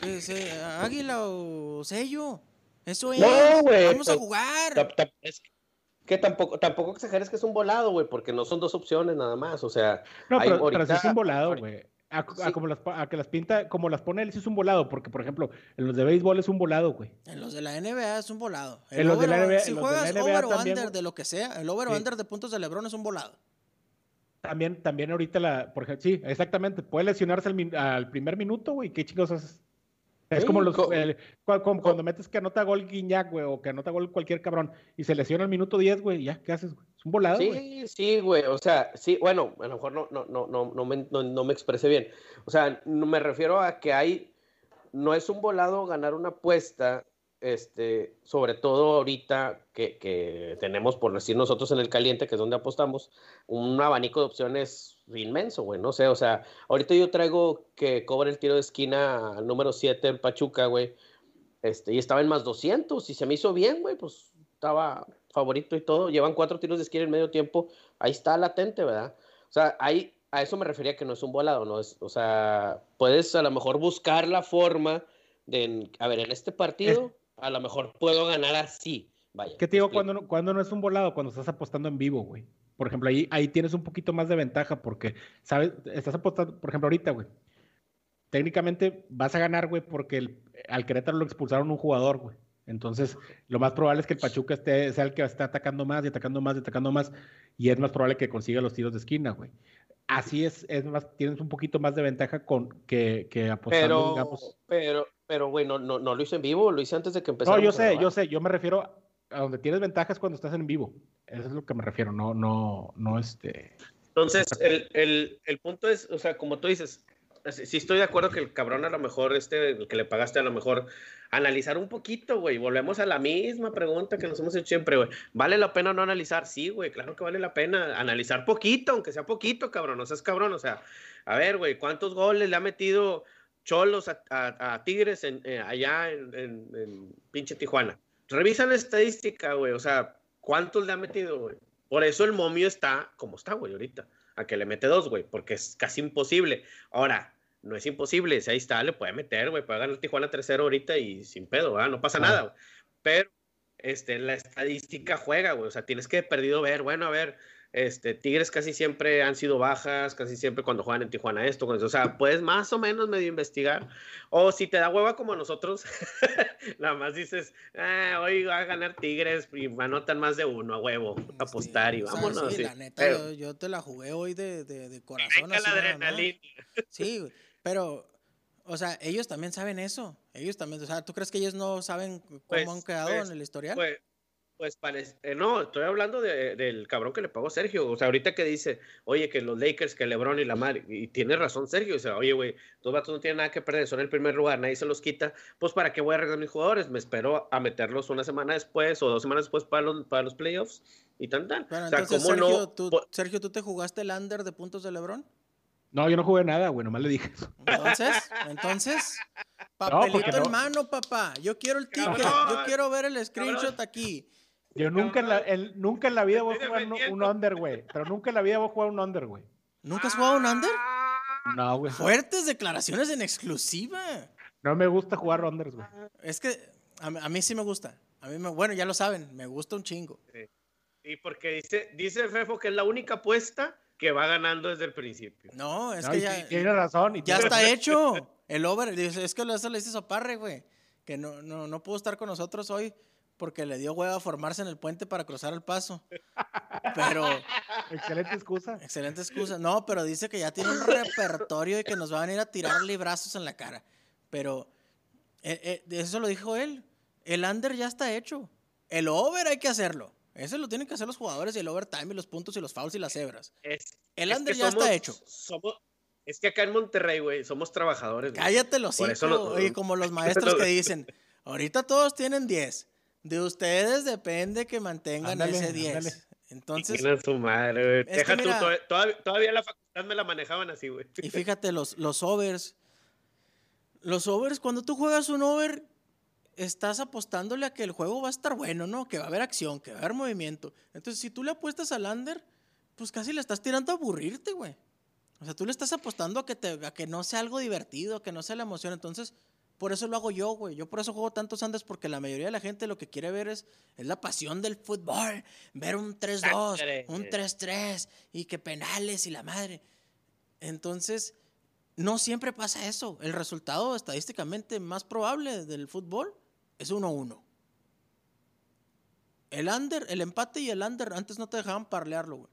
que 0.00 0.20
se, 0.20 0.52
águila 0.52 1.26
o 1.26 1.82
sello, 1.82 2.40
eso 2.86 3.12
es, 3.12 3.20
vamos 3.20 4.08
a 4.08 4.16
jugar 4.16 4.94
que 6.06 6.18
tampoco, 6.18 6.58
tampoco 6.58 6.92
exageres 6.92 7.30
que 7.30 7.36
es 7.36 7.44
un 7.44 7.54
volado, 7.54 7.90
güey, 7.90 8.06
porque 8.08 8.32
no 8.32 8.44
son 8.44 8.60
dos 8.60 8.74
opciones 8.74 9.16
nada 9.16 9.36
más, 9.36 9.64
o 9.64 9.70
sea. 9.70 10.02
No, 10.28 10.38
pero, 10.38 10.56
ahorita, 10.56 10.84
pero 10.84 10.98
es 10.98 11.04
un 11.04 11.14
volado, 11.14 11.56
güey. 11.56 11.82
A, 12.10 12.24
como 12.52 12.68
las, 12.68 12.78
a 12.84 13.08
que 13.08 13.16
las 13.16 13.26
pinta, 13.26 13.68
como 13.68 13.88
las 13.88 14.00
pone 14.00 14.22
él, 14.22 14.30
sí 14.30 14.38
es 14.38 14.46
un 14.46 14.54
volado, 14.54 14.88
porque 14.88 15.10
por 15.10 15.20
ejemplo, 15.20 15.50
en 15.76 15.88
los 15.88 15.96
de 15.96 16.04
béisbol 16.04 16.38
es 16.38 16.48
un 16.48 16.58
volado, 16.58 16.92
güey. 16.92 17.10
En 17.26 17.40
los 17.40 17.52
de 17.52 17.60
la 17.60 17.80
NBA 17.80 18.18
es 18.18 18.30
un 18.30 18.38
volado. 18.38 18.84
en 18.90 19.08
los 19.08 19.18
de 19.18 19.26
la 19.26 19.44
NBA, 19.44 19.58
si 19.60 19.72
juegas 19.72 20.04
de 20.04 20.12
la 20.12 20.20
NBA 20.20 20.30
over 20.30 20.44
o 20.44 20.58
under 20.60 20.92
de 20.92 21.02
lo 21.02 21.14
que 21.14 21.24
sea, 21.24 21.60
el 21.60 21.68
over 21.68 21.88
o 21.88 21.96
under 21.96 22.14
de 22.14 22.24
puntos 22.24 22.52
de 22.52 22.60
LeBron 22.60 22.86
es 22.86 22.92
un 22.92 23.02
volado. 23.02 23.32
También, 24.42 24.80
también 24.80 25.10
ahorita 25.10 25.40
la, 25.40 25.72
por 25.72 25.84
ejemplo, 25.84 26.02
sí, 26.02 26.20
exactamente, 26.24 26.82
puede 26.82 27.06
lesionarse 27.06 27.48
al, 27.48 27.74
al 27.74 28.10
primer 28.10 28.36
minuto, 28.36 28.74
güey, 28.74 28.92
¿qué 28.92 29.04
chicos 29.04 29.32
haces? 29.32 29.63
Es 30.30 30.44
como, 30.44 30.60
los, 30.62 30.74
cuando 30.74 32.02
metes 32.02 32.28
que 32.28 32.38
anota 32.38 32.62
gol 32.62 32.86
Guiñac, 32.86 33.30
güey, 33.30 33.44
o 33.44 33.60
que 33.60 33.68
anota 33.68 33.90
gol 33.90 34.10
cualquier 34.10 34.40
cabrón, 34.40 34.72
y 34.96 35.04
se 35.04 35.14
lesiona 35.14 35.44
al 35.44 35.50
minuto 35.50 35.78
10, 35.78 36.00
güey, 36.00 36.24
ya, 36.24 36.40
¿qué 36.42 36.52
haces, 36.52 36.74
güey? 36.74 36.86
Es 36.96 37.04
un 37.04 37.12
volado, 37.12 37.38
Sí, 37.38 37.84
sí, 37.86 38.20
güey, 38.20 38.44
o 38.44 38.58
sea, 38.58 38.90
sí, 38.94 39.18
bueno, 39.20 39.54
a 39.60 39.68
lo 39.68 39.74
mejor 39.74 39.92
no, 39.92 40.08
no, 40.10 40.24
no, 40.26 40.46
no, 40.46 40.72
no, 40.74 40.84
me, 40.84 41.06
no, 41.10 41.44
me 41.44 41.52
expresé 41.52 41.88
bien. 41.88 42.08
O 42.46 42.50
sea, 42.50 42.80
no 42.84 43.06
me 43.06 43.20
refiero 43.20 43.60
a 43.60 43.80
que 43.80 43.92
hay, 43.92 44.34
no 44.92 45.14
es 45.14 45.28
un 45.28 45.40
volado 45.40 45.86
ganar 45.86 46.14
una 46.14 46.30
apuesta, 46.30 47.04
este, 47.44 48.16
sobre 48.22 48.54
todo 48.54 48.94
ahorita 48.94 49.60
que, 49.74 50.56
tenemos, 50.60 50.96
por 50.96 51.12
decir 51.12 51.36
nosotros 51.36 51.70
en 51.72 51.78
el 51.78 51.90
caliente, 51.90 52.26
que 52.26 52.36
es 52.36 52.38
donde 52.38 52.56
apostamos, 52.56 53.10
un 53.46 53.78
abanico 53.82 54.20
de 54.20 54.26
opciones 54.26 54.96
inmenso, 55.14 55.62
güey, 55.62 55.78
no 55.78 55.92
sé, 55.92 56.08
o 56.08 56.14
sea, 56.14 56.44
ahorita 56.68 56.94
yo 56.94 57.10
traigo 57.10 57.66
que 57.74 58.06
cobre 58.06 58.30
el 58.30 58.38
tiro 58.38 58.54
de 58.54 58.60
esquina 58.60 59.42
número 59.42 59.74
7 59.74 60.08
en 60.08 60.18
Pachuca, 60.18 60.64
güey, 60.66 60.94
este, 61.60 61.92
y 61.92 61.98
estaba 61.98 62.22
en 62.22 62.28
más 62.28 62.44
200, 62.44 63.10
y 63.10 63.14
se 63.14 63.26
me 63.26 63.34
hizo 63.34 63.52
bien, 63.52 63.82
güey, 63.82 63.96
pues 63.96 64.32
estaba 64.54 65.06
favorito 65.30 65.76
y 65.76 65.82
todo, 65.82 66.08
llevan 66.08 66.32
cuatro 66.32 66.58
tiros 66.58 66.78
de 66.78 66.84
esquina 66.84 67.04
en 67.04 67.10
medio 67.10 67.30
tiempo, 67.30 67.68
ahí 67.98 68.12
está 68.12 68.38
latente, 68.38 68.84
¿verdad? 68.84 69.14
O 69.50 69.52
sea, 69.52 69.76
ahí, 69.80 70.14
a 70.30 70.40
eso 70.40 70.56
me 70.56 70.64
refería 70.64 70.96
que 70.96 71.04
no 71.04 71.12
es 71.12 71.22
un 71.22 71.32
volado, 71.32 71.66
¿no? 71.66 71.78
Es, 71.78 71.98
o 72.00 72.08
sea, 72.08 72.82
puedes 72.96 73.34
a 73.34 73.42
lo 73.42 73.50
mejor 73.50 73.76
buscar 73.76 74.26
la 74.28 74.42
forma 74.42 75.04
de, 75.44 75.90
a 75.98 76.08
ver, 76.08 76.20
en 76.20 76.32
este 76.32 76.50
partido, 76.50 77.12
a 77.36 77.50
lo 77.50 77.60
mejor 77.60 77.92
puedo 77.98 78.26
ganar 78.26 78.54
así, 78.56 79.10
vaya. 79.32 79.56
¿Qué 79.58 79.68
te 79.68 79.76
digo 79.76 79.90
cuando 79.90 80.26
cuando 80.26 80.54
no 80.54 80.60
es 80.60 80.70
un 80.72 80.80
volado? 80.80 81.14
Cuando 81.14 81.30
estás 81.30 81.48
apostando 81.48 81.88
en 81.88 81.98
vivo, 81.98 82.22
güey 82.22 82.46
por 82.76 82.88
ejemplo, 82.88 83.08
ahí, 83.08 83.28
ahí 83.30 83.48
tienes 83.48 83.74
un 83.74 83.84
poquito 83.84 84.12
más 84.12 84.28
de 84.28 84.36
ventaja 84.36 84.82
porque, 84.82 85.14
¿sabes? 85.42 85.72
Estás 85.92 86.14
apostando, 86.14 86.58
por 86.58 86.70
ejemplo, 86.70 86.86
ahorita, 86.86 87.12
güey. 87.12 87.26
Técnicamente 88.30 89.06
vas 89.10 89.34
a 89.34 89.38
ganar, 89.38 89.68
güey, 89.68 89.82
porque 89.82 90.16
el, 90.18 90.42
al 90.68 90.84
Querétaro 90.86 91.16
lo 91.16 91.24
expulsaron 91.24 91.70
un 91.70 91.76
jugador, 91.76 92.18
güey. 92.18 92.36
Entonces, 92.66 93.16
lo 93.46 93.58
más 93.58 93.72
probable 93.72 94.00
es 94.00 94.06
que 94.06 94.14
el 94.14 94.20
Pachuca 94.20 94.54
esté, 94.54 94.92
sea 94.92 95.04
el 95.04 95.14
que 95.14 95.22
esté 95.22 95.42
atacando 95.42 95.84
más 95.84 96.04
y 96.04 96.08
atacando 96.08 96.40
más 96.40 96.56
y 96.56 96.60
atacando 96.60 96.90
más. 96.90 97.12
Y 97.56 97.68
es 97.68 97.78
más 97.78 97.90
probable 97.90 98.16
que 98.16 98.28
consiga 98.28 98.60
los 98.60 98.72
tiros 98.72 98.92
de 98.92 98.98
esquina, 98.98 99.30
güey. 99.30 99.50
Así 100.08 100.44
es, 100.44 100.66
es 100.68 100.84
más, 100.84 101.14
tienes 101.16 101.40
un 101.40 101.48
poquito 101.48 101.78
más 101.78 101.94
de 101.94 102.02
ventaja 102.02 102.44
con 102.44 102.70
que, 102.86 103.28
que 103.30 103.50
apostando, 103.50 103.86
pero, 103.86 104.10
digamos. 104.10 104.58
Pero, 104.66 105.06
pero, 105.26 105.48
güey, 105.48 105.66
no, 105.66 105.78
no, 105.78 105.98
lo 105.98 106.22
hice 106.22 106.36
en 106.36 106.42
vivo, 106.42 106.70
lo 106.70 106.80
hice 106.80 106.96
antes 106.96 107.14
de 107.14 107.22
que 107.22 107.30
empezara. 107.30 107.56
No, 107.56 107.62
yo 107.62 107.72
sé, 107.72 107.98
yo 108.00 108.10
sé, 108.10 108.28
yo 108.28 108.40
me 108.40 108.48
refiero 108.50 108.82
a 109.30 109.40
donde 109.40 109.58
tienes 109.58 109.80
ventajas 109.80 110.18
cuando 110.18 110.36
estás 110.36 110.54
en 110.54 110.66
vivo. 110.66 110.94
Eso 111.26 111.48
es 111.48 111.52
lo 111.52 111.64
que 111.64 111.74
me 111.74 111.82
refiero, 111.82 112.12
no, 112.12 112.34
no, 112.34 112.92
no 112.96 113.18
este. 113.18 113.76
Entonces, 114.08 114.46
el, 114.60 114.88
el, 114.92 115.40
el 115.44 115.58
punto 115.58 115.88
es, 115.88 116.08
o 116.10 116.18
sea, 116.18 116.36
como 116.36 116.58
tú 116.58 116.68
dices, 116.68 117.04
sí 117.50 117.76
estoy 117.76 117.98
de 117.98 118.04
acuerdo 118.04 118.30
que 118.30 118.40
el 118.40 118.52
cabrón 118.52 118.84
a 118.84 118.90
lo 118.90 118.98
mejor, 118.98 119.36
este, 119.36 119.70
el 119.70 119.88
que 119.88 119.96
le 119.96 120.04
pagaste 120.04 120.38
a 120.38 120.42
lo 120.42 120.52
mejor, 120.52 120.86
analizar 121.30 121.76
un 121.76 121.88
poquito, 121.88 122.40
güey. 122.40 122.58
Volvemos 122.58 122.98
a 123.00 123.06
la 123.06 123.18
misma 123.18 123.72
pregunta 123.72 124.16
que 124.16 124.28
nos 124.28 124.40
hemos 124.40 124.54
hecho 124.54 124.66
siempre, 124.66 124.96
güey. 124.96 125.08
¿Vale 125.32 125.58
la 125.58 125.72
pena 125.72 125.92
no 125.92 126.02
analizar? 126.02 126.46
Sí, 126.46 126.70
güey, 126.70 126.90
claro 126.90 127.16
que 127.16 127.24
vale 127.24 127.38
la 127.38 127.52
pena 127.52 127.98
analizar 127.98 128.44
poquito, 128.44 128.92
aunque 128.92 129.12
sea 129.12 129.26
poquito, 129.26 129.70
cabrón, 129.70 129.98
no 129.98 130.06
seas 130.06 130.22
cabrón, 130.22 130.52
o 130.52 130.58
sea, 130.58 130.82
a 131.26 131.36
ver, 131.36 131.58
güey, 131.58 131.78
¿cuántos 131.78 132.14
goles 132.14 132.48
le 132.48 132.56
ha 132.56 132.60
metido 132.60 133.24
Cholos 133.64 134.08
a, 134.08 134.82
Tigres 134.84 135.24
en, 135.24 135.40
eh, 135.44 135.58
allá 135.58 136.10
en, 136.10 136.34
en, 136.74 137.14
pinche 137.30 137.54
Tijuana? 137.54 137.98
Revisa 138.28 138.66
la 138.66 138.74
estadística, 138.74 139.54
güey, 139.54 139.72
o 139.72 139.78
sea, 139.78 140.16
¿cuántos 140.40 140.86
le 140.86 140.92
ha 140.92 140.96
metido, 140.96 141.38
güey? 141.38 141.56
Por 141.88 142.04
eso 142.04 142.24
el 142.24 142.32
momio 142.32 142.66
está 142.66 143.12
como 143.16 143.36
está, 143.36 143.54
güey, 143.54 143.72
ahorita. 143.72 144.06
A 144.36 144.46
que 144.46 144.56
le 144.56 144.66
mete 144.66 144.88
dos, 144.88 145.08
güey, 145.08 145.22
porque 145.22 145.54
es 145.54 145.76
casi 145.78 146.00
imposible. 146.00 146.64
Ahora, 146.90 147.34
no 147.62 147.76
es 147.76 147.86
imposible. 147.86 148.40
Si 148.40 148.50
ahí 148.50 148.56
está, 148.56 148.82
le 148.82 148.92
puede 148.92 149.12
meter, 149.12 149.50
güey. 149.50 149.64
Puede 149.64 149.80
ganar 149.80 149.96
Tijuana 149.98 150.30
3-0 150.30 150.60
ahorita 150.60 150.98
y 150.98 151.24
sin 151.24 151.46
pedo, 151.46 151.74
¿verdad? 151.74 151.90
No 151.90 152.00
pasa 152.00 152.18
nada, 152.18 152.42
güey. 152.42 152.52
Pero 153.02 153.30
este, 153.78 154.18
la 154.18 154.34
estadística 154.34 155.16
juega, 155.16 155.52
güey. 155.52 155.68
O 155.68 155.70
sea, 155.70 155.86
tienes 155.86 156.08
que 156.08 156.22
perdido 156.22 156.62
ver, 156.62 156.82
bueno, 156.82 157.06
a 157.06 157.10
ver, 157.10 157.38
este, 157.74 158.14
Tigres 158.14 158.52
casi 158.52 158.72
siempre 158.72 159.24
han 159.24 159.34
sido 159.34 159.58
bajas, 159.58 160.14
casi 160.14 160.36
siempre 160.36 160.62
cuando 160.62 160.84
juegan 160.84 161.02
en 161.02 161.10
Tijuana 161.10 161.44
esto, 161.44 161.66
o 161.66 161.88
sea, 161.88 162.16
puedes 162.16 162.40
más 162.40 162.72
o 162.72 162.78
menos 162.78 163.08
medio 163.08 163.26
investigar. 163.26 163.88
O 164.30 164.52
si 164.52 164.68
te 164.68 164.76
da 164.76 164.90
hueva 164.90 165.16
como 165.16 165.32
a 165.32 165.36
nosotros, 165.36 165.84
nada 166.78 166.94
más 166.94 167.16
dices, 167.16 167.52
ah, 167.76 168.20
hoy 168.22 168.44
va 168.44 168.58
a 168.58 168.64
ganar 168.64 168.94
Tigres 168.94 169.48
y 169.52 169.66
anotan 169.66 170.20
más 170.20 170.36
de 170.36 170.44
uno 170.44 170.74
a 170.74 170.78
huevo, 170.78 171.16
apostar 171.40 171.96
y 171.96 172.02
vámonos. 172.02 172.54
Sí, 172.54 172.62
la 172.62 172.76
neta, 172.76 173.32
yo, 173.32 173.56
te 173.56 173.68
la 173.68 173.80
jugué 173.80 174.12
hoy 174.12 174.34
de, 174.34 174.62
de, 174.62 175.02
corazón. 175.02 175.50
la 175.50 175.56
adrenalina. 175.56 176.38
Sí, 176.90 177.26
pero 177.64 178.08
o 178.66 178.76
sea, 178.76 178.96
ellos 179.02 179.26
también 179.26 179.52
saben 179.52 179.80
eso. 179.80 180.16
Ellos 180.32 180.56
también, 180.56 180.80
o 180.80 180.86
sea, 180.86 181.04
¿tú 181.04 181.12
crees 181.12 181.32
que 181.32 181.38
ellos 181.38 181.54
no 181.54 181.82
saben 181.82 182.20
cómo 182.20 182.40
pues, 182.46 182.68
han 182.68 182.82
quedado 182.82 183.08
pues, 183.08 183.26
en 183.26 183.32
el 183.36 183.42
historial? 183.42 183.74
Pues, 183.74 183.98
pues 184.56 184.76
parece, 184.76 185.16
eh, 185.22 185.34
no, 185.34 185.62
estoy 185.62 185.82
hablando 185.82 186.20
del 186.20 186.86
cabrón 186.86 187.12
que 187.12 187.20
le 187.20 187.28
pagó 187.28 187.50
Sergio. 187.50 187.90
O 187.90 187.96
sea, 187.96 188.06
ahorita 188.06 188.34
que 188.34 188.44
dice, 188.44 188.80
oye, 189.04 189.28
que 189.28 189.40
los 189.40 189.58
Lakers, 189.58 189.94
que 189.94 190.06
LeBron 190.06 190.38
y 190.38 190.44
la 190.44 190.56
madre, 190.56 190.84
y 190.88 191.08
tiene 191.08 191.36
razón 191.36 191.66
Sergio. 191.66 191.96
O 191.96 191.98
sea, 191.98 192.16
oye, 192.16 192.32
güey, 192.32 192.54
dos 192.82 192.92
vatos 192.92 193.14
no 193.14 193.20
tienen 193.20 193.38
nada 193.38 193.50
que 193.50 193.62
perder, 193.62 193.88
son 193.88 194.00
el 194.00 194.08
primer 194.08 194.34
lugar, 194.34 194.58
nadie 194.58 194.76
se 194.76 194.86
los 194.86 195.00
quita. 195.00 195.34
Pues, 195.58 195.72
¿para 195.72 195.92
qué 195.92 196.00
voy 196.00 196.14
a 196.14 196.18
arreglar 196.18 196.38
mis 196.38 196.50
jugadores? 196.50 196.88
Me 196.88 196.98
espero 196.98 197.48
a 197.50 197.60
meterlos 197.60 198.10
una 198.10 198.24
semana 198.24 198.54
después 198.54 199.02
o 199.02 199.08
dos 199.08 199.22
semanas 199.22 199.46
después 199.46 199.64
para 199.64 199.82
los, 199.82 200.06
para 200.06 200.22
los 200.22 200.34
playoffs 200.34 200.82
y 201.18 201.28
tan, 201.28 201.48
tan. 201.48 201.64
o 201.64 201.88
sea, 201.88 202.06
Sergio, 202.06 202.36
no? 202.36 202.68
Tú, 202.68 202.90
Sergio, 203.10 203.40
¿tú 203.40 203.50
te 203.50 203.60
jugaste 203.60 204.02
el 204.02 204.10
under 204.10 204.44
de 204.44 204.52
puntos 204.52 204.82
de 204.82 204.92
LeBron? 204.92 205.24
No, 205.94 206.10
yo 206.10 206.16
no 206.16 206.24
jugué 206.24 206.42
nada, 206.42 206.70
güey, 206.70 206.84
nomás 206.84 207.02
le 207.02 207.08
dije. 207.08 207.32
Entonces, 207.66 208.30
entonces, 208.48 209.18
papelito 209.76 210.44
en 210.44 210.50
mano, 210.50 210.90
papá. 210.90 211.34
Yo 211.40 211.56
quiero 211.56 211.78
el 211.78 211.88
ticket, 211.88 212.18
yo 212.18 212.64
quiero 212.66 212.90
ver 212.90 213.04
el 213.04 213.24
screenshot 213.24 213.78
aquí. 213.78 214.28
Yo 214.74 214.90
nunca 214.90 215.20
en, 215.20 215.28
la, 215.28 215.42
nunca 215.74 216.08
en 216.08 216.14
la 216.14 216.24
vida 216.24 216.42
voy 216.42 216.56
a 216.56 216.66
jugar 216.66 217.10
un, 217.10 217.22
under, 217.22 217.54
güey. 217.54 217.84
Pero 217.92 218.04
nunca 218.04 218.30
en 218.30 218.34
la 218.34 218.42
vida 218.42 218.58
voy 218.58 218.68
a 218.68 218.72
jugar 218.72 218.90
un 218.90 219.00
under, 219.00 219.26
güey. 219.26 219.44
¿Nunca 219.82 220.08
has 220.08 220.14
jugado 220.14 220.36
un 220.36 220.46
under? 220.46 220.70
No, 221.56 221.78
güey. 221.78 221.92
Fuertes 221.92 222.46
declaraciones 222.46 223.10
en 223.10 223.22
exclusiva. 223.22 224.00
No 224.62 224.74
me 224.74 224.86
gusta 224.86 225.16
jugar 225.16 225.44
unders, 225.44 225.74
güey. 225.74 225.86
Es 226.22 226.40
que 226.40 226.58
a, 227.00 227.28
mí 227.28 227.42
sí 227.42 227.54
me 227.54 227.62
gusta. 227.62 228.00
A 228.20 228.28
mí 228.28 228.38
me, 228.38 228.48
bueno, 228.48 228.72
ya 228.72 228.86
lo 228.86 228.94
saben, 228.94 229.28
me 229.36 229.46
gusta 229.46 229.76
un 229.76 229.82
chingo. 229.82 230.18
Sí. 230.32 230.48
Y 231.02 231.16
porque 231.16 231.50
dice, 231.50 231.90
dice 231.94 232.28
Fefo 232.28 232.58
que 232.58 232.68
es 232.68 232.74
la 232.74 232.84
única 232.84 233.14
apuesta 233.14 233.78
que 233.98 234.10
va 234.10 234.26
ganando 234.26 234.70
desde 234.70 234.86
el 234.86 234.94
principio. 234.94 235.50
No, 235.54 235.92
es 235.92 236.08
que 236.08 236.20
ya. 236.20 236.48
Tiene 236.48 236.72
razón. 236.72 237.22
ya 237.24 237.36
está 237.36 237.68
hecho. 237.68 238.14
El 238.48 238.64
over. 238.64 238.98
Es 238.98 239.34
que 239.34 239.42
eso 239.42 239.68
le 239.68 239.78
dice 239.78 239.90
Soparre, 239.90 240.36
güey. 240.36 240.64
Que 241.04 241.18
no, 241.18 241.42
no, 241.42 241.68
no 241.68 241.82
pudo 241.82 241.96
estar 241.96 242.16
con 242.16 242.28
nosotros 242.28 242.70
hoy 242.70 242.94
porque 243.36 243.66
le 243.66 243.78
dio 243.78 243.92
hueva 243.92 244.16
a 244.16 244.20
formarse 244.20 244.62
en 244.62 244.68
el 244.68 244.78
puente 244.78 245.06
para 245.06 245.24
cruzar 245.24 245.52
el 245.52 245.62
paso. 245.62 246.02
Pero. 246.94 247.26
Excelente 247.90 248.34
excusa. 248.34 248.78
Excelente 248.82 249.20
excusa. 249.20 249.58
No, 249.58 249.84
pero 249.86 250.04
dice 250.04 250.28
que 250.28 250.38
ya 250.38 250.52
tiene 250.52 250.70
un 250.70 250.86
repertorio 250.86 251.78
y 251.78 251.84
que 251.84 251.96
nos 251.96 252.12
va 252.12 252.18
a 252.18 252.26
venir 252.26 252.40
a 252.40 252.46
tirar 252.46 252.82
librazos 252.82 253.34
en 253.34 253.44
la 253.44 253.56
cara. 253.56 253.82
Pero. 254.30 254.68
Eh, 255.42 255.84
eh, 255.88 256.00
eso 256.00 256.20
lo 256.20 256.28
dijo 256.28 256.56
él. 256.56 256.84
El 257.24 257.44
under 257.44 257.74
ya 257.74 257.86
está 257.86 258.14
hecho. 258.14 258.48
El 258.88 259.08
over 259.08 259.46
hay 259.46 259.58
que 259.58 259.68
hacerlo. 259.68 260.12
Ese 260.34 260.58
lo 260.58 260.68
tienen 260.68 260.86
que 260.86 260.94
hacer 260.94 261.06
los 261.06 261.16
jugadores 261.16 261.54
y 261.54 261.60
el 261.60 261.68
overtime 261.68 262.12
y 262.12 262.16
los 262.16 262.26
puntos 262.26 262.56
y 262.56 262.60
los 262.60 262.72
fouls 262.72 262.94
y 262.94 262.98
las 262.98 263.12
cebras. 263.12 263.52
el 263.62 264.32
under 264.32 264.54
ya 264.54 264.68
está 264.68 264.92
hecho. 264.92 265.16
es 266.26 266.40
que 266.40 266.48
acá 266.48 266.64
en 266.64 266.72
Monterrey, 266.72 267.20
güey, 267.20 267.44
somos 267.44 267.70
trabajadores. 267.72 268.32
Cállate 268.32 268.78
los 268.78 268.96
cinco, 268.96 269.26
oye, 269.50 269.72
como 269.72 269.94
los 269.94 270.10
maestros 270.12 270.56
que 270.56 270.64
dicen, 270.64 271.06
ahorita 271.44 271.84
todos 271.84 272.14
tienen 272.14 272.46
10 272.46 272.88
de 273.24 273.40
ustedes 273.40 274.04
depende 274.04 274.66
que 274.66 274.78
mantengan 274.78 275.40
ese 275.42 275.72
10. 275.72 276.28
Entonces. 276.50 277.00
su 277.24 277.34
madre, 277.38 278.04
Deja 278.04 278.36
tú, 278.36 278.48
todavía, 279.24 279.50
la 279.50 279.62
facultad 279.62 280.04
me 280.04 280.14
la 280.14 280.24
manejaban 280.24 280.70
así, 280.70 280.88
güey. 280.88 281.06
Y 281.16 281.30
fíjate, 281.30 281.72
los, 281.72 281.98
los 281.98 282.22
overs. 282.22 282.76
Los 284.02 284.28
overs, 284.28 284.60
cuando 284.60 284.82
tú 284.82 284.94
juegas 284.94 285.30
un 285.30 285.42
over, 285.42 285.82
estás 286.56 287.00
apostándole 287.00 287.64
a 287.64 287.72
que 287.72 287.82
el 287.82 287.92
juego 287.92 288.20
va 288.20 288.28
a 288.28 288.30
estar 288.30 288.54
bueno, 288.54 288.86
¿no? 288.86 289.08
Que 289.08 289.18
va 289.18 289.24
a 289.24 289.28
haber 289.28 289.40
acción, 289.40 289.80
que 289.80 289.92
va 289.92 289.96
a 289.96 290.00
haber 290.00 290.12
movimiento. 290.12 290.74
Entonces, 290.92 291.18
si 291.18 291.30
tú 291.30 291.42
le 291.42 291.52
apuestas 291.52 291.90
al 291.92 292.04
under, 292.04 292.44
pues 292.94 293.10
casi 293.10 293.32
le 293.32 293.40
estás 293.40 293.62
tirando 293.62 293.90
a 293.90 293.94
aburrirte, 293.94 294.52
güey. 294.52 294.76
O 295.40 295.44
sea, 295.46 295.54
tú 295.54 295.64
le 295.64 295.70
estás 295.70 295.94
apostando 295.94 296.38
a 296.40 296.46
que, 296.46 296.54
te, 296.54 296.86
a 296.86 296.92
que 296.92 297.06
no 297.06 297.24
sea 297.24 297.40
algo 297.40 297.58
divertido, 297.58 298.22
que 298.22 298.32
no 298.32 298.42
sea 298.42 298.56
la 298.56 298.62
emoción. 298.64 298.92
Entonces, 298.92 299.32
por 299.78 299.92
eso 299.92 300.06
lo 300.06 300.16
hago 300.16 300.30
yo, 300.30 300.52
güey. 300.52 300.76
Yo 300.76 300.88
por 300.88 301.00
eso 301.00 301.12
juego 301.12 301.32
tantos 301.32 301.62
Andes 301.62 301.82
porque 301.82 302.08
la 302.08 302.20
mayoría 302.20 302.46
de 302.46 302.52
la 302.52 302.60
gente 302.60 302.86
lo 302.86 302.96
que 302.96 303.10
quiere 303.10 303.30
ver 303.30 303.48
es, 303.48 303.66
es 303.96 304.06
la 304.06 304.20
pasión 304.20 304.62
del 304.62 304.76
fútbol. 304.76 305.44
Ver 305.72 305.96
un 305.96 306.18
3-2, 306.18 307.06
un 307.08 307.24
3-3 307.24 308.08
y 308.32 308.44
que 308.44 308.58
penales 308.58 309.26
y 309.26 309.30
la 309.30 309.42
madre. 309.42 309.82
Entonces, 310.60 311.34
no 311.96 312.18
siempre 312.18 312.52
pasa 312.52 312.86
eso. 312.86 313.18
El 313.20 313.32
resultado 313.32 313.96
estadísticamente 313.96 314.80
más 314.80 315.04
probable 315.04 315.64
del 315.64 315.88
fútbol 315.88 316.34
es 316.78 316.92
1-1. 316.92 317.40
El 319.50 319.68
under, 319.68 320.06
el 320.08 320.20
empate 320.20 320.60
y 320.60 320.70
el 320.70 320.82
under 320.82 321.12
antes 321.12 321.38
no 321.38 321.48
te 321.48 321.56
dejaban 321.56 321.88
parlearlo, 321.88 322.36
güey. 322.36 322.50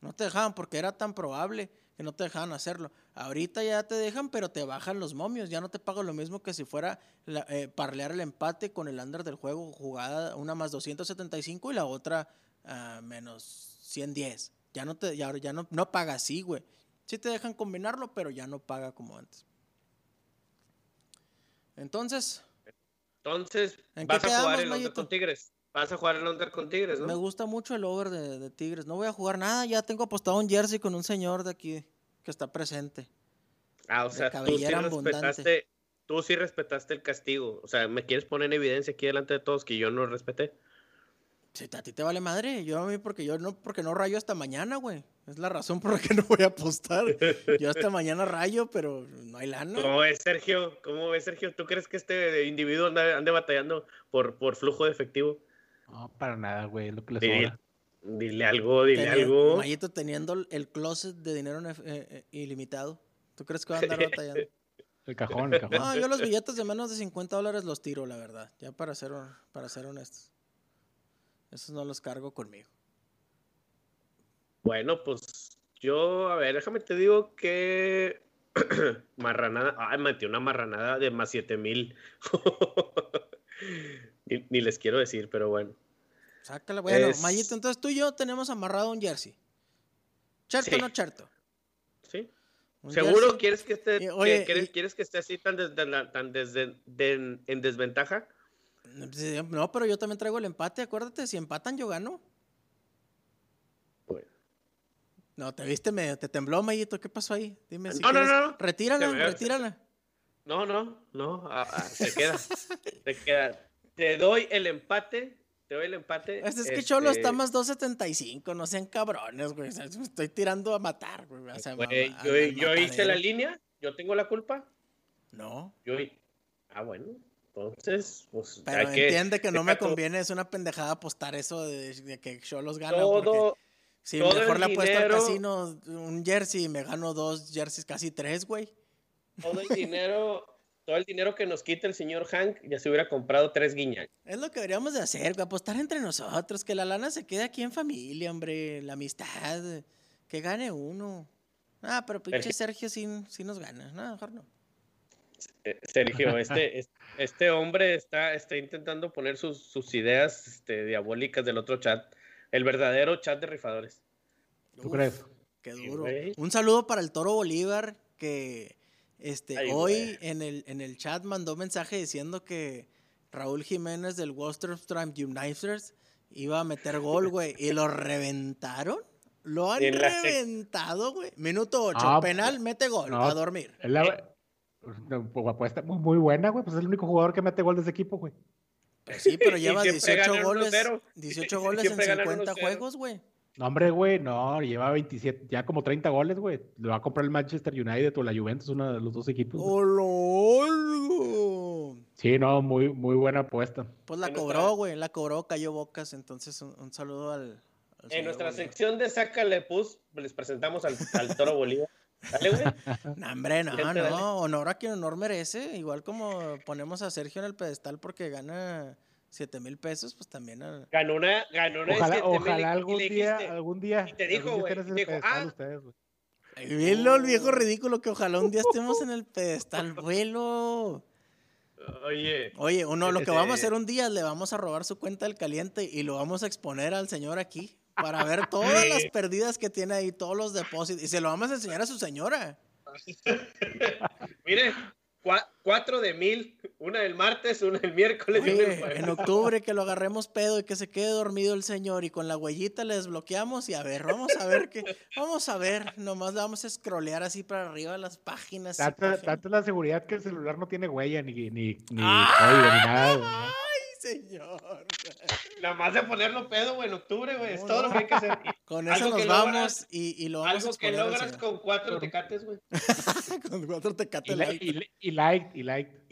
No 0.00 0.12
te 0.12 0.24
dejaban 0.24 0.54
porque 0.54 0.78
era 0.78 0.96
tan 0.96 1.14
probable 1.14 1.70
que 1.96 2.02
no 2.02 2.12
te 2.12 2.24
dejaban 2.24 2.52
hacerlo. 2.52 2.90
Ahorita 3.14 3.62
ya 3.62 3.84
te 3.84 3.94
dejan, 3.94 4.28
pero 4.28 4.50
te 4.50 4.64
bajan 4.64 4.98
los 4.98 5.14
momios. 5.14 5.48
Ya 5.48 5.60
no 5.60 5.68
te 5.68 5.78
pago 5.78 6.02
lo 6.02 6.12
mismo 6.12 6.42
que 6.42 6.52
si 6.52 6.64
fuera 6.64 6.98
eh, 7.26 7.68
parlear 7.68 8.12
el 8.12 8.20
empate 8.20 8.72
con 8.72 8.88
el 8.88 8.98
under 8.98 9.22
del 9.22 9.36
juego, 9.36 9.72
jugada 9.72 10.36
una 10.36 10.54
más 10.54 10.72
275 10.72 11.70
y 11.70 11.74
la 11.74 11.84
otra 11.84 12.28
uh, 12.64 13.02
menos 13.02 13.78
110. 13.82 14.52
Ya 14.72 14.84
no 14.84 14.96
te, 14.96 15.16
ya, 15.16 15.36
ya 15.36 15.52
no, 15.52 15.66
no 15.70 15.92
paga 15.92 16.14
así, 16.14 16.42
güey. 16.42 16.64
Sí 17.06 17.18
te 17.18 17.28
dejan 17.28 17.54
combinarlo, 17.54 18.12
pero 18.12 18.30
ya 18.30 18.46
no 18.46 18.58
paga 18.58 18.92
como 18.92 19.16
antes. 19.16 19.46
Entonces. 21.76 22.42
Entonces, 23.18 23.78
vas 23.94 24.24
a 24.24 24.40
jugar 24.40 24.60
el 24.60 24.72
under 24.72 24.92
con 24.92 25.08
Tigres. 25.08 25.53
Vas 25.74 25.90
a 25.90 25.96
jugar 25.96 26.16
el 26.16 26.26
under 26.26 26.52
con 26.52 26.68
Tigres, 26.68 27.00
¿no? 27.00 27.06
Me 27.06 27.14
gusta 27.14 27.46
mucho 27.46 27.74
el 27.74 27.82
over 27.82 28.08
de, 28.08 28.38
de 28.38 28.48
Tigres. 28.48 28.86
No 28.86 28.94
voy 28.94 29.08
a 29.08 29.12
jugar 29.12 29.38
nada. 29.38 29.66
Ya 29.66 29.82
tengo 29.82 30.04
apostado 30.04 30.38
un 30.38 30.48
jersey 30.48 30.78
con 30.78 30.94
un 30.94 31.02
señor 31.02 31.42
de 31.42 31.50
aquí 31.50 31.84
que 32.22 32.30
está 32.30 32.52
presente. 32.52 33.08
Ah, 33.88 34.06
o 34.06 34.10
sea, 34.10 34.30
tú 34.30 34.56
sí, 34.56 34.66
respetaste, 34.66 35.66
tú 36.06 36.22
sí 36.22 36.36
respetaste 36.36 36.94
el 36.94 37.02
castigo. 37.02 37.60
O 37.62 37.68
sea, 37.68 37.88
¿me 37.88 38.06
quieres 38.06 38.24
poner 38.24 38.46
en 38.46 38.52
evidencia 38.54 38.92
aquí 38.92 39.06
delante 39.06 39.34
de 39.34 39.40
todos 39.40 39.64
que 39.64 39.76
yo 39.76 39.90
no 39.90 40.06
respeté? 40.06 40.54
Sí, 41.54 41.68
a 41.72 41.82
ti 41.82 41.92
te 41.92 42.04
vale 42.04 42.20
madre. 42.20 42.64
Yo 42.64 42.78
a 42.78 42.86
mí 42.86 42.98
porque 42.98 43.24
yo 43.24 43.38
no, 43.38 43.54
porque 43.60 43.82
no 43.82 43.94
rayo 43.94 44.16
hasta 44.16 44.34
mañana, 44.34 44.76
güey. 44.76 45.04
Es 45.26 45.38
la 45.38 45.48
razón 45.48 45.80
por 45.80 45.92
la 45.92 45.98
que 45.98 46.14
no 46.14 46.22
voy 46.22 46.42
a 46.42 46.46
apostar. 46.46 47.04
Yo 47.58 47.70
hasta 47.70 47.90
mañana 47.90 48.24
rayo, 48.24 48.70
pero 48.70 49.06
no 49.10 49.38
hay 49.38 49.48
lana. 49.48 49.80
¿Cómo 49.80 49.98
ves, 49.98 50.18
Sergio? 50.22 50.80
¿Cómo 50.84 51.10
ves, 51.10 51.24
Sergio? 51.24 51.52
¿Tú 51.52 51.64
crees 51.66 51.88
que 51.88 51.96
este 51.96 52.44
individuo 52.44 52.86
ande, 52.86 53.30
batallando 53.32 53.86
por, 54.10 54.36
por 54.36 54.54
flujo 54.54 54.84
de 54.84 54.92
efectivo? 54.92 55.38
No, 55.88 56.10
para 56.18 56.36
nada, 56.36 56.66
güey. 56.66 56.90
Lo 56.90 57.04
que 57.04 57.14
le 57.14 57.20
sobra. 57.20 57.60
Dile 58.02 58.44
algo, 58.44 58.84
dile 58.84 59.08
algo. 59.08 59.56
Mayito 59.56 59.88
teniendo 59.88 60.46
el 60.50 60.68
closet 60.68 61.16
de 61.16 61.34
dinero 61.34 61.66
eh, 61.66 61.74
eh, 61.84 62.24
ilimitado. 62.32 63.00
¿Tú 63.34 63.46
crees 63.46 63.64
que 63.64 63.72
va 63.72 63.78
a 63.78 63.82
andar 63.82 64.04
batallando? 64.04 64.42
el 65.06 65.16
cajón, 65.16 65.54
el 65.54 65.60
cajón. 65.60 65.78
No, 65.78 65.96
yo 65.96 66.08
los 66.08 66.20
billetes 66.20 66.56
de 66.56 66.64
menos 66.64 66.90
de 66.90 66.96
50 66.96 67.34
dólares 67.34 67.64
los 67.64 67.80
tiro, 67.80 68.06
la 68.06 68.16
verdad. 68.16 68.52
Ya 68.60 68.72
para 68.72 68.94
ser, 68.94 69.12
para 69.52 69.70
ser 69.70 69.86
honestos. 69.86 70.30
Esos 71.50 71.70
no 71.70 71.84
los 71.84 72.00
cargo 72.00 72.34
conmigo. 72.34 72.68
Bueno, 74.64 75.02
pues 75.02 75.58
yo, 75.80 76.28
a 76.28 76.36
ver, 76.36 76.54
déjame 76.54 76.80
te 76.80 76.96
digo 76.96 77.34
que 77.36 78.22
marranada, 79.16 79.76
ay, 79.78 79.98
metí 79.98 80.26
una 80.26 80.40
marranada 80.40 80.98
de 80.98 81.10
más 81.10 81.30
7 81.30 81.56
ni 84.26 84.60
les 84.60 84.78
quiero 84.78 84.98
decir, 84.98 85.28
pero 85.30 85.48
bueno. 85.48 85.74
Sácala. 86.42 86.80
Bueno, 86.80 87.08
Es- 87.08 87.20
Mayito, 87.20 87.54
entonces 87.54 87.80
tú 87.80 87.88
y 87.88 87.96
yo 87.96 88.12
tenemos 88.12 88.50
amarrado 88.50 88.90
un 88.90 89.00
jersey. 89.00 89.34
¿Cherto 90.48 90.70
o 90.70 90.74
Sí. 90.74 90.80
no 90.80 90.88
cherto? 90.90 91.28
¿Sí? 92.10 92.30
¿Seguro 92.90 93.14
jersey. 93.20 93.38
quieres 93.38 93.62
que 93.62 93.72
esté, 93.74 94.10
oye, 94.10 94.44
quieres, 94.44 94.64
y- 94.64 94.68
quieres 94.68 94.94
que 94.94 95.02
esté 95.02 95.18
así 95.18 95.38
tan, 95.38 95.56
des- 95.56 95.74
tan- 95.74 96.12
tan 96.12 96.32
desde- 96.32 96.76
de- 96.84 97.38
en 97.46 97.60
desventaja? 97.62 98.28
No, 99.48 99.72
pero 99.72 99.86
yo 99.86 99.96
también 99.96 100.18
traigo 100.18 100.36
el 100.38 100.44
empate, 100.44 100.82
acuérdate, 100.82 101.26
si 101.26 101.36
empatan 101.38 101.78
yo 101.78 101.88
gano. 101.88 102.20
Pues, 104.06 104.24
No, 105.36 105.54
te 105.54 105.64
viste 105.64 105.90
medio, 105.90 106.16
te 106.18 106.28
tembló, 106.28 106.62
Mayito, 106.62 107.00
¿qué 107.00 107.08
pasó 107.08 107.34
ahí? 107.34 107.56
Dime 107.70 107.90
si 107.92 108.00
No, 108.00 108.08
no, 108.12 108.20
quieres- 108.20 108.28
no, 108.30 108.46
no. 108.50 108.56
Retírala, 108.58 109.10
retírala. 109.12 109.78
No, 110.44 110.66
no, 110.66 111.02
no, 111.14 111.48
ah, 111.50 111.66
ah, 111.72 111.80
se 111.80 112.12
queda. 112.14 112.36
se 112.38 113.16
queda. 113.24 113.66
Te 113.94 114.16
doy 114.16 114.46
el 114.50 114.66
empate. 114.66 115.36
Te 115.68 115.74
doy 115.76 115.86
el 115.86 115.94
empate. 115.94 116.38
Este 116.46 116.60
es 116.60 116.66
que 116.68 116.74
este, 116.74 116.84
Cholo 116.84 117.10
está 117.10 117.32
más 117.32 117.52
2.75, 117.52 118.54
no 118.54 118.66
sean 118.66 118.86
cabrones, 118.86 119.52
güey. 119.54 119.68
o 119.70 119.72
sea, 119.72 119.86
me 119.96 120.02
estoy 120.04 120.28
tirando 120.28 120.74
a 120.74 120.78
matar, 120.78 121.26
güey. 121.26 121.42
o 121.48 121.58
sea, 121.58 121.74
güey, 121.74 122.14
yo, 122.22 122.34
yo 122.36 122.74
hice 122.74 123.04
la 123.04 123.14
línea. 123.16 123.60
Yo 123.80 123.94
tengo 123.94 124.14
la 124.14 124.28
culpa. 124.28 124.64
No, 125.32 125.74
Yo. 125.84 125.94
Ah, 126.70 126.82
bueno. 126.82 127.04
Entonces, 127.54 128.26
pues. 128.32 128.62
pero 128.64 128.90
que- 128.90 129.04
entiende 129.04 129.40
que 129.40 129.52
no 129.52 129.62
me 129.62 129.76
todo- 129.76 129.90
conviene, 129.90 130.18
es 130.18 130.30
una 130.30 130.50
pendejada 130.50 130.92
apostar 130.92 131.34
eso 131.34 131.64
de, 131.66 131.94
de 131.94 132.18
que 132.20 132.40
Cholos 132.40 132.78
gana. 132.78 133.02
porque 133.02 133.24
Todo. 133.30 133.56
si 134.02 134.18
todo 134.18 134.34
mejor 134.34 134.58
le 134.58 134.64
apuesto 134.66 134.98
al 134.98 135.08
casino 135.10 135.78
un 135.86 136.24
jersey 136.24 136.64
y 136.64 136.68
me 136.68 136.82
gano 136.82 137.14
dos 137.14 137.52
jerseys, 137.52 137.84
casi 137.84 138.10
tres, 138.10 138.44
güey. 138.44 138.72
Todo 139.40 139.60
el 139.60 139.68
dinero. 139.68 140.44
Todo 140.84 140.96
el 140.96 141.04
dinero 141.04 141.34
que 141.34 141.46
nos 141.46 141.62
quita 141.62 141.86
el 141.86 141.94
señor 141.94 142.26
Hank 142.26 142.58
ya 142.68 142.78
se 142.78 142.88
hubiera 142.90 143.08
comprado 143.08 143.52
tres 143.52 143.74
guiñac. 143.74 144.10
Es 144.24 144.38
lo 144.38 144.50
que 144.50 144.60
deberíamos 144.60 144.92
de 144.92 145.00
hacer, 145.00 145.40
apostar 145.40 145.76
entre 145.76 146.00
nosotros, 146.00 146.62
que 146.64 146.74
la 146.74 146.84
lana 146.84 147.10
se 147.10 147.26
quede 147.26 147.42
aquí 147.42 147.62
en 147.62 147.72
familia, 147.72 148.30
hombre, 148.30 148.82
la 148.82 148.92
amistad, 148.92 149.82
que 150.28 150.40
gane 150.40 150.70
uno. 150.70 151.26
Ah, 151.82 152.04
pero 152.06 152.22
pinche 152.22 152.52
Sergio 152.52 152.88
sí, 152.90 153.06
sí 153.28 153.44
nos 153.44 153.58
gana, 153.58 153.92
no, 153.92 154.12
mejor 154.12 154.32
no. 154.32 154.44
Eh, 155.64 155.78
Sergio, 155.82 156.36
este, 156.38 156.78
es- 156.78 156.90
este 157.16 157.50
hombre 157.50 157.94
está, 157.94 158.34
está 158.34 158.56
intentando 158.56 159.12
poner 159.12 159.36
sus, 159.36 159.62
sus 159.62 159.94
ideas 159.94 160.46
este, 160.48 160.84
diabólicas 160.84 161.44
del 161.44 161.58
otro 161.58 161.76
chat. 161.78 162.04
El 162.50 162.64
verdadero 162.64 163.16
chat 163.20 163.40
de 163.40 163.46
rifadores. 163.46 164.02
¿Tú 164.76 164.88
Uf, 164.88 164.92
crees? 164.92 165.24
Qué 165.62 165.72
duro. 165.72 166.04
Un 166.36 166.50
saludo 166.50 166.86
para 166.86 167.00
el 167.00 167.10
Toro 167.10 167.32
Bolívar, 167.34 167.96
que 168.18 168.76
este, 169.24 169.58
Ay, 169.58 169.70
hoy 169.72 170.18
en 170.20 170.42
el, 170.42 170.64
en 170.66 170.80
el 170.80 170.96
chat 170.98 171.24
mandó 171.24 171.56
mensaje 171.56 171.96
diciendo 171.96 172.44
que 172.44 172.88
Raúl 173.32 173.64
Jiménez 173.64 174.16
del 174.16 174.32
Wolsterstram 174.32 175.14
Uniters 175.16 175.94
iba 176.30 176.60
a 176.60 176.64
meter 176.64 177.00
gol, 177.00 177.28
güey, 177.28 177.54
y 177.58 177.72
lo 177.72 177.88
reventaron. 177.88 178.98
Lo 179.42 179.72
han 179.72 179.82
reventado, 179.82 181.12
güey. 181.12 181.30
Minuto 181.36 181.84
8, 181.84 181.98
Ah, 182.00 182.20
penal, 182.20 182.60
mete 182.60 182.88
gol, 182.88 183.10
no. 183.10 183.24
a 183.24 183.34
dormir. 183.34 183.72
La 183.82 184.02
pues, 184.80 184.96
apuesta 185.48 185.82
muy, 185.82 185.98
muy 185.98 186.18
buena, 186.18 186.50
güey. 186.50 186.64
Pues 186.64 186.74
es 186.76 186.80
el 186.80 186.86
único 186.88 187.06
jugador 187.06 187.32
que 187.32 187.42
mete 187.42 187.62
gol 187.62 187.76
de 187.76 187.82
ese 187.82 187.90
equipo, 187.90 188.18
güey. 188.18 188.32
Pues 189.04 189.22
sí, 189.22 189.36
pero 189.38 189.56
lleva 189.58 189.82
siempre 189.82 190.14
18 190.14 190.30
ganan 190.32 190.44
goles, 190.44 190.72
1-0. 190.72 191.02
18 191.14 191.56
Y 191.60 191.62
goles 191.62 191.80
en 191.80 191.86
siempre 191.86 192.06
ganan 192.06 192.26
50 192.26 192.52
1-0. 192.54 192.60
juegos, 192.60 192.96
güey. 192.96 193.20
No, 193.56 193.66
hombre, 193.66 193.90
güey, 193.90 194.18
no, 194.18 194.60
lleva 194.62 194.90
27, 194.90 195.46
ya 195.48 195.64
como 195.64 195.82
30 195.84 196.08
goles, 196.10 196.38
güey. 196.40 196.60
Lo 196.78 196.90
va 196.90 196.96
a 196.96 197.00
comprar 197.02 197.24
el 197.24 197.30
Manchester 197.30 197.72
United 197.72 198.16
o 198.18 198.22
la 198.24 198.34
Juventus, 198.34 198.68
uno 198.68 198.92
de 198.92 199.00
los 199.00 199.12
dos 199.12 199.28
equipos. 199.28 199.60
¡Olo! 200.64 201.96
Sí, 202.14 202.38
no, 202.38 202.62
muy, 202.62 202.88
muy 202.92 203.14
buena 203.16 203.40
apuesta. 203.40 203.86
Pues 204.04 204.18
la 204.20 204.32
cobró, 204.32 204.54
nuestra- 204.58 204.74
güey, 204.76 204.96
la 204.96 205.08
cobró, 205.10 205.46
cayó 205.46 205.72
bocas, 205.72 206.12
entonces 206.14 206.60
un, 206.62 206.74
un 206.78 206.92
saludo 206.92 207.32
al... 207.32 207.62
al 208.02 208.08
señor 208.10 208.18
En 208.18 208.24
nuestra 208.24 208.46
Bolívar. 208.46 208.64
sección 208.66 208.98
de 208.98 209.08
Sácale 209.10 209.60
Pus, 209.62 209.98
les 210.14 210.32
presentamos 210.32 210.84
al, 210.84 210.96
al 211.14 211.36
Toro 211.36 211.54
Bolívar. 211.56 211.88
Dale, 212.32 212.50
güey. 212.50 212.62
No, 213.16 213.32
hombre, 213.32 213.62
no, 213.64 213.72
Gente, 213.76 214.00
dale. 214.00 214.10
no, 214.10 214.38
honor 214.38 214.68
a 214.68 214.74
quien 214.74 214.92
honor 214.92 215.16
merece, 215.16 215.76
igual 215.76 216.02
como 216.02 216.58
ponemos 216.64 217.02
a 217.02 217.10
Sergio 217.10 217.40
en 217.42 217.46
el 217.46 217.54
pedestal 217.54 217.98
porque 217.98 218.30
gana 218.30 218.96
7 219.34 219.60
mil 219.60 219.78
pesos, 219.78 220.14
pues 220.14 220.28
también 220.28 220.62
a... 220.62 220.86
Ganó 220.92 221.16
una, 221.16 221.44
ganó 221.52 221.82
una 221.82 221.94
de 221.94 222.00
Ojalá, 222.00 222.16
7,000 222.16 222.22
y 222.22 222.36
ojalá 222.36 222.56
le 222.56 222.64
algún 222.64 222.98
día, 222.98 223.08
dijiste, 223.08 223.48
algún 223.48 223.80
día. 223.80 224.06
y 224.08 224.12
te 224.14 224.26
dijo, 224.28 224.58
güey, 224.58 224.74
dijo, 224.94 225.12
ah. 225.22 225.44
ustedes, 225.46 225.82
Velo 226.56 227.16
el 227.16 227.22
viejo 227.22 227.50
ridículo 227.50 228.00
que 228.00 228.10
ojalá 228.10 228.38
un 228.38 228.50
día 228.50 228.60
estemos 228.60 229.02
en 229.02 229.10
el 229.10 229.24
pedestal, 229.24 229.92
vuelo. 229.94 231.04
Oye, 232.04 232.52
Oye, 232.56 232.86
uno, 232.86 233.12
lo 233.12 233.20
que 233.20 233.30
vamos 233.30 233.50
a 233.50 233.54
hacer 233.54 233.74
un 233.74 233.84
día, 233.84 234.08
le 234.08 234.22
vamos 234.22 234.52
a 234.52 234.56
robar 234.56 234.84
su 234.84 234.98
cuenta 234.98 235.26
del 235.26 235.34
caliente 235.34 235.84
y 235.84 236.02
lo 236.02 236.14
vamos 236.14 236.42
a 236.42 236.46
exponer 236.46 236.94
al 236.94 237.08
señor 237.08 237.38
aquí 237.38 237.76
para 237.94 238.24
ver 238.24 238.46
todas 238.50 238.88
las 238.88 239.04
perdidas 239.12 239.58
que 239.58 239.68
tiene 239.68 239.94
ahí, 239.94 240.12
todos 240.12 240.36
los 240.36 240.54
depósitos, 240.54 241.02
y 241.02 241.08
se 241.08 241.20
lo 241.20 241.28
vamos 241.28 241.50
a 241.50 241.54
enseñar 241.54 241.82
a 241.82 241.86
su 241.86 241.98
señora. 241.98 242.58
mire, 244.46 244.72
cuatro 245.62 246.00
de 246.00 246.14
mil, 246.14 246.58
una 246.78 247.00
del 247.00 247.14
martes, 247.14 247.62
una 247.62 247.78
del 247.78 247.94
miércoles 247.94 248.42
y 248.46 248.50
una 248.50 248.76
jueves. 248.76 248.98
en 248.98 249.08
octubre 249.08 249.62
que 249.62 249.72
lo 249.72 249.82
agarremos 249.82 250.28
pedo 250.28 250.58
y 250.58 250.64
que 250.64 250.76
se 250.76 250.90
quede 250.90 251.08
dormido 251.08 251.54
el 251.54 251.62
señor 251.62 252.04
y 252.04 252.10
con 252.10 252.28
la 252.28 252.36
huellita 252.36 252.84
le 252.84 252.94
desbloqueamos 252.96 253.68
y 253.68 253.74
a 253.74 253.82
ver, 253.82 254.04
vamos 254.04 254.36
a 254.36 254.46
ver 254.46 254.68
qué, 254.68 254.84
vamos 255.16 255.48
a 255.48 255.56
ver, 255.56 255.94
nomás 255.96 256.34
le 256.34 256.40
vamos 256.40 256.64
a 256.64 256.70
scrollear 256.70 257.22
así 257.22 257.42
para 257.42 257.70
arriba 257.70 257.96
las 257.98 258.18
páginas. 258.18 258.78
es 258.78 259.44
la 259.44 259.62
seguridad 259.62 260.04
que 260.06 260.16
el 260.16 260.22
celular 260.22 260.58
no 260.58 260.68
tiene 260.68 260.88
huella, 260.88 261.22
ni, 261.22 261.32
ni, 261.32 261.78
ni 261.90 262.00
¡Ah! 262.00 262.28
código, 262.38 262.62
ni 262.62 262.78
nada. 262.86 263.54
Señor. 264.08 264.86
Nada 265.62 265.74
más 265.74 265.94
de 265.94 266.02
ponerlo 266.02 266.48
pedo, 266.48 266.74
güey, 266.74 266.88
en 266.88 266.94
octubre, 266.94 267.36
güey. 267.36 267.54
Es 267.54 267.66
todo 267.66 267.82
no. 267.82 267.88
lo 267.88 267.92
que 267.92 267.98
hay 267.98 268.06
que 268.06 268.14
hacer. 268.14 268.38
Con 268.64 268.88
eso 268.88 269.10
nos 269.10 269.26
vamos 269.26 269.54
logras- 269.54 269.86
y, 269.90 270.24
y 270.24 270.28
lo 270.28 270.40
vamos 270.40 270.54
a 270.54 270.58
Algo 270.68 270.78
que 270.78 270.92
logras 270.92 271.36
con 271.36 271.58
cuatro 271.58 271.98
tecates, 271.98 272.44
güey. 272.44 272.58
con 273.50 273.66
cuatro 273.66 273.94
tecate 273.94 274.32
Y, 274.32 274.36
light. 274.36 274.62
y, 274.62 275.08
y 275.08 275.10
like, 275.10 275.50
y 275.58 275.62
like. 275.62 276.04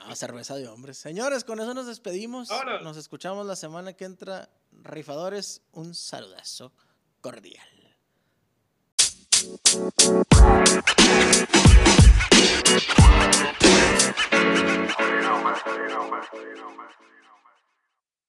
Ah, 0.00 0.14
cerveza 0.14 0.54
de 0.54 0.68
hombres. 0.68 0.98
Señores, 0.98 1.42
con 1.44 1.58
eso 1.60 1.74
nos 1.74 1.86
despedimos. 1.86 2.48
Vámonos. 2.48 2.82
Nos 2.82 2.96
escuchamos 2.96 3.46
la 3.46 3.56
semana 3.56 3.94
que 3.94 4.04
entra. 4.04 4.48
Rifadores, 4.82 5.62
un 5.72 5.94
saludazo 5.94 6.72
cordial. 7.20 7.66
You 13.86 15.20
know, 15.22 15.42
man. 15.42 15.56
You 15.66 15.88
know, 15.88 16.10
man. 16.10 16.22
You 16.34 16.54
know, 16.56 16.70
man. 16.76 16.88